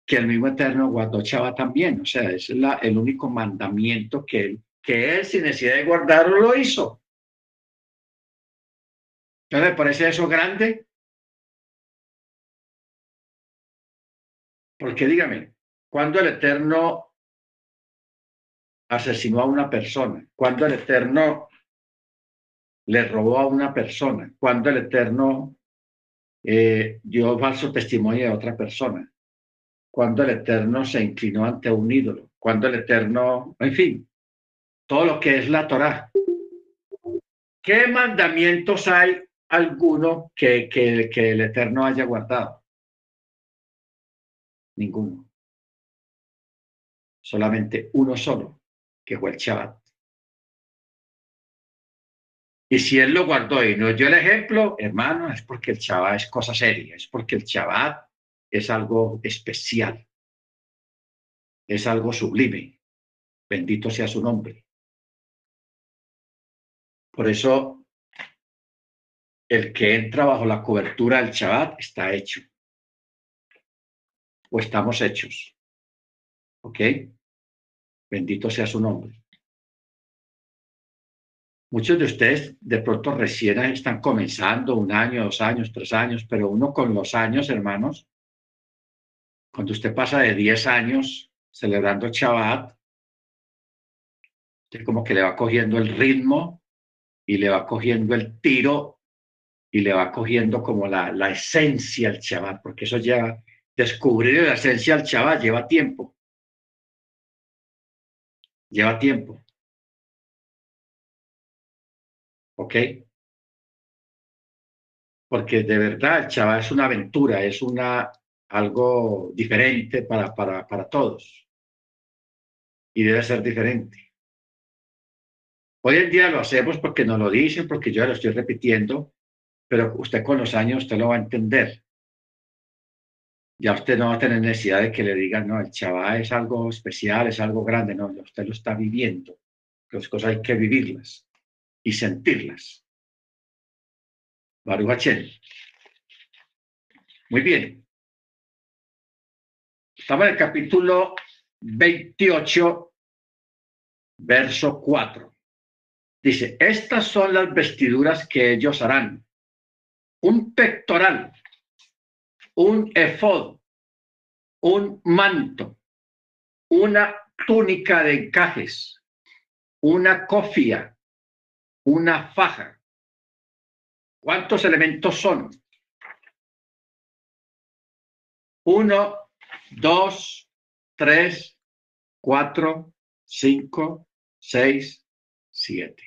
que 0.06 0.18
el 0.18 0.28
mismo 0.28 0.48
Eterno 0.48 0.90
guardochaba 0.90 1.54
también. 1.54 2.02
O 2.02 2.06
sea, 2.06 2.30
es 2.32 2.50
el 2.50 2.98
único 2.98 3.30
mandamiento 3.30 4.26
que 4.26 4.42
él, 4.42 4.64
que 4.82 5.18
él 5.20 5.26
sin 5.26 5.44
necesidad 5.44 5.76
de 5.76 5.86
guardarlo 5.86 6.40
lo 6.40 6.56
hizo. 6.56 7.02
¿No 9.52 9.60
le 9.60 9.74
parece 9.74 10.08
eso 10.08 10.28
grande? 10.28 10.88
Porque 14.80 15.06
dígame, 15.06 15.54
cuando 15.90 16.20
el 16.22 16.28
Eterno 16.28 17.14
asesinó 18.90 19.42
a 19.42 19.46
una 19.46 19.70
persona, 19.70 20.26
cuando 20.36 20.66
el 20.66 20.74
Eterno 20.74 21.50
le 22.88 23.08
robó 23.08 23.38
a 23.38 23.48
una 23.48 23.74
persona, 23.74 24.32
cuando 24.40 24.70
el 24.70 24.78
Eterno 24.78 25.56
eh, 26.44 27.00
dio 27.04 27.38
falso 27.38 27.72
testimonio 27.72 28.26
de 28.26 28.32
otra 28.32 28.58
persona, 28.58 29.10
cuando 29.92 30.24
el 30.24 30.32
Eterno 30.32 30.86
se 30.86 31.04
inclinó 31.04 31.46
ante 31.46 31.70
un 31.70 31.92
ídolo, 31.92 32.32
cuando 32.40 32.68
el 32.68 32.76
Eterno, 32.76 33.56
en 33.60 33.74
fin, 33.74 34.10
todo 34.88 35.06
lo 35.06 35.20
que 35.20 35.38
es 35.38 35.50
la 35.50 35.68
Torá. 35.68 36.12
¿Qué 37.62 37.88
mandamientos 37.88 38.88
hay 38.88 39.22
alguno 39.50 40.32
que, 40.36 40.68
que, 40.68 41.32
el 41.32 41.42
Eterno 41.42 41.86
haya 41.86 42.06
guardado? 42.06 42.64
Ninguno. 44.78 45.30
Solamente 47.22 47.92
uno 47.94 48.18
solo, 48.18 48.62
que 49.06 49.20
fue 49.20 49.32
el 49.32 49.38
Shabbat. 49.38 49.81
Y 52.74 52.80
si 52.80 53.00
él 53.00 53.14
lo 53.14 53.26
guardó 53.26 53.62
y 53.66 53.76
nos 53.76 53.98
dio 53.98 54.08
el 54.08 54.14
ejemplo, 54.14 54.78
hermano, 54.80 55.30
es 55.30 55.42
porque 55.42 55.72
el 55.72 55.78
Shabbat 55.78 56.16
es 56.16 56.30
cosa 56.30 56.54
seria, 56.54 56.96
es 56.96 57.06
porque 57.06 57.36
el 57.36 57.44
Shabbat 57.44 58.08
es 58.50 58.70
algo 58.70 59.20
especial, 59.24 60.08
es 61.68 61.86
algo 61.86 62.14
sublime. 62.14 62.80
Bendito 63.50 63.90
sea 63.90 64.08
su 64.08 64.24
nombre. 64.24 64.64
Por 67.12 67.28
eso, 67.28 67.86
el 69.50 69.74
que 69.74 69.96
entra 69.96 70.24
bajo 70.24 70.46
la 70.46 70.64
cobertura 70.64 71.22
del 71.22 71.32
Shabbat 71.32 71.78
está 71.78 72.14
hecho. 72.14 72.40
O 74.50 74.62
estamos 74.62 75.02
hechos. 75.02 75.58
¿Ok? 76.62 76.80
Bendito 78.10 78.50
sea 78.50 78.66
su 78.66 78.80
nombre. 78.80 79.21
Muchos 81.72 81.98
de 81.98 82.04
ustedes 82.04 82.58
de 82.60 82.80
pronto 82.80 83.16
recién 83.16 83.58
están 83.60 84.02
comenzando 84.02 84.76
un 84.76 84.92
año, 84.92 85.24
dos 85.24 85.40
años, 85.40 85.72
tres 85.72 85.94
años, 85.94 86.26
pero 86.30 86.50
uno 86.50 86.74
con 86.74 86.94
los 86.94 87.16
años, 87.16 87.50
hermanos, 87.50 88.10
cuando 89.54 89.72
usted 89.72 89.96
pasa 89.96 90.20
de 90.20 90.36
diez 90.36 90.68
años 90.68 91.32
celebrando 91.50 92.10
Shabbat, 92.10 92.78
usted 94.66 94.84
como 94.84 95.02
que 95.02 95.14
le 95.14 95.22
va 95.22 95.34
cogiendo 95.36 95.78
el 95.78 95.96
ritmo 95.98 96.62
y 97.26 97.38
le 97.38 97.50
va 97.50 97.66
cogiendo 97.66 98.16
el 98.16 98.42
tiro 98.42 99.00
y 99.72 99.80
le 99.80 99.94
va 99.94 100.12
cogiendo 100.12 100.62
como 100.62 100.88
la, 100.88 101.14
la 101.14 101.30
esencia 101.30 102.10
al 102.10 102.20
Shabbat, 102.20 102.62
porque 102.62 102.84
eso 102.84 102.98
ya, 102.98 103.42
descubrir 103.78 104.44
la 104.44 104.56
esencia 104.56 104.96
al 104.96 105.04
Shabbat 105.04 105.42
lleva 105.42 105.68
tiempo. 105.70 106.18
Lleva 108.70 109.00
tiempo. 109.00 109.46
¿Ok? 112.62 112.76
Porque 115.28 115.64
de 115.64 115.78
verdad 115.80 116.30
el 116.30 116.60
es 116.60 116.72
una 116.72 116.86
aventura, 116.86 117.44
es 117.44 117.62
una, 117.64 118.12
algo 118.50 119.32
diferente 119.34 120.04
para, 120.04 120.36
para, 120.36 120.68
para 120.68 120.88
todos. 120.88 121.48
Y 122.94 123.04
debe 123.04 123.24
ser 123.24 123.42
diferente. 123.42 124.14
Hoy 125.84 125.96
en 125.96 126.12
día 126.12 126.30
lo 126.30 126.40
hacemos 126.40 126.78
porque 126.78 127.04
nos 127.04 127.18
lo 127.18 127.32
dicen, 127.32 127.68
porque 127.68 127.92
yo 127.92 128.06
lo 128.06 128.14
estoy 128.14 128.32
repitiendo, 128.32 129.16
pero 129.68 129.96
usted 129.98 130.24
con 130.24 130.38
los 130.38 130.54
años 130.54 130.84
usted 130.84 130.98
lo 130.98 131.08
va 131.08 131.16
a 131.16 131.20
entender. 131.26 131.84
Ya 133.60 133.74
usted 133.74 133.98
no 133.98 134.10
va 134.10 134.16
a 134.16 134.20
tener 134.20 134.40
necesidad 134.40 134.84
de 134.84 134.92
que 134.92 135.04
le 135.04 135.16
digan, 135.16 135.48
no, 135.48 135.60
el 135.60 135.72
Shabbat 135.72 136.20
es 136.20 136.32
algo 136.32 136.70
especial, 136.70 137.28
es 137.28 137.40
algo 137.40 137.64
grande, 137.64 137.96
no, 137.96 138.08
usted 138.08 138.46
lo 138.46 138.52
está 138.52 138.76
viviendo. 138.76 139.40
Las 139.90 140.08
cosas 140.08 140.36
hay 140.36 140.42
que 140.44 140.54
vivirlas 140.54 141.26
y 141.84 141.94
sentirlas. 141.94 142.86
Baruch 144.64 145.08
Muy 147.30 147.42
bien. 147.42 147.86
Estamos 149.96 150.26
en 150.26 150.32
el 150.32 150.38
capítulo 150.38 151.16
28, 151.62 152.94
verso 154.18 154.82
4. 154.82 155.36
Dice, 156.24 156.58
estas 156.60 157.08
son 157.08 157.34
las 157.34 157.54
vestiduras 157.54 158.28
que 158.28 158.54
ellos 158.54 158.82
harán. 158.82 159.26
Un 160.22 160.54
pectoral, 160.54 161.32
un 162.56 162.92
efod, 162.94 163.60
un 164.62 165.02
manto, 165.06 165.80
una 166.70 167.16
túnica 167.48 168.04
de 168.04 168.26
encajes, 168.26 169.02
una 169.82 170.28
cofia, 170.28 170.96
una 171.86 172.32
faja. 172.34 172.80
¿Cuántos 174.20 174.64
elementos 174.66 175.20
son? 175.20 175.50
Uno, 178.64 179.18
dos, 179.72 180.50
tres, 180.96 181.58
cuatro, 182.20 182.94
cinco, 183.26 184.08
seis, 184.38 185.06
siete. 185.50 186.04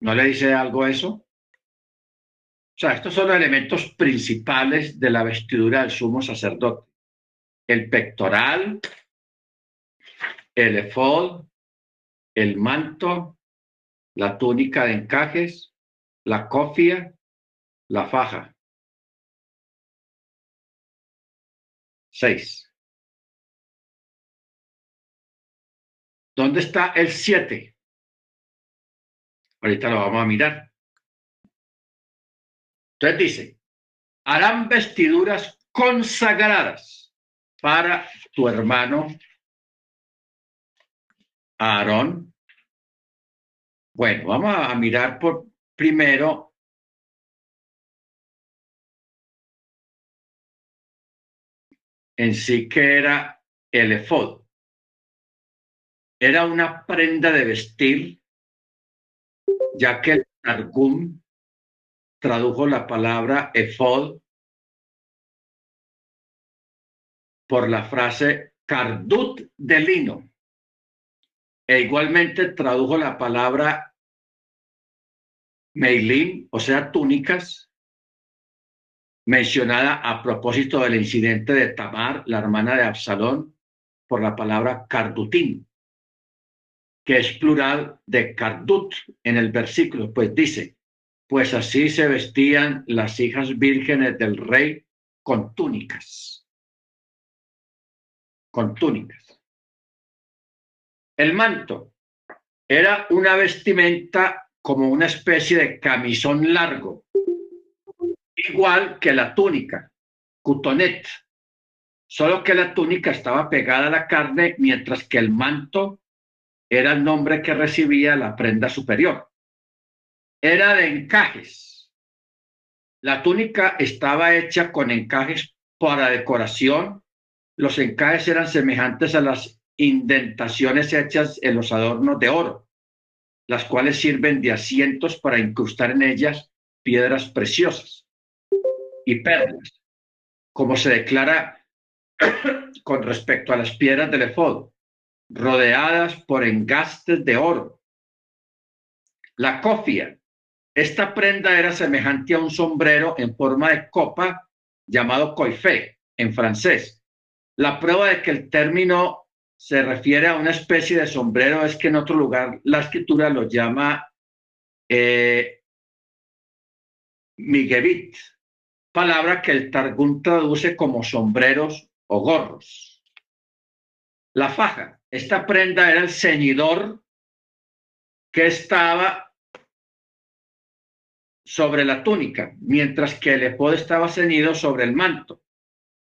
¿No 0.00 0.14
le 0.14 0.24
dice 0.24 0.54
algo 0.54 0.86
eso? 0.86 1.08
O 1.08 2.78
sea, 2.78 2.92
estos 2.92 3.14
son 3.14 3.28
los 3.28 3.36
elementos 3.36 3.94
principales 3.94 4.98
de 5.00 5.10
la 5.10 5.22
vestidura 5.22 5.82
del 5.82 5.90
sumo 5.90 6.20
sacerdote. 6.20 6.90
El 7.66 7.90
pectoral, 7.90 8.80
el 10.54 10.78
efod, 10.78 11.46
el 12.34 12.56
manto, 12.56 13.35
la 14.16 14.38
túnica 14.38 14.84
de 14.84 14.92
encajes, 14.92 15.74
la 16.24 16.48
cofia, 16.48 17.14
la 17.88 18.08
faja. 18.08 18.56
Seis. 22.10 22.72
¿Dónde 26.34 26.60
está 26.60 26.92
el 26.92 27.10
siete? 27.12 27.76
Ahorita 29.60 29.90
lo 29.90 29.96
vamos 29.96 30.22
a 30.22 30.26
mirar. 30.26 30.72
Entonces 32.94 33.18
dice, 33.18 33.60
harán 34.24 34.68
vestiduras 34.68 35.58
consagradas 35.70 37.14
para 37.60 38.10
tu 38.32 38.48
hermano 38.48 39.08
Aarón 41.58 42.34
bueno, 43.96 44.28
vamos 44.28 44.54
a 44.54 44.74
mirar 44.74 45.18
por 45.18 45.46
primero 45.74 46.52
en 52.18 52.34
sí 52.34 52.68
que 52.68 52.98
era 52.98 53.42
el 53.72 53.92
efod. 53.92 54.42
Era 56.20 56.44
una 56.44 56.84
prenda 56.84 57.32
de 57.32 57.44
vestir, 57.46 58.22
ya 59.78 60.02
que 60.02 60.12
el 60.12 60.26
Targum 60.42 61.22
tradujo 62.20 62.66
la 62.66 62.86
palabra 62.86 63.50
efod 63.54 64.20
por 67.48 67.70
la 67.70 67.84
frase 67.84 68.56
cardut 68.66 69.40
de 69.56 69.80
lino 69.80 70.35
e 71.66 71.80
igualmente 71.80 72.52
tradujo 72.52 72.96
la 72.96 73.18
palabra 73.18 73.94
meilim, 75.74 76.48
o 76.50 76.60
sea, 76.60 76.90
túnicas, 76.92 77.70
mencionada 79.26 79.96
a 79.96 80.22
propósito 80.22 80.80
del 80.80 80.94
incidente 80.94 81.52
de 81.52 81.68
Tamar, 81.74 82.22
la 82.26 82.38
hermana 82.38 82.76
de 82.76 82.84
Absalón, 82.84 83.56
por 84.06 84.22
la 84.22 84.36
palabra 84.36 84.86
cardutín, 84.88 85.66
que 87.04 87.18
es 87.18 87.32
plural 87.38 88.00
de 88.06 88.34
cardut 88.34 88.94
en 89.24 89.36
el 89.36 89.50
versículo, 89.50 90.12
pues 90.12 90.34
dice, 90.34 90.76
pues 91.28 91.54
así 91.54 91.88
se 91.88 92.06
vestían 92.06 92.84
las 92.86 93.18
hijas 93.18 93.58
vírgenes 93.58 94.16
del 94.16 94.36
rey 94.36 94.86
con 95.24 95.54
túnicas, 95.54 96.46
con 98.52 98.74
túnicas. 98.74 99.25
El 101.16 101.32
manto 101.32 101.92
era 102.68 103.06
una 103.10 103.36
vestimenta 103.36 104.50
como 104.60 104.88
una 104.90 105.06
especie 105.06 105.56
de 105.56 105.80
camisón 105.80 106.52
largo, 106.52 107.06
igual 108.34 108.98
que 108.98 109.12
la 109.12 109.34
túnica, 109.34 109.90
cutonet, 110.42 111.06
solo 112.06 112.44
que 112.44 112.54
la 112.54 112.74
túnica 112.74 113.12
estaba 113.12 113.48
pegada 113.48 113.86
a 113.86 113.90
la 113.90 114.06
carne, 114.06 114.56
mientras 114.58 115.08
que 115.08 115.18
el 115.18 115.30
manto 115.30 116.00
era 116.68 116.92
el 116.92 117.02
nombre 117.02 117.40
que 117.40 117.54
recibía 117.54 118.14
la 118.16 118.36
prenda 118.36 118.68
superior. 118.68 119.30
Era 120.42 120.74
de 120.74 120.86
encajes. 120.86 121.90
La 123.02 123.22
túnica 123.22 123.76
estaba 123.78 124.34
hecha 124.34 124.70
con 124.70 124.90
encajes 124.90 125.54
para 125.78 126.10
decoración. 126.10 127.02
Los 127.56 127.78
encajes 127.78 128.28
eran 128.28 128.48
semejantes 128.48 129.14
a 129.14 129.20
las 129.20 129.60
indentaciones 129.76 130.92
hechas 130.92 131.38
en 131.42 131.56
los 131.56 131.72
adornos 131.72 132.18
de 132.18 132.28
oro. 132.28 132.66
las 133.48 133.64
cuales 133.64 134.00
sirven 134.00 134.42
de 134.42 134.50
asientos 134.50 135.20
para 135.20 135.38
incrustar 135.38 135.92
en 135.92 136.02
ellas 136.02 136.50
piedras 136.82 137.30
preciosas 137.30 138.04
y 139.04 139.20
perlas, 139.20 139.80
como 140.52 140.76
se 140.76 140.90
declara 140.90 141.64
con 142.82 143.04
respecto 143.04 143.52
a 143.52 143.56
las 143.56 143.76
piedras 143.76 144.10
del 144.10 144.22
efod, 144.22 144.70
rodeadas 145.28 146.20
por 146.24 146.42
engastes 146.44 147.24
de 147.24 147.36
oro. 147.36 147.80
La 149.36 149.60
cofia. 149.60 150.18
Esta 150.74 151.14
prenda 151.14 151.58
era 151.58 151.72
semejante 151.72 152.34
a 152.34 152.38
un 152.38 152.50
sombrero 152.50 153.14
en 153.16 153.34
forma 153.36 153.70
de 153.70 153.88
copa 153.90 154.48
llamado 154.86 155.34
coifé 155.34 155.98
en 156.16 156.34
francés. 156.34 157.02
La 157.56 157.78
prueba 157.80 158.08
de 158.08 158.22
que 158.22 158.30
el 158.30 158.50
término 158.50 159.25
se 159.56 159.82
refiere 159.82 160.26
a 160.26 160.36
una 160.36 160.50
especie 160.50 160.98
de 160.98 161.06
sombrero 161.06 161.64
es 161.64 161.76
que 161.76 161.88
en 161.88 161.96
otro 161.96 162.14
lugar 162.14 162.60
la 162.64 162.80
escritura 162.80 163.30
lo 163.30 163.48
llama 163.48 164.06
eh, 164.88 165.62
palabra 168.92 169.42
que 169.42 169.52
el 169.52 169.70
Targum 169.70 170.22
traduce 170.22 170.76
como 170.76 171.02
sombreros 171.02 171.90
o 172.06 172.20
gorros. 172.20 173.02
La 174.34 174.48
faja, 174.48 175.00
esta 175.10 175.46
prenda 175.46 175.90
era 175.90 176.00
el 176.00 176.10
ceñidor 176.10 177.02
que 178.32 178.46
estaba 178.46 179.32
sobre 181.44 181.84
la 181.84 182.02
túnica, 182.02 182.54
mientras 182.60 183.14
que 183.18 183.34
el 183.34 183.44
efod 183.44 183.74
estaba 183.74 184.08
ceñido 184.08 184.54
sobre 184.54 184.84
el 184.84 184.92
manto. 184.92 185.42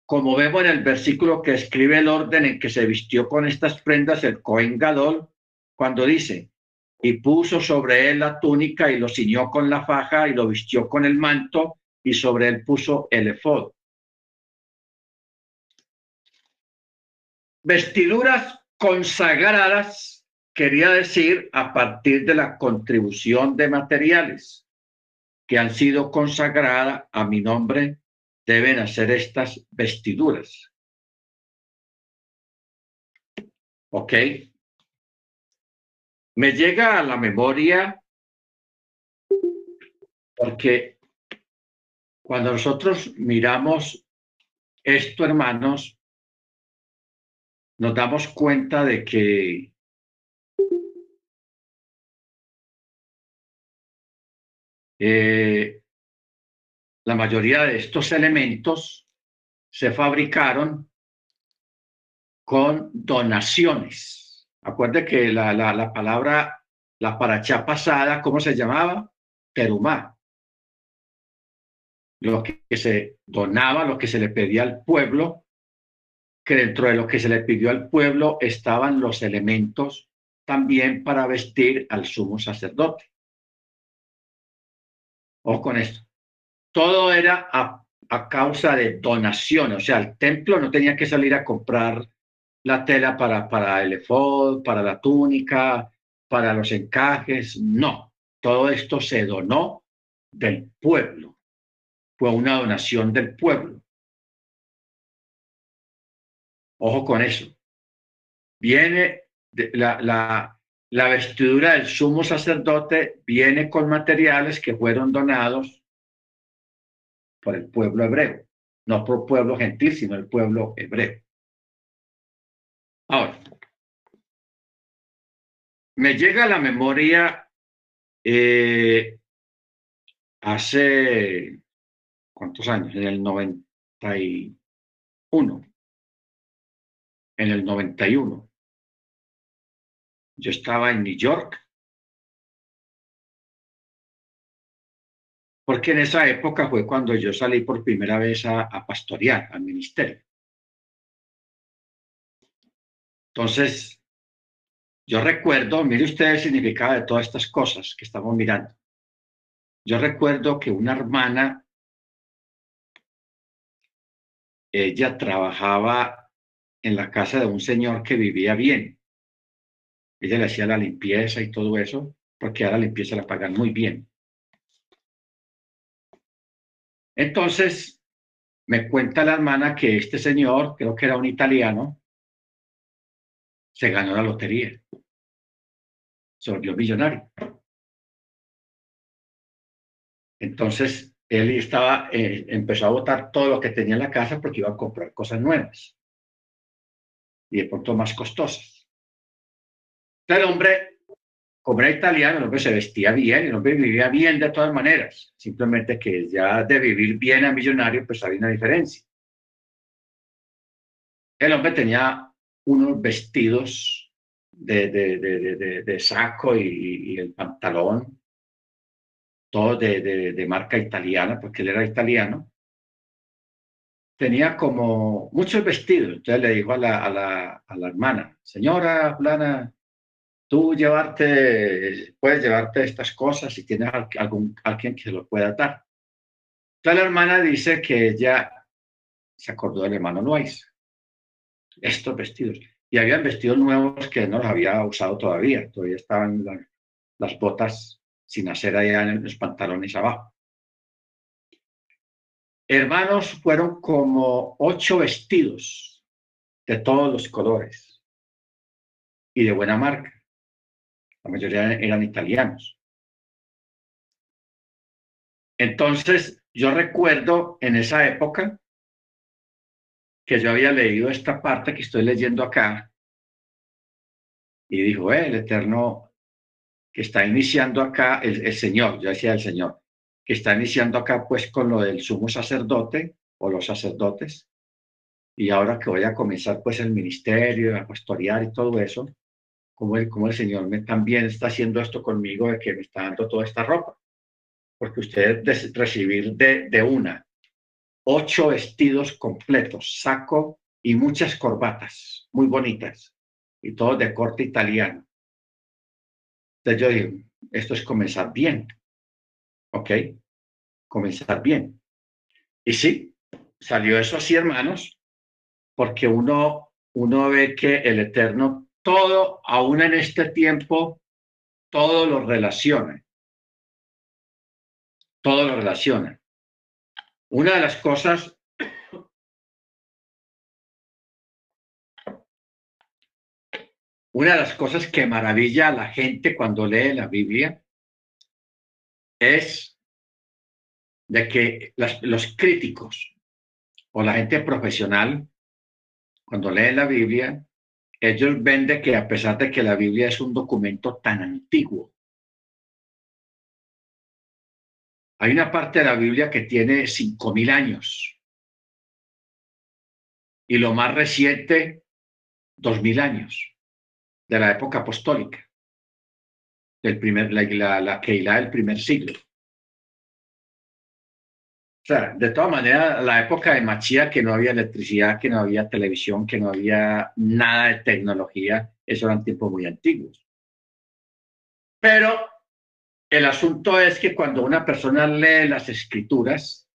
Como 0.08 0.36
vemos 0.36 0.62
en 0.62 0.70
el 0.70 0.82
versículo 0.82 1.42
que 1.42 1.52
escribe 1.52 1.98
el 1.98 2.08
orden 2.08 2.46
en 2.46 2.58
que 2.58 2.70
se 2.70 2.86
vistió 2.86 3.28
con 3.28 3.46
estas 3.46 3.82
prendas 3.82 4.24
el 4.24 4.40
Cohen 4.40 4.78
Gadol, 4.78 5.28
cuando 5.76 6.06
dice, 6.06 6.48
y 7.02 7.20
puso 7.20 7.60
sobre 7.60 8.08
él 8.08 8.20
la 8.20 8.40
túnica 8.40 8.90
y 8.90 8.98
lo 8.98 9.06
ciñó 9.06 9.50
con 9.50 9.68
la 9.68 9.84
faja 9.84 10.26
y 10.26 10.32
lo 10.32 10.48
vistió 10.48 10.88
con 10.88 11.04
el 11.04 11.18
manto 11.18 11.76
y 12.02 12.14
sobre 12.14 12.48
él 12.48 12.64
puso 12.64 13.08
el 13.10 13.28
efod. 13.28 13.72
Vestiduras 17.62 18.60
consagradas 18.78 20.24
quería 20.54 20.88
decir 20.88 21.50
a 21.52 21.74
partir 21.74 22.24
de 22.24 22.34
la 22.34 22.56
contribución 22.56 23.58
de 23.58 23.68
materiales 23.68 24.66
que 25.46 25.58
han 25.58 25.74
sido 25.74 26.10
consagradas 26.10 27.04
a 27.12 27.26
mi 27.26 27.42
nombre, 27.42 27.98
deben 28.48 28.78
hacer 28.78 29.10
estas 29.10 29.62
vestiduras. 29.70 30.72
¿Ok? 33.90 34.12
Me 36.34 36.52
llega 36.52 36.98
a 36.98 37.02
la 37.02 37.18
memoria 37.18 38.02
porque 40.34 40.98
cuando 42.22 42.52
nosotros 42.52 43.12
miramos 43.16 44.06
esto, 44.82 45.26
hermanos, 45.26 45.98
nos 47.76 47.94
damos 47.94 48.28
cuenta 48.28 48.82
de 48.82 49.04
que 49.04 49.72
eh, 54.98 55.82
la 57.08 57.14
mayoría 57.14 57.62
de 57.62 57.76
estos 57.78 58.12
elementos 58.12 59.08
se 59.72 59.92
fabricaron 59.92 60.90
con 62.44 62.90
donaciones. 62.92 64.46
Acuerde 64.60 65.06
que 65.06 65.32
la, 65.32 65.54
la, 65.54 65.72
la 65.72 65.90
palabra, 65.90 66.62
la 67.00 67.18
paracha 67.18 67.64
pasada, 67.64 68.20
¿cómo 68.20 68.40
se 68.40 68.54
llamaba? 68.54 69.10
Terumá. 69.54 70.18
Lo 72.20 72.42
que 72.42 72.62
se 72.76 73.20
donaba, 73.24 73.86
lo 73.86 73.96
que 73.96 74.06
se 74.06 74.18
le 74.18 74.28
pedía 74.28 74.64
al 74.64 74.84
pueblo, 74.84 75.46
que 76.44 76.56
dentro 76.56 76.88
de 76.88 76.94
lo 76.94 77.06
que 77.06 77.18
se 77.18 77.30
le 77.30 77.40
pidió 77.40 77.70
al 77.70 77.88
pueblo 77.88 78.36
estaban 78.38 79.00
los 79.00 79.22
elementos 79.22 80.10
también 80.44 81.02
para 81.02 81.26
vestir 81.26 81.86
al 81.88 82.04
sumo 82.04 82.38
sacerdote. 82.38 83.10
O 85.44 85.62
con 85.62 85.78
esto. 85.78 86.07
Todo 86.78 87.12
era 87.12 87.48
a, 87.52 88.28
causa 88.28 88.76
de 88.76 89.00
donación, 89.00 89.72
o 89.72 89.80
sea, 89.80 89.98
el 89.98 90.16
templo 90.16 90.60
no 90.60 90.70
tenía 90.70 90.94
que 90.94 91.06
salir 91.06 91.34
a 91.34 91.44
comprar 91.44 92.08
la 92.62 92.84
tela 92.84 93.16
para, 93.16 93.48
para 93.48 93.82
el 93.82 93.94
efod, 93.94 94.62
para 94.62 94.80
la 94.80 95.00
túnica, 95.00 95.90
para 96.28 96.54
los 96.54 96.70
encajes, 96.70 97.56
no. 97.60 98.12
Todo 98.40 98.70
esto 98.70 99.00
se 99.00 99.26
donó 99.26 99.82
del 100.30 100.70
pueblo. 100.80 101.36
Fue 102.16 102.30
una 102.30 102.58
donación 102.58 103.12
del 103.12 103.34
pueblo. 103.34 103.82
Ojo 106.78 107.04
con 107.04 107.22
eso. 107.22 107.52
Viene 108.60 109.22
la, 109.72 110.00
la, 110.00 110.60
la 110.90 111.08
vestidura 111.08 111.72
del 111.72 111.88
sumo 111.88 112.22
sacerdote, 112.22 113.20
viene 113.26 113.68
con 113.68 113.88
materiales 113.88 114.60
que 114.60 114.76
fueron 114.76 115.10
donados 115.10 115.77
por 117.40 117.54
el 117.54 117.70
pueblo 117.70 118.04
hebreo, 118.04 118.44
no 118.86 119.04
por 119.04 119.26
pueblo 119.26 119.56
gentil, 119.56 119.94
sino 119.94 120.16
el 120.16 120.28
pueblo 120.28 120.74
hebreo. 120.76 121.22
Ahora, 123.08 123.38
me 125.96 126.14
llega 126.14 126.44
a 126.44 126.48
la 126.48 126.58
memoria 126.58 127.48
eh, 128.24 129.18
hace, 130.42 131.60
¿cuántos 132.32 132.68
años? 132.68 132.94
En 132.94 133.04
el 133.04 133.22
91 133.22 135.68
en 137.38 137.50
el 137.50 137.64
91. 137.64 138.50
Yo 140.36 140.50
estaba 140.50 140.90
en 140.90 141.04
New 141.04 141.16
York, 141.16 141.56
porque 145.68 145.90
en 145.90 145.98
esa 145.98 146.26
época 146.26 146.70
fue 146.70 146.86
cuando 146.86 147.14
yo 147.14 147.30
salí 147.30 147.60
por 147.60 147.84
primera 147.84 148.18
vez 148.18 148.46
a, 148.46 148.86
pastorear 148.86 149.50
al 149.52 149.60
ministerio. 149.60 150.18
Entonces, 153.34 154.00
yo 155.06 155.22
recuerdo, 155.22 155.84
mire 155.84 156.04
usted 156.04 156.24
el 156.24 156.38
significado 156.38 156.94
de 156.94 157.02
todas 157.02 157.26
estas 157.26 157.50
cosas 157.50 157.94
que 157.94 158.06
estamos 158.06 158.34
mirando. 158.34 158.74
Yo 159.84 159.98
recuerdo 159.98 160.58
que 160.58 160.70
una 160.70 160.92
hermana, 160.92 161.66
ella 164.72 165.18
trabajaba 165.18 166.30
en 166.82 166.96
la 166.96 167.10
casa 167.10 167.40
de 167.40 167.46
un 167.46 167.60
señor 167.60 168.02
que 168.02 168.16
vivía 168.16 168.54
bien. 168.54 168.98
Ella 170.18 170.38
le 170.38 170.44
hacía 170.46 170.64
la 170.64 170.78
limpieza 170.78 171.42
y 171.42 171.50
todo 171.50 171.76
eso, 171.76 172.16
porque 172.38 172.64
a 172.64 172.70
la 172.70 172.78
limpieza 172.78 173.16
la 173.16 173.26
pagan 173.26 173.52
muy 173.52 173.68
bien. 173.68 174.07
Entonces, 177.18 178.00
me 178.68 178.88
cuenta 178.88 179.24
la 179.24 179.34
hermana 179.34 179.74
que 179.74 179.96
este 179.96 180.18
señor, 180.18 180.76
creo 180.76 180.94
que 180.94 181.06
era 181.06 181.16
un 181.16 181.24
italiano, 181.24 182.00
se 183.74 183.90
ganó 183.90 184.14
la 184.14 184.22
lotería. 184.22 184.80
Se 186.38 186.52
volvió 186.52 186.76
millonario. 186.76 187.28
Entonces, 190.38 191.16
él 191.28 191.50
estaba, 191.50 192.08
eh, 192.12 192.44
empezó 192.48 192.86
a 192.86 192.90
botar 192.90 193.32
todo 193.32 193.48
lo 193.48 193.60
que 193.60 193.70
tenía 193.70 193.94
en 193.94 194.02
la 194.02 194.12
casa 194.12 194.40
porque 194.40 194.60
iba 194.60 194.68
a 194.68 194.76
comprar 194.76 195.12
cosas 195.12 195.40
nuevas 195.40 195.98
y 197.50 197.62
de 197.62 197.68
pronto 197.68 197.96
más 197.96 198.14
costosas. 198.14 198.88
el 200.28 200.44
hombre, 200.44 200.87
era 201.76 201.90
italiano, 201.90 202.38
el 202.38 202.44
hombre 202.44 202.60
se 202.60 202.72
vestía 202.72 203.12
bien, 203.12 203.46
el 203.46 203.54
hombre 203.54 203.74
vivía 203.74 204.08
bien 204.08 204.38
de 204.38 204.50
todas 204.50 204.72
maneras, 204.72 205.34
simplemente 205.36 205.98
que 205.98 206.26
ya 206.28 206.64
de 206.64 206.78
vivir 206.78 207.18
bien 207.18 207.44
a 207.44 207.52
millonario, 207.52 208.06
pues 208.06 208.24
había 208.24 208.38
una 208.38 208.48
diferencia. 208.48 209.02
El 211.38 211.52
hombre 211.52 211.72
tenía 211.72 212.32
unos 212.64 213.00
vestidos 213.00 214.10
de, 214.50 214.88
de, 214.88 215.82
de, 215.84 216.00
saco 216.00 216.56
y, 216.56 217.12
y, 217.12 217.18
el 217.18 217.32
pantalón, 217.32 218.18
todo 219.50 219.76
de, 219.76 220.46
marca 220.48 220.76
italiana, 220.76 221.38
porque 221.40 221.62
él 221.62 221.68
era 221.68 221.84
italiano, 221.84 222.50
tenía 224.16 224.56
como 224.56 225.30
muchos 225.32 225.64
vestidos. 225.64 226.16
Entonces 226.16 226.42
le 226.42 226.54
dijo 226.54 226.72
a 226.72 226.78
la, 226.78 227.04
a 227.04 227.10
la, 227.10 227.64
a 227.66 227.76
la 227.76 227.88
hermana, 227.88 228.36
señora 228.42 229.16
Plana, 229.16 229.72
tú 230.48 230.74
llevarte, 230.74 232.14
puedes 232.18 232.42
llevarte 232.42 232.84
estas 232.84 233.12
cosas 233.14 233.52
si 233.52 233.64
tienes 233.64 233.90
algún, 234.18 234.56
alguien 234.64 234.94
que 234.94 235.04
se 235.04 235.12
lo 235.12 235.28
pueda 235.28 235.52
dar. 235.52 235.84
Entonces 236.78 237.00
la 237.00 237.06
hermana 237.06 237.40
dice 237.40 237.80
que 237.80 238.08
ella 238.08 238.50
se 239.36 239.52
acordó 239.52 239.82
del 239.82 239.94
hermano 239.94 240.22
Luis, 240.22 240.66
estos 241.80 242.16
vestidos. 242.16 242.58
Y 242.90 242.98
habían 242.98 243.22
vestidos 243.22 243.58
nuevos 243.58 244.08
que 244.08 244.26
no 244.26 244.38
los 244.38 244.46
había 244.46 244.82
usado 244.84 245.18
todavía, 245.18 245.70
todavía 245.70 245.96
estaban 245.96 246.66
las 247.18 247.38
botas 247.38 248.00
sin 248.24 248.48
hacer 248.48 248.76
allá 248.76 249.02
en 249.02 249.22
los 249.22 249.36
pantalones 249.36 249.94
abajo. 249.94 250.32
Hermanos, 252.66 253.32
fueron 253.42 253.80
como 253.80 254.56
ocho 254.58 254.98
vestidos 254.98 256.04
de 256.66 256.78
todos 256.78 257.12
los 257.12 257.28
colores 257.28 258.02
y 259.34 259.44
de 259.44 259.52
buena 259.52 259.76
marca. 259.76 260.17
La 261.28 261.32
mayoría 261.32 261.74
eran 261.74 262.02
italianos. 262.02 262.78
Entonces, 265.58 266.42
yo 266.54 266.70
recuerdo 266.70 267.58
en 267.60 267.76
esa 267.76 268.08
época 268.08 268.58
que 270.26 270.40
yo 270.40 270.50
había 270.50 270.72
leído 270.72 271.10
esta 271.10 271.42
parte 271.42 271.74
que 271.74 271.82
estoy 271.82 272.02
leyendo 272.02 272.42
acá 272.42 272.90
y 274.70 274.80
dijo, 274.80 275.12
el 275.12 275.34
Eterno 275.34 276.12
que 276.90 277.02
está 277.02 277.26
iniciando 277.26 277.82
acá, 277.82 278.20
el, 278.20 278.50
Señor, 278.54 278.98
yo 278.98 279.10
decía 279.10 279.34
el 279.34 279.40
Señor, 279.40 279.82
que 280.24 280.32
está 280.32 280.54
iniciando 280.54 280.96
acá 280.96 281.28
pues 281.28 281.50
con 281.50 281.68
lo 281.68 281.82
del 281.82 282.00
sumo 282.00 282.28
sacerdote 282.28 283.16
o 283.36 283.50
los 283.50 283.66
sacerdotes, 283.66 284.48
y 285.36 285.50
ahora 285.50 285.78
que 285.78 285.90
voy 285.90 286.04
a 286.04 286.14
comenzar 286.14 286.62
pues 286.62 286.80
el 286.80 286.90
ministerio, 286.90 287.76
a 287.76 287.86
pastorear 287.86 288.42
y 288.44 288.52
todo 288.52 288.80
eso, 288.80 289.06
como 289.78 289.96
el, 289.96 290.32
Señor 290.32 290.68
me, 290.68 290.82
también 290.82 291.26
está 291.26 291.46
haciendo 291.46 291.80
esto 291.80 292.02
conmigo 292.02 292.50
de 292.50 292.58
que 292.58 292.74
me 292.74 292.80
está 292.80 293.04
dando 293.04 293.28
toda 293.28 293.44
esta 293.44 293.62
ropa. 293.62 293.96
Porque 294.76 295.00
usted 295.00 295.42
recibir 295.74 296.34
de, 296.34 296.68
de 296.68 296.82
una 296.82 297.24
ocho 298.10 298.48
vestidos 298.48 299.18
completos, 299.18 300.00
saco 300.00 300.60
y 300.82 300.94
muchas 300.94 301.36
corbatas 301.36 302.28
muy 302.32 302.46
bonitas 302.46 303.14
y 303.60 303.74
todo 303.74 303.96
de 303.96 304.14
corte 304.14 304.44
italiano. 304.44 305.04
Entonces 306.64 306.80
yo 306.80 306.88
digo, 306.88 307.24
esto 307.52 307.74
es 307.74 307.82
comenzar 307.82 308.32
bien, 308.32 308.66
¿ok? 309.72 309.90
Comenzar 310.88 311.42
bien. 311.42 311.80
Y 312.64 312.72
sí, 312.72 313.14
salió 313.60 313.98
eso 313.98 314.16
así, 314.16 314.34
hermanos, 314.34 314.98
porque 315.74 316.08
uno, 316.08 316.72
uno 316.94 317.28
ve 317.28 317.54
que 317.54 317.76
el 317.76 317.98
Eterno 318.00 318.67
todo, 318.88 319.42
aún 319.44 319.82
en 319.82 319.92
este 319.92 320.30
tiempo, 320.30 320.98
todo 321.70 322.06
lo 322.06 322.24
relaciona. 322.24 323.04
Todo 325.22 325.46
lo 325.46 325.56
relaciona. 325.56 326.18
Una 327.28 327.56
de 327.56 327.60
las 327.60 327.76
cosas 327.76 328.34
una 334.12 334.32
de 334.32 334.40
las 334.40 334.54
cosas 334.54 334.86
que 334.86 335.06
maravilla 335.06 335.68
a 335.68 335.72
la 335.72 335.88
gente 335.88 336.34
cuando 336.34 336.66
lee 336.66 336.94
la 336.94 337.08
Biblia 337.08 337.62
es 339.20 339.78
de 341.08 341.28
que 341.28 341.74
los 341.76 342.34
críticos 342.38 343.14
o 343.92 344.02
la 344.02 344.14
gente 344.14 344.40
profesional, 344.40 345.28
cuando 346.24 346.50
lee 346.50 346.72
la 346.72 346.86
Biblia, 346.86 347.44
ellos 348.00 348.42
ven 348.42 348.66
de 348.66 348.80
que 348.80 348.96
a 348.96 349.08
pesar 349.08 349.38
de 349.38 349.50
que 349.50 349.62
la 349.62 349.76
Biblia 349.76 350.08
es 350.08 350.20
un 350.20 350.32
documento 350.32 350.96
tan 350.96 351.22
antiguo, 351.22 351.92
hay 355.20 355.32
una 355.32 355.50
parte 355.50 355.80
de 355.80 355.84
la 355.84 355.96
Biblia 355.96 356.30
que 356.30 356.42
tiene 356.42 356.86
cinco 356.86 357.34
mil 357.34 357.50
años 357.50 358.20
y 360.48 360.58
lo 360.58 360.72
más 360.74 360.94
reciente, 360.94 361.84
dos 362.56 362.80
mil 362.80 363.00
años 363.00 363.54
de 364.28 364.38
la 364.38 364.52
época 364.52 364.78
apostólica, 364.78 365.38
del 366.82 366.98
primer, 366.98 367.32
la, 367.32 367.42
la, 367.80 368.00
la 368.00 368.40
del 368.40 368.50
primer 368.50 368.78
siglo. 368.78 369.12
Sea, 371.88 372.12
de 372.14 372.28
todas 372.32 372.50
maneras, 372.50 373.02
la 373.02 373.20
época 373.20 373.54
de 373.54 373.62
Machía, 373.62 374.10
que 374.10 374.22
no 374.22 374.34
había 374.34 374.50
electricidad, 374.50 375.18
que 375.18 375.30
no 375.30 375.38
había 375.38 375.70
televisión, 375.70 376.26
que 376.26 376.38
no 376.38 376.50
había 376.50 377.14
nada 377.16 377.68
de 377.68 377.76
tecnología, 377.76 378.70
eso 378.84 379.06
eran 379.06 379.24
tiempos 379.24 379.50
muy 379.50 379.64
antiguos. 379.64 380.22
Pero 381.80 382.10
el 383.08 383.24
asunto 383.24 383.80
es 383.80 383.98
que 383.98 384.14
cuando 384.14 384.44
una 384.44 384.66
persona 384.66 385.06
lee 385.06 385.48
las 385.48 385.70
escrituras, 385.70 386.68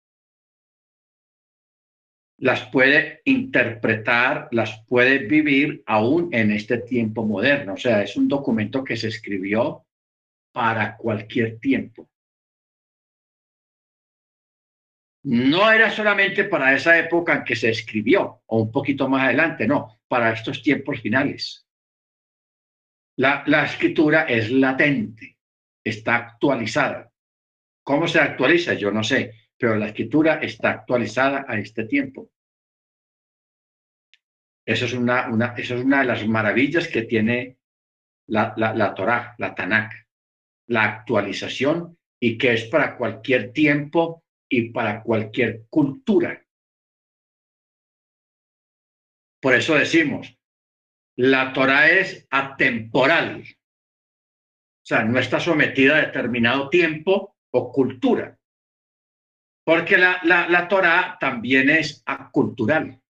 las 2.40 2.66
puede 2.72 3.22
interpretar, 3.26 4.48
las 4.50 4.84
puede 4.88 5.20
vivir 5.20 5.84
aún 5.86 6.34
en 6.34 6.50
este 6.50 6.80
tiempo 6.80 7.24
moderno. 7.24 7.76
O 7.76 7.78
sea, 7.78 8.02
es 8.02 8.18
un 8.18 8.28
documento 8.28 8.84
que 8.84 8.98
se 8.98 9.10
escribió 9.10 9.86
para 10.52 10.98
cualquier 10.98 11.60
tiempo. 11.60 12.10
No 15.24 15.72
era 15.72 15.90
solamente 15.90 16.44
para 16.46 16.74
esa 16.74 16.98
época 16.98 17.34
en 17.34 17.44
que 17.44 17.56
se 17.56 17.70
escribió, 17.70 18.42
o 18.46 18.62
un 18.62 18.72
poquito 18.72 19.08
más 19.08 19.24
adelante, 19.24 19.68
no, 19.68 20.00
para 20.08 20.34
estos 20.34 20.62
tiempos 20.62 21.00
finales. 21.00 21.66
La, 23.18 23.44
la 23.48 23.66
escritura 23.66 24.24
es 24.24 24.52
latente, 24.52 25.38
está 25.84 26.16
actualizada. 26.16 27.12
¿Cómo 27.84 28.08
se 28.08 28.20
actualiza? 28.20 28.74
Yo 28.74 28.92
no 28.92 29.04
sé, 29.04 29.50
pero 29.58 29.76
la 29.76 29.88
escritura 29.88 30.36
está 30.36 30.72
actualizada 30.72 31.46
a 31.48 31.58
este 31.58 31.86
tiempo. 31.86 32.30
Eso 34.66 34.86
es 34.86 34.94
una, 34.94 35.30
una, 35.30 35.54
eso 35.58 35.76
es 35.76 35.84
una 35.84 36.00
de 36.00 36.06
las 36.06 36.28
maravillas 36.28 36.88
que 36.88 37.04
tiene 37.04 37.58
la, 38.28 38.54
la, 38.58 38.74
la 38.74 38.94
Torah, 38.94 39.36
la 39.38 39.54
Tanakh, 39.54 39.94
la 40.68 40.84
actualización 40.84 41.98
y 42.20 42.38
que 42.38 42.54
es 42.54 42.66
para 42.66 42.96
cualquier 42.96 43.52
tiempo 43.52 44.23
y 44.54 44.70
para 44.70 45.02
cualquier 45.02 45.66
cultura. 45.68 46.46
Por 49.42 49.56
eso 49.56 49.74
decimos, 49.74 50.38
la 51.18 51.52
Torah 51.54 51.90
es 51.90 52.28
atemporal, 52.30 53.42
o 53.42 54.86
sea, 54.86 55.04
no 55.04 55.20
está 55.20 55.40
sometida 55.40 55.98
a 55.98 56.06
determinado 56.06 56.70
tiempo 56.70 57.36
o 57.52 57.72
cultura, 57.72 58.38
porque 59.66 59.98
la, 59.98 60.22
la, 60.24 60.48
la 60.48 60.68
Torah 60.68 61.18
también 61.20 61.70
es 61.72 62.04
acultural, 62.06 63.02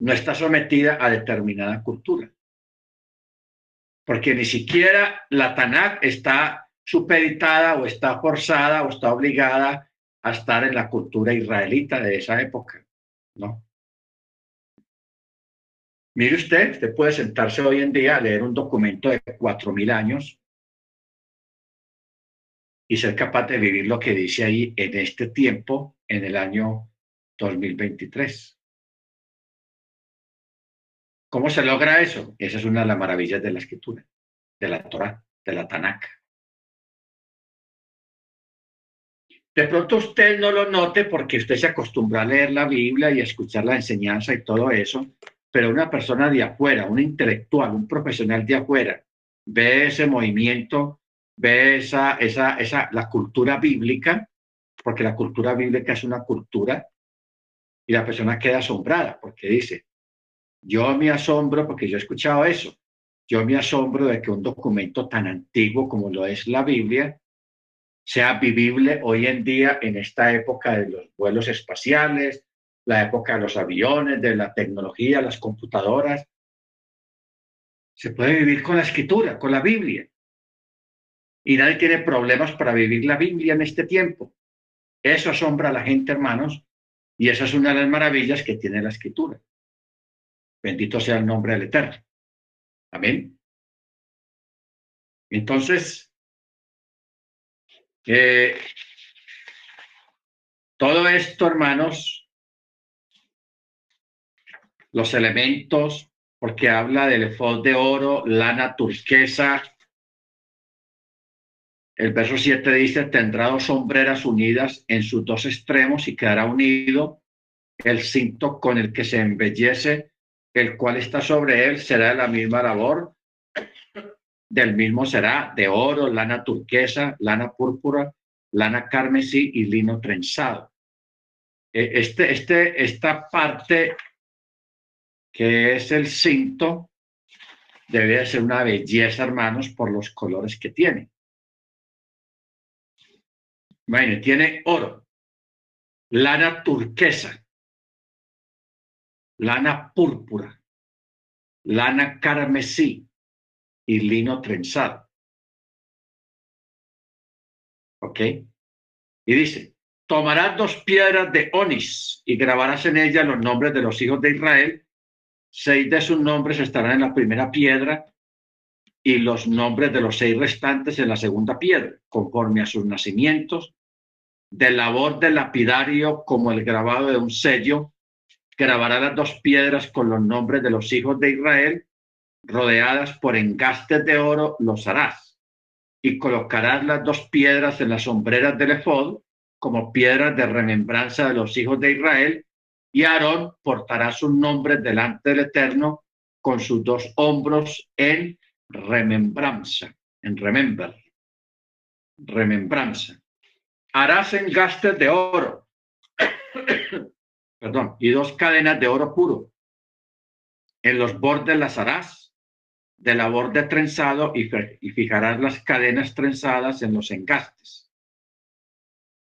no 0.00 0.12
está 0.12 0.34
sometida 0.34 0.96
a 0.98 1.10
determinada 1.10 1.82
cultura, 1.82 2.32
porque 4.06 4.34
ni 4.34 4.46
siquiera 4.46 5.26
la 5.28 5.54
Tanakh 5.54 6.02
está 6.02 6.70
supeditada 6.84 7.74
o 7.76 7.84
está 7.84 8.18
forzada 8.18 8.82
o 8.82 8.88
está 8.88 9.12
obligada 9.12 9.89
a 10.22 10.32
estar 10.32 10.64
en 10.64 10.74
la 10.74 10.88
cultura 10.88 11.32
israelita 11.32 12.00
de 12.00 12.16
esa 12.16 12.40
época, 12.40 12.86
¿no? 13.36 13.64
Mire 16.14 16.36
usted, 16.36 16.72
usted 16.72 16.94
puede 16.94 17.12
sentarse 17.12 17.62
hoy 17.62 17.80
en 17.80 17.92
día 17.92 18.16
a 18.16 18.20
leer 18.20 18.42
un 18.42 18.52
documento 18.52 19.08
de 19.08 19.20
cuatro 19.38 19.72
mil 19.72 19.90
años 19.90 20.38
y 22.88 22.96
ser 22.96 23.14
capaz 23.14 23.46
de 23.46 23.58
vivir 23.58 23.86
lo 23.86 24.00
que 24.00 24.12
dice 24.12 24.44
ahí 24.44 24.74
en 24.76 24.98
este 24.98 25.28
tiempo, 25.28 25.96
en 26.08 26.24
el 26.24 26.36
año 26.36 26.90
2023. 27.38 28.58
¿Cómo 31.30 31.48
se 31.48 31.62
logra 31.62 32.00
eso? 32.00 32.34
Esa 32.36 32.58
es 32.58 32.64
una 32.64 32.80
de 32.80 32.86
las 32.86 32.98
maravillas 32.98 33.40
de 33.40 33.52
la 33.52 33.60
escritura, 33.60 34.04
de 34.58 34.68
la 34.68 34.82
Torah, 34.82 35.24
de 35.46 35.52
la 35.52 35.68
Tanakh. 35.68 36.19
De 39.60 39.68
pronto 39.68 39.98
usted 39.98 40.40
no 40.40 40.50
lo 40.50 40.70
note 40.70 41.04
porque 41.04 41.36
usted 41.36 41.54
se 41.54 41.66
acostumbra 41.66 42.22
a 42.22 42.24
leer 42.24 42.50
la 42.50 42.66
Biblia 42.66 43.10
y 43.10 43.20
a 43.20 43.24
escuchar 43.24 43.62
la 43.66 43.76
enseñanza 43.76 44.32
y 44.32 44.42
todo 44.42 44.70
eso, 44.70 45.06
pero 45.50 45.68
una 45.68 45.90
persona 45.90 46.30
de 46.30 46.42
afuera, 46.42 46.86
un 46.86 46.98
intelectual, 46.98 47.74
un 47.74 47.86
profesional 47.86 48.46
de 48.46 48.54
afuera, 48.54 49.04
ve 49.44 49.88
ese 49.88 50.06
movimiento, 50.06 51.00
ve 51.36 51.76
esa, 51.76 52.12
esa, 52.12 52.54
esa, 52.54 52.88
la 52.92 53.10
cultura 53.10 53.58
bíblica, 53.58 54.26
porque 54.82 55.04
la 55.04 55.14
cultura 55.14 55.52
bíblica 55.52 55.92
es 55.92 56.04
una 56.04 56.20
cultura, 56.20 56.88
y 57.86 57.92
la 57.92 58.06
persona 58.06 58.38
queda 58.38 58.60
asombrada 58.60 59.20
porque 59.20 59.46
dice, 59.46 59.84
yo 60.62 60.96
me 60.96 61.10
asombro 61.10 61.66
porque 61.66 61.86
yo 61.86 61.98
he 61.98 62.00
escuchado 62.00 62.46
eso, 62.46 62.74
yo 63.28 63.44
me 63.44 63.58
asombro 63.58 64.06
de 64.06 64.22
que 64.22 64.30
un 64.30 64.42
documento 64.42 65.06
tan 65.06 65.26
antiguo 65.26 65.86
como 65.86 66.08
lo 66.08 66.24
es 66.24 66.46
la 66.46 66.62
Biblia 66.62 67.20
sea 68.10 68.40
vivible 68.40 68.98
hoy 69.04 69.28
en 69.28 69.44
día 69.44 69.78
en 69.80 69.96
esta 69.96 70.32
época 70.32 70.76
de 70.76 70.88
los 70.88 71.16
vuelos 71.16 71.46
espaciales, 71.46 72.44
la 72.84 73.04
época 73.04 73.34
de 73.34 73.42
los 73.42 73.56
aviones, 73.56 74.20
de 74.20 74.34
la 74.34 74.52
tecnología, 74.52 75.22
las 75.22 75.38
computadoras. 75.38 76.26
Se 77.94 78.10
puede 78.10 78.40
vivir 78.40 78.64
con 78.64 78.74
la 78.74 78.82
escritura, 78.82 79.38
con 79.38 79.52
la 79.52 79.60
Biblia. 79.60 80.10
Y 81.44 81.56
nadie 81.56 81.76
tiene 81.76 81.98
problemas 81.98 82.50
para 82.56 82.74
vivir 82.74 83.04
la 83.04 83.16
Biblia 83.16 83.54
en 83.54 83.62
este 83.62 83.84
tiempo. 83.84 84.34
Eso 85.04 85.30
asombra 85.30 85.68
a 85.68 85.72
la 85.72 85.84
gente, 85.84 86.10
hermanos, 86.10 86.64
y 87.16 87.28
esa 87.28 87.44
es 87.44 87.54
una 87.54 87.72
de 87.72 87.82
las 87.82 87.88
maravillas 87.88 88.42
que 88.42 88.56
tiene 88.56 88.82
la 88.82 88.88
escritura. 88.88 89.40
Bendito 90.60 90.98
sea 90.98 91.18
el 91.18 91.26
nombre 91.26 91.52
del 91.52 91.62
Eterno. 91.62 92.04
Amén. 92.90 93.38
Entonces, 95.30 96.09
eh, 98.12 98.58
todo 100.76 101.08
esto, 101.08 101.46
hermanos, 101.46 102.28
los 104.92 105.14
elementos, 105.14 106.10
porque 106.38 106.68
habla 106.68 107.06
del 107.06 107.24
efod 107.24 107.62
de 107.62 107.74
oro, 107.74 108.24
lana 108.26 108.74
turquesa. 108.74 109.62
El 111.94 112.12
verso 112.12 112.36
7 112.36 112.72
dice, 112.72 113.04
tendrá 113.04 113.48
dos 113.48 113.64
sombreras 113.64 114.24
unidas 114.24 114.84
en 114.88 115.02
sus 115.02 115.24
dos 115.24 115.44
extremos 115.46 116.08
y 116.08 116.16
quedará 116.16 116.46
unido 116.46 117.22
el 117.78 118.00
cinto 118.02 118.58
con 118.58 118.78
el 118.78 118.92
que 118.92 119.04
se 119.04 119.18
embellece, 119.18 120.12
el 120.52 120.76
cual 120.76 120.96
está 120.96 121.20
sobre 121.20 121.66
él, 121.66 121.78
será 121.78 122.14
la 122.14 122.26
misma 122.26 122.62
labor, 122.62 123.14
del 124.50 124.74
mismo 124.74 125.06
será 125.06 125.52
de 125.54 125.68
oro, 125.68 126.08
lana 126.08 126.42
turquesa, 126.42 127.16
lana 127.20 127.52
púrpura, 127.52 128.12
lana 128.52 128.88
carmesí 128.88 129.52
y 129.54 129.64
lino 129.66 130.00
trenzado. 130.00 130.72
E, 131.72 132.00
este, 132.00 132.32
este, 132.32 132.82
esta 132.82 133.28
parte 133.28 133.96
que 135.32 135.76
es 135.76 135.92
el 135.92 136.08
cinto 136.08 136.90
debe 137.86 138.26
ser 138.26 138.42
una 138.42 138.64
belleza, 138.64 139.22
hermanos, 139.22 139.68
por 139.68 139.90
los 139.92 140.10
colores 140.10 140.58
que 140.58 140.70
tiene. 140.70 141.10
Bueno, 143.86 144.20
tiene 144.20 144.62
oro, 144.64 145.06
lana 146.10 146.62
turquesa, 146.64 147.44
lana 149.38 149.92
púrpura, 149.94 150.60
lana 151.64 152.18
carmesí 152.18 153.09
y 153.90 153.98
lino 153.98 154.40
trenzado. 154.40 155.08
¿Ok? 158.02 158.20
Y 159.26 159.34
dice, 159.34 159.74
tomarás 160.06 160.56
dos 160.56 160.76
piedras 160.84 161.32
de 161.32 161.50
onis 161.52 162.22
y 162.24 162.36
grabarás 162.36 162.86
en 162.86 162.98
ellas 162.98 163.26
los 163.26 163.38
nombres 163.38 163.74
de 163.74 163.82
los 163.82 164.00
hijos 164.00 164.20
de 164.20 164.30
Israel. 164.30 164.86
Seis 165.50 165.90
de 165.90 166.00
sus 166.00 166.20
nombres 166.20 166.60
estarán 166.60 166.92
en 166.92 167.00
la 167.00 167.12
primera 167.12 167.50
piedra 167.50 168.06
y 169.02 169.18
los 169.18 169.48
nombres 169.48 169.92
de 169.92 170.02
los 170.02 170.16
seis 170.16 170.38
restantes 170.38 171.00
en 171.00 171.08
la 171.08 171.16
segunda 171.16 171.58
piedra, 171.58 171.92
conforme 172.08 172.60
a 172.60 172.66
sus 172.66 172.84
nacimientos, 172.84 173.74
de 174.50 174.70
labor 174.70 175.18
del 175.18 175.34
lapidario 175.34 176.22
como 176.24 176.52
el 176.52 176.64
grabado 176.64 177.08
de 177.08 177.16
un 177.16 177.30
sello, 177.30 177.92
grabará 178.56 179.00
las 179.00 179.16
dos 179.16 179.40
piedras 179.42 179.90
con 179.90 180.10
los 180.10 180.20
nombres 180.20 180.62
de 180.62 180.70
los 180.70 180.92
hijos 180.92 181.18
de 181.18 181.30
Israel, 181.30 181.86
rodeadas 182.42 183.18
por 183.18 183.36
engastes 183.36 184.04
de 184.04 184.18
oro, 184.18 184.56
los 184.58 184.86
harás, 184.86 185.38
y 186.02 186.18
colocarás 186.18 186.84
las 186.84 187.04
dos 187.04 187.28
piedras 187.30 187.80
en 187.80 187.90
las 187.90 188.04
sombreras 188.04 188.56
del 188.58 188.72
efod 188.72 189.20
como 189.58 189.92
piedras 189.92 190.36
de 190.36 190.46
remembranza 190.46 191.28
de 191.28 191.34
los 191.34 191.56
hijos 191.56 191.78
de 191.80 191.92
Israel, 191.92 192.46
y 192.92 193.04
Aarón 193.04 193.52
portará 193.62 194.10
sus 194.10 194.34
nombres 194.34 194.82
delante 194.82 195.30
del 195.30 195.40
Eterno 195.40 196.04
con 196.40 196.58
sus 196.58 196.82
dos 196.82 197.12
hombros 197.16 197.90
en 197.96 198.38
remembranza, 198.68 199.94
en 200.22 200.36
remember, 200.36 200.96
remembranza. 202.16 203.20
Harás 203.92 204.32
engastes 204.34 204.98
de 204.98 205.08
oro, 205.08 205.68
perdón, 207.58 207.96
y 207.98 208.10
dos 208.10 208.32
cadenas 208.32 208.80
de 208.80 208.88
oro 208.88 209.14
puro. 209.14 209.50
En 210.82 210.98
los 210.98 211.18
bordes 211.20 211.58
las 211.58 211.76
harás 211.76 212.29
de 213.00 213.14
la 213.14 213.28
borde 213.28 213.64
trenzado 213.64 214.32
y 214.34 214.90
fijarás 214.90 215.40
las 215.40 215.60
cadenas 215.62 216.14
trenzadas 216.14 216.82
en 216.82 216.94
los 216.94 217.10
engastes 217.10 217.90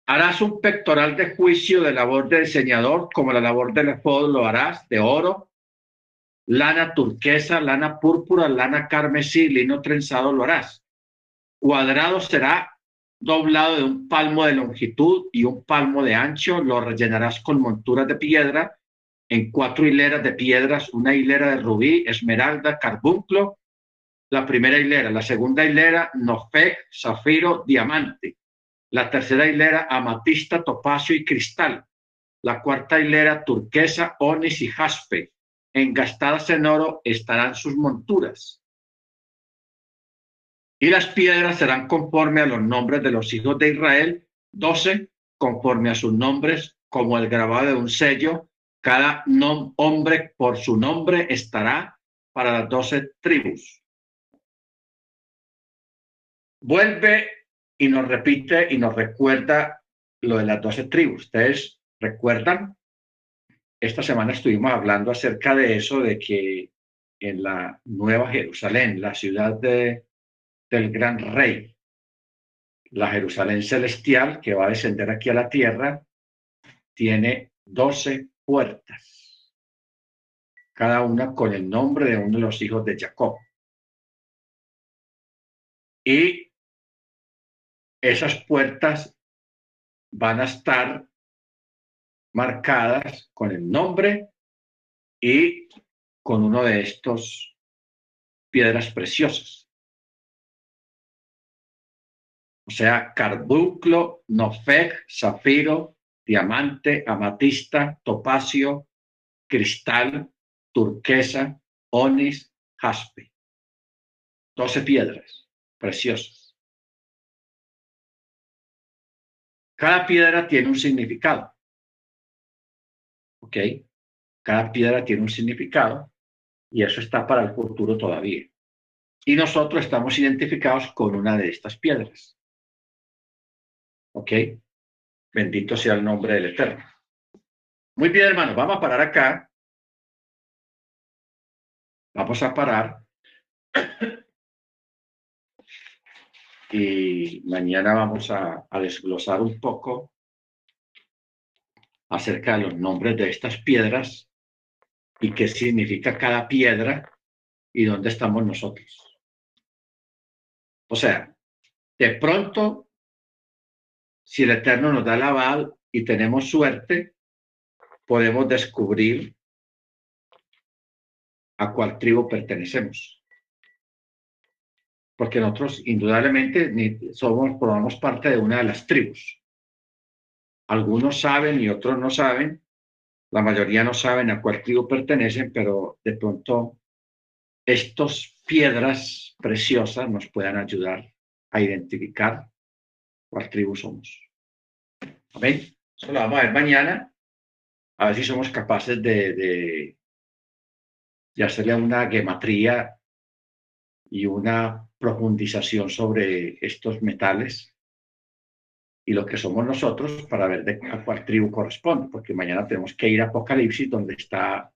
Harás 0.10 0.42
un 0.42 0.60
pectoral 0.60 1.16
de 1.16 1.36
juicio 1.36 1.84
de 1.84 1.92
labor 1.92 2.30
de 2.30 2.40
diseñador, 2.40 3.10
como 3.14 3.32
la 3.32 3.40
labor 3.40 3.74
del 3.74 3.90
efod 3.90 4.32
lo 4.32 4.44
harás, 4.44 4.90
de 4.90 5.00
oro, 5.00 5.52
lana 6.48 6.96
turquesa, 6.96 7.62
lana 7.62 8.00
púrpura, 8.00 8.50
lana 8.50 8.88
carmesí, 8.88 9.50
lino 9.50 9.84
trenzado 9.84 10.34
lo 10.34 10.46
harás. 10.46 10.84
Cuadrado 11.60 12.20
será 12.22 12.76
doblado 13.20 13.76
de 13.76 13.84
un 13.84 14.08
palmo 14.08 14.48
de 14.48 14.54
longitud 14.54 15.28
y 15.32 15.44
un 15.44 15.64
palmo 15.64 16.02
de 16.02 16.16
ancho, 16.16 16.60
lo 16.64 16.82
rellenarás 16.82 17.42
con 17.42 17.62
monturas 17.62 18.08
de 18.08 18.16
piedra, 18.16 18.80
en 19.30 19.52
cuatro 19.52 19.86
hileras 19.86 20.24
de 20.24 20.32
piedras, 20.32 20.90
una 20.92 21.14
hilera 21.14 21.52
de 21.52 21.62
rubí, 21.62 22.04
esmeralda, 22.08 22.80
carbunclo, 22.80 23.59
la 24.32 24.46
primera 24.46 24.78
hilera, 24.78 25.10
la 25.10 25.22
segunda 25.22 25.66
hilera, 25.66 26.12
nofec, 26.14 26.88
zafiro, 26.92 27.64
diamante 27.66 28.38
la 28.92 29.10
tercera 29.10 29.46
hilera 29.46 29.88
amatista, 29.90 30.64
topacio 30.64 31.16
y 31.16 31.24
cristal, 31.24 31.86
la 32.44 32.62
cuarta 32.62 33.00
hilera 33.00 33.44
turquesa, 33.44 34.16
onis 34.20 34.62
y 34.62 34.68
jaspe. 34.68 35.34
Engastadas 35.74 36.50
en 36.50 36.66
oro 36.66 37.02
estarán 37.04 37.54
sus 37.54 37.76
monturas. 37.76 38.64
Y 40.80 40.90
las 40.90 41.08
piedras 41.08 41.60
serán 41.60 41.88
conforme 41.88 42.42
a 42.42 42.46
los 42.46 42.62
nombres 42.62 43.04
de 43.04 43.12
los 43.12 43.34
hijos 43.34 43.60
de 43.60 43.74
Israel, 43.74 44.28
doce, 44.52 45.10
conforme 45.38 45.92
a 45.92 45.96
sus 45.96 46.14
nombres, 46.14 46.78
como 46.88 47.18
el 47.18 47.30
grabado 47.30 47.68
de 47.68 47.74
un 47.74 47.90
sello. 47.90 48.50
Cada 48.82 49.24
hombre 49.76 50.34
por 50.38 50.58
su 50.58 50.78
nombre 50.78 51.28
estará 51.30 52.00
para 52.34 52.60
las 52.60 52.70
doce 52.70 53.12
tribus. 53.20 53.84
Vuelve 56.62 57.30
y 57.78 57.88
nos 57.88 58.08
repite 58.08 58.74
y 58.74 58.78
nos 58.78 58.96
recuerda 58.96 59.82
lo 60.22 60.38
de 60.38 60.46
las 60.46 60.62
doce 60.62 60.86
tribus. 60.86 61.26
Ustedes 61.26 61.80
recuerdan, 62.00 62.76
esta 63.80 64.04
semana 64.04 64.34
estuvimos 64.34 64.72
hablando 64.72 65.12
acerca 65.12 65.56
de 65.56 65.78
eso, 65.78 66.02
de 66.02 66.20
que 66.20 66.72
en 67.20 67.44
la 67.44 67.80
Nueva 67.86 68.30
Jerusalén, 68.32 69.00
la 69.00 69.14
ciudad 69.14 69.54
de, 69.54 70.06
del 70.70 70.92
gran 70.92 71.20
rey, 71.34 71.76
la 72.92 73.08
Jerusalén 73.08 73.64
celestial 73.64 74.42
que 74.42 74.54
va 74.54 74.66
a 74.66 74.70
descender 74.70 75.10
aquí 75.10 75.30
a 75.30 75.34
la 75.34 75.50
tierra, 75.50 76.06
tiene 76.94 77.52
doce 77.64 78.28
puertas, 78.44 79.54
cada 80.74 81.02
una 81.02 81.34
con 81.34 81.54
el 81.54 81.70
nombre 81.70 82.12
de 82.12 82.18
uno 82.18 82.38
de 82.38 82.44
los 82.44 82.62
hijos 82.62 82.84
de 82.84 82.98
Jacob. 82.98 83.38
Y 86.04 86.49
esas 88.02 88.44
puertas 88.46 89.16
van 90.12 90.40
a 90.42 90.46
estar 90.46 91.08
marcadas 92.34 93.30
con 93.34 93.52
el 93.52 93.70
nombre 93.70 94.30
y 95.22 95.68
con 96.24 96.44
uno 96.44 96.64
de 96.64 96.82
estos 96.82 97.56
piedras 98.52 98.92
preciosas. 98.92 99.70
O 102.66 102.72
sea, 102.72 103.14
carbunclo, 103.16 104.24
nofec, 104.28 105.06
zafiro, 105.10 105.98
diamante, 106.24 107.04
amatista, 107.08 108.00
topacio, 108.04 108.88
cristal, 109.48 110.32
turquesa, 110.72 111.60
onis, 111.90 112.54
jaspe. 112.78 113.34
Doce 114.56 114.82
piedras 114.82 115.50
preciosas. 115.80 116.49
Cada 119.80 120.06
piedra 120.06 120.46
tiene 120.46 120.68
un 120.68 120.76
significado. 120.76 121.54
¿Ok? 123.42 123.56
Cada 124.44 124.74
piedra 124.74 125.06
tiene 125.06 125.22
un 125.22 125.30
significado 125.30 126.12
y 126.70 126.84
eso 126.84 127.00
está 127.00 127.26
para 127.26 127.44
el 127.44 127.56
futuro 127.56 127.98
todavía. 127.98 128.46
Y 129.24 129.36
nosotros 129.38 129.86
estamos 129.86 130.20
identificados 130.20 130.92
con 130.92 131.16
una 131.16 131.38
de 131.38 131.48
estas 131.48 131.78
piedras. 131.78 132.38
¿Ok? 134.14 134.32
Bendito 135.34 135.78
sea 135.78 135.94
el 135.94 136.04
nombre 136.04 136.34
del 136.34 136.48
Eterno. 136.48 136.84
Muy 137.96 138.10
bien, 138.10 138.26
hermanos, 138.26 138.58
vamos 138.58 138.76
a 138.76 138.82
parar 138.82 139.00
acá. 139.00 139.50
Vamos 142.14 142.44
a 142.44 142.54
parar 142.54 143.02
y 146.72 147.42
mañana 147.46 147.94
vamos 147.94 148.30
a, 148.32 148.68
desglosar 148.80 149.42
un 149.42 149.60
poco 149.60 150.12
acerca 152.10 152.58
de 152.58 152.64
los 152.64 152.76
nombres 152.76 153.18
de 153.18 153.30
estas 153.30 153.58
piedras 153.62 154.30
y 155.20 155.34
qué 155.34 155.48
significa 155.48 156.18
cada 156.18 156.48
piedra 156.48 157.12
y 157.74 157.86
dónde 157.86 158.10
estamos 158.10 158.46
nosotros. 158.46 159.20
O 160.88 160.96
sea, 160.96 161.36
de 161.98 162.16
pronto, 162.16 162.88
si 164.24 164.44
el 164.44 164.52
Eterno 164.52 164.94
nos 164.94 165.06
da 165.06 165.18
la 165.18 165.30
aval 165.30 165.74
y 165.92 166.06
tenemos 166.06 166.50
suerte, 166.50 167.14
podemos 168.06 168.48
descubrir 168.48 169.36
a 171.58 171.74
cuál 171.74 172.00
tribu 172.00 172.28
pertenecemos. 172.28 173.19
Porque 175.20 175.42
nosotros 175.42 175.82
indudablemente 175.86 177.14
somos, 177.14 177.60
formamos 177.60 177.98
parte 177.98 178.30
de 178.30 178.38
una 178.38 178.60
de 178.60 178.64
las 178.64 178.88
tribus. 178.88 179.38
Algunos 180.70 181.20
saben 181.20 181.60
y 181.60 181.68
otros 181.68 182.00
no 182.00 182.10
saben, 182.10 182.64
la 183.32 183.42
mayoría 183.42 183.84
no 183.84 183.94
saben 183.94 184.32
a 184.32 184.42
cuál 184.42 184.64
tribu 184.64 184.88
pertenecen, 184.88 185.52
pero 185.52 186.00
de 186.06 186.14
pronto 186.14 186.80
estas 187.66 188.34
piedras 188.48 189.36
preciosas 189.38 190.10
nos 190.10 190.28
puedan 190.28 190.56
ayudar 190.56 191.14
a 191.52 191.60
identificar 191.60 192.50
cuál 193.30 193.50
tribu 193.50 193.76
somos. 193.76 194.22
Amén. 195.34 195.64
Eso 195.98 196.14
lo 196.14 196.22
vamos 196.22 196.40
a 196.40 196.44
ver 196.44 196.54
mañana, 196.54 197.14
a 197.98 198.06
ver 198.06 198.16
si 198.16 198.24
somos 198.24 198.48
capaces 198.52 199.02
de, 199.02 199.34
de, 199.34 199.98
de 201.36 201.44
hacerle 201.44 201.76
una 201.76 202.10
gematría 202.10 202.96
y 204.10 204.26
una 204.26 204.89
profundización 205.00 205.90
sobre 205.90 206.58
estos 206.62 207.02
metales 207.02 207.74
y 209.06 209.14
lo 209.14 209.26
que 209.26 209.38
somos 209.38 209.66
nosotros 209.66 210.28
para 210.30 210.48
ver 210.48 210.64
de 210.64 210.80
a 210.92 211.04
cuál 211.04 211.26
tribu 211.26 211.50
corresponde, 211.50 212.10
porque 212.12 212.34
mañana 212.34 212.68
tenemos 212.68 212.94
que 212.94 213.08
ir 213.10 213.22
a 213.22 213.26
Apocalipsis 213.26 213.90
donde 213.90 214.14
está 214.14 214.72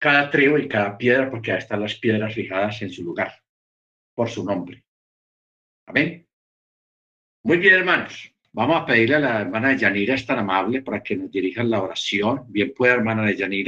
cada 0.00 0.30
tribu 0.30 0.56
y 0.56 0.68
cada 0.68 0.96
piedra, 0.96 1.28
porque 1.28 1.52
ahí 1.52 1.58
están 1.58 1.80
las 1.80 1.96
piedras 1.96 2.32
fijadas 2.32 2.80
en 2.82 2.90
su 2.90 3.02
lugar, 3.04 3.32
por 4.14 4.30
su 4.30 4.44
nombre. 4.44 4.84
Amén. 5.86 6.26
Muy 7.42 7.58
bien, 7.58 7.74
hermanos. 7.74 8.32
Vamos 8.52 8.80
a 8.80 8.86
pedirle 8.86 9.16
a 9.16 9.20
la 9.20 9.40
hermana 9.42 9.68
de 9.70 9.78
Yanira, 9.78 10.14
es 10.14 10.24
tan 10.24 10.38
amable, 10.38 10.82
para 10.82 11.02
que 11.02 11.16
nos 11.16 11.30
dirija 11.30 11.62
la 11.62 11.82
oración. 11.82 12.44
Bien 12.48 12.72
puede, 12.74 12.94
hermana 12.94 13.26
de 13.26 13.36
Yanira. 13.36 13.66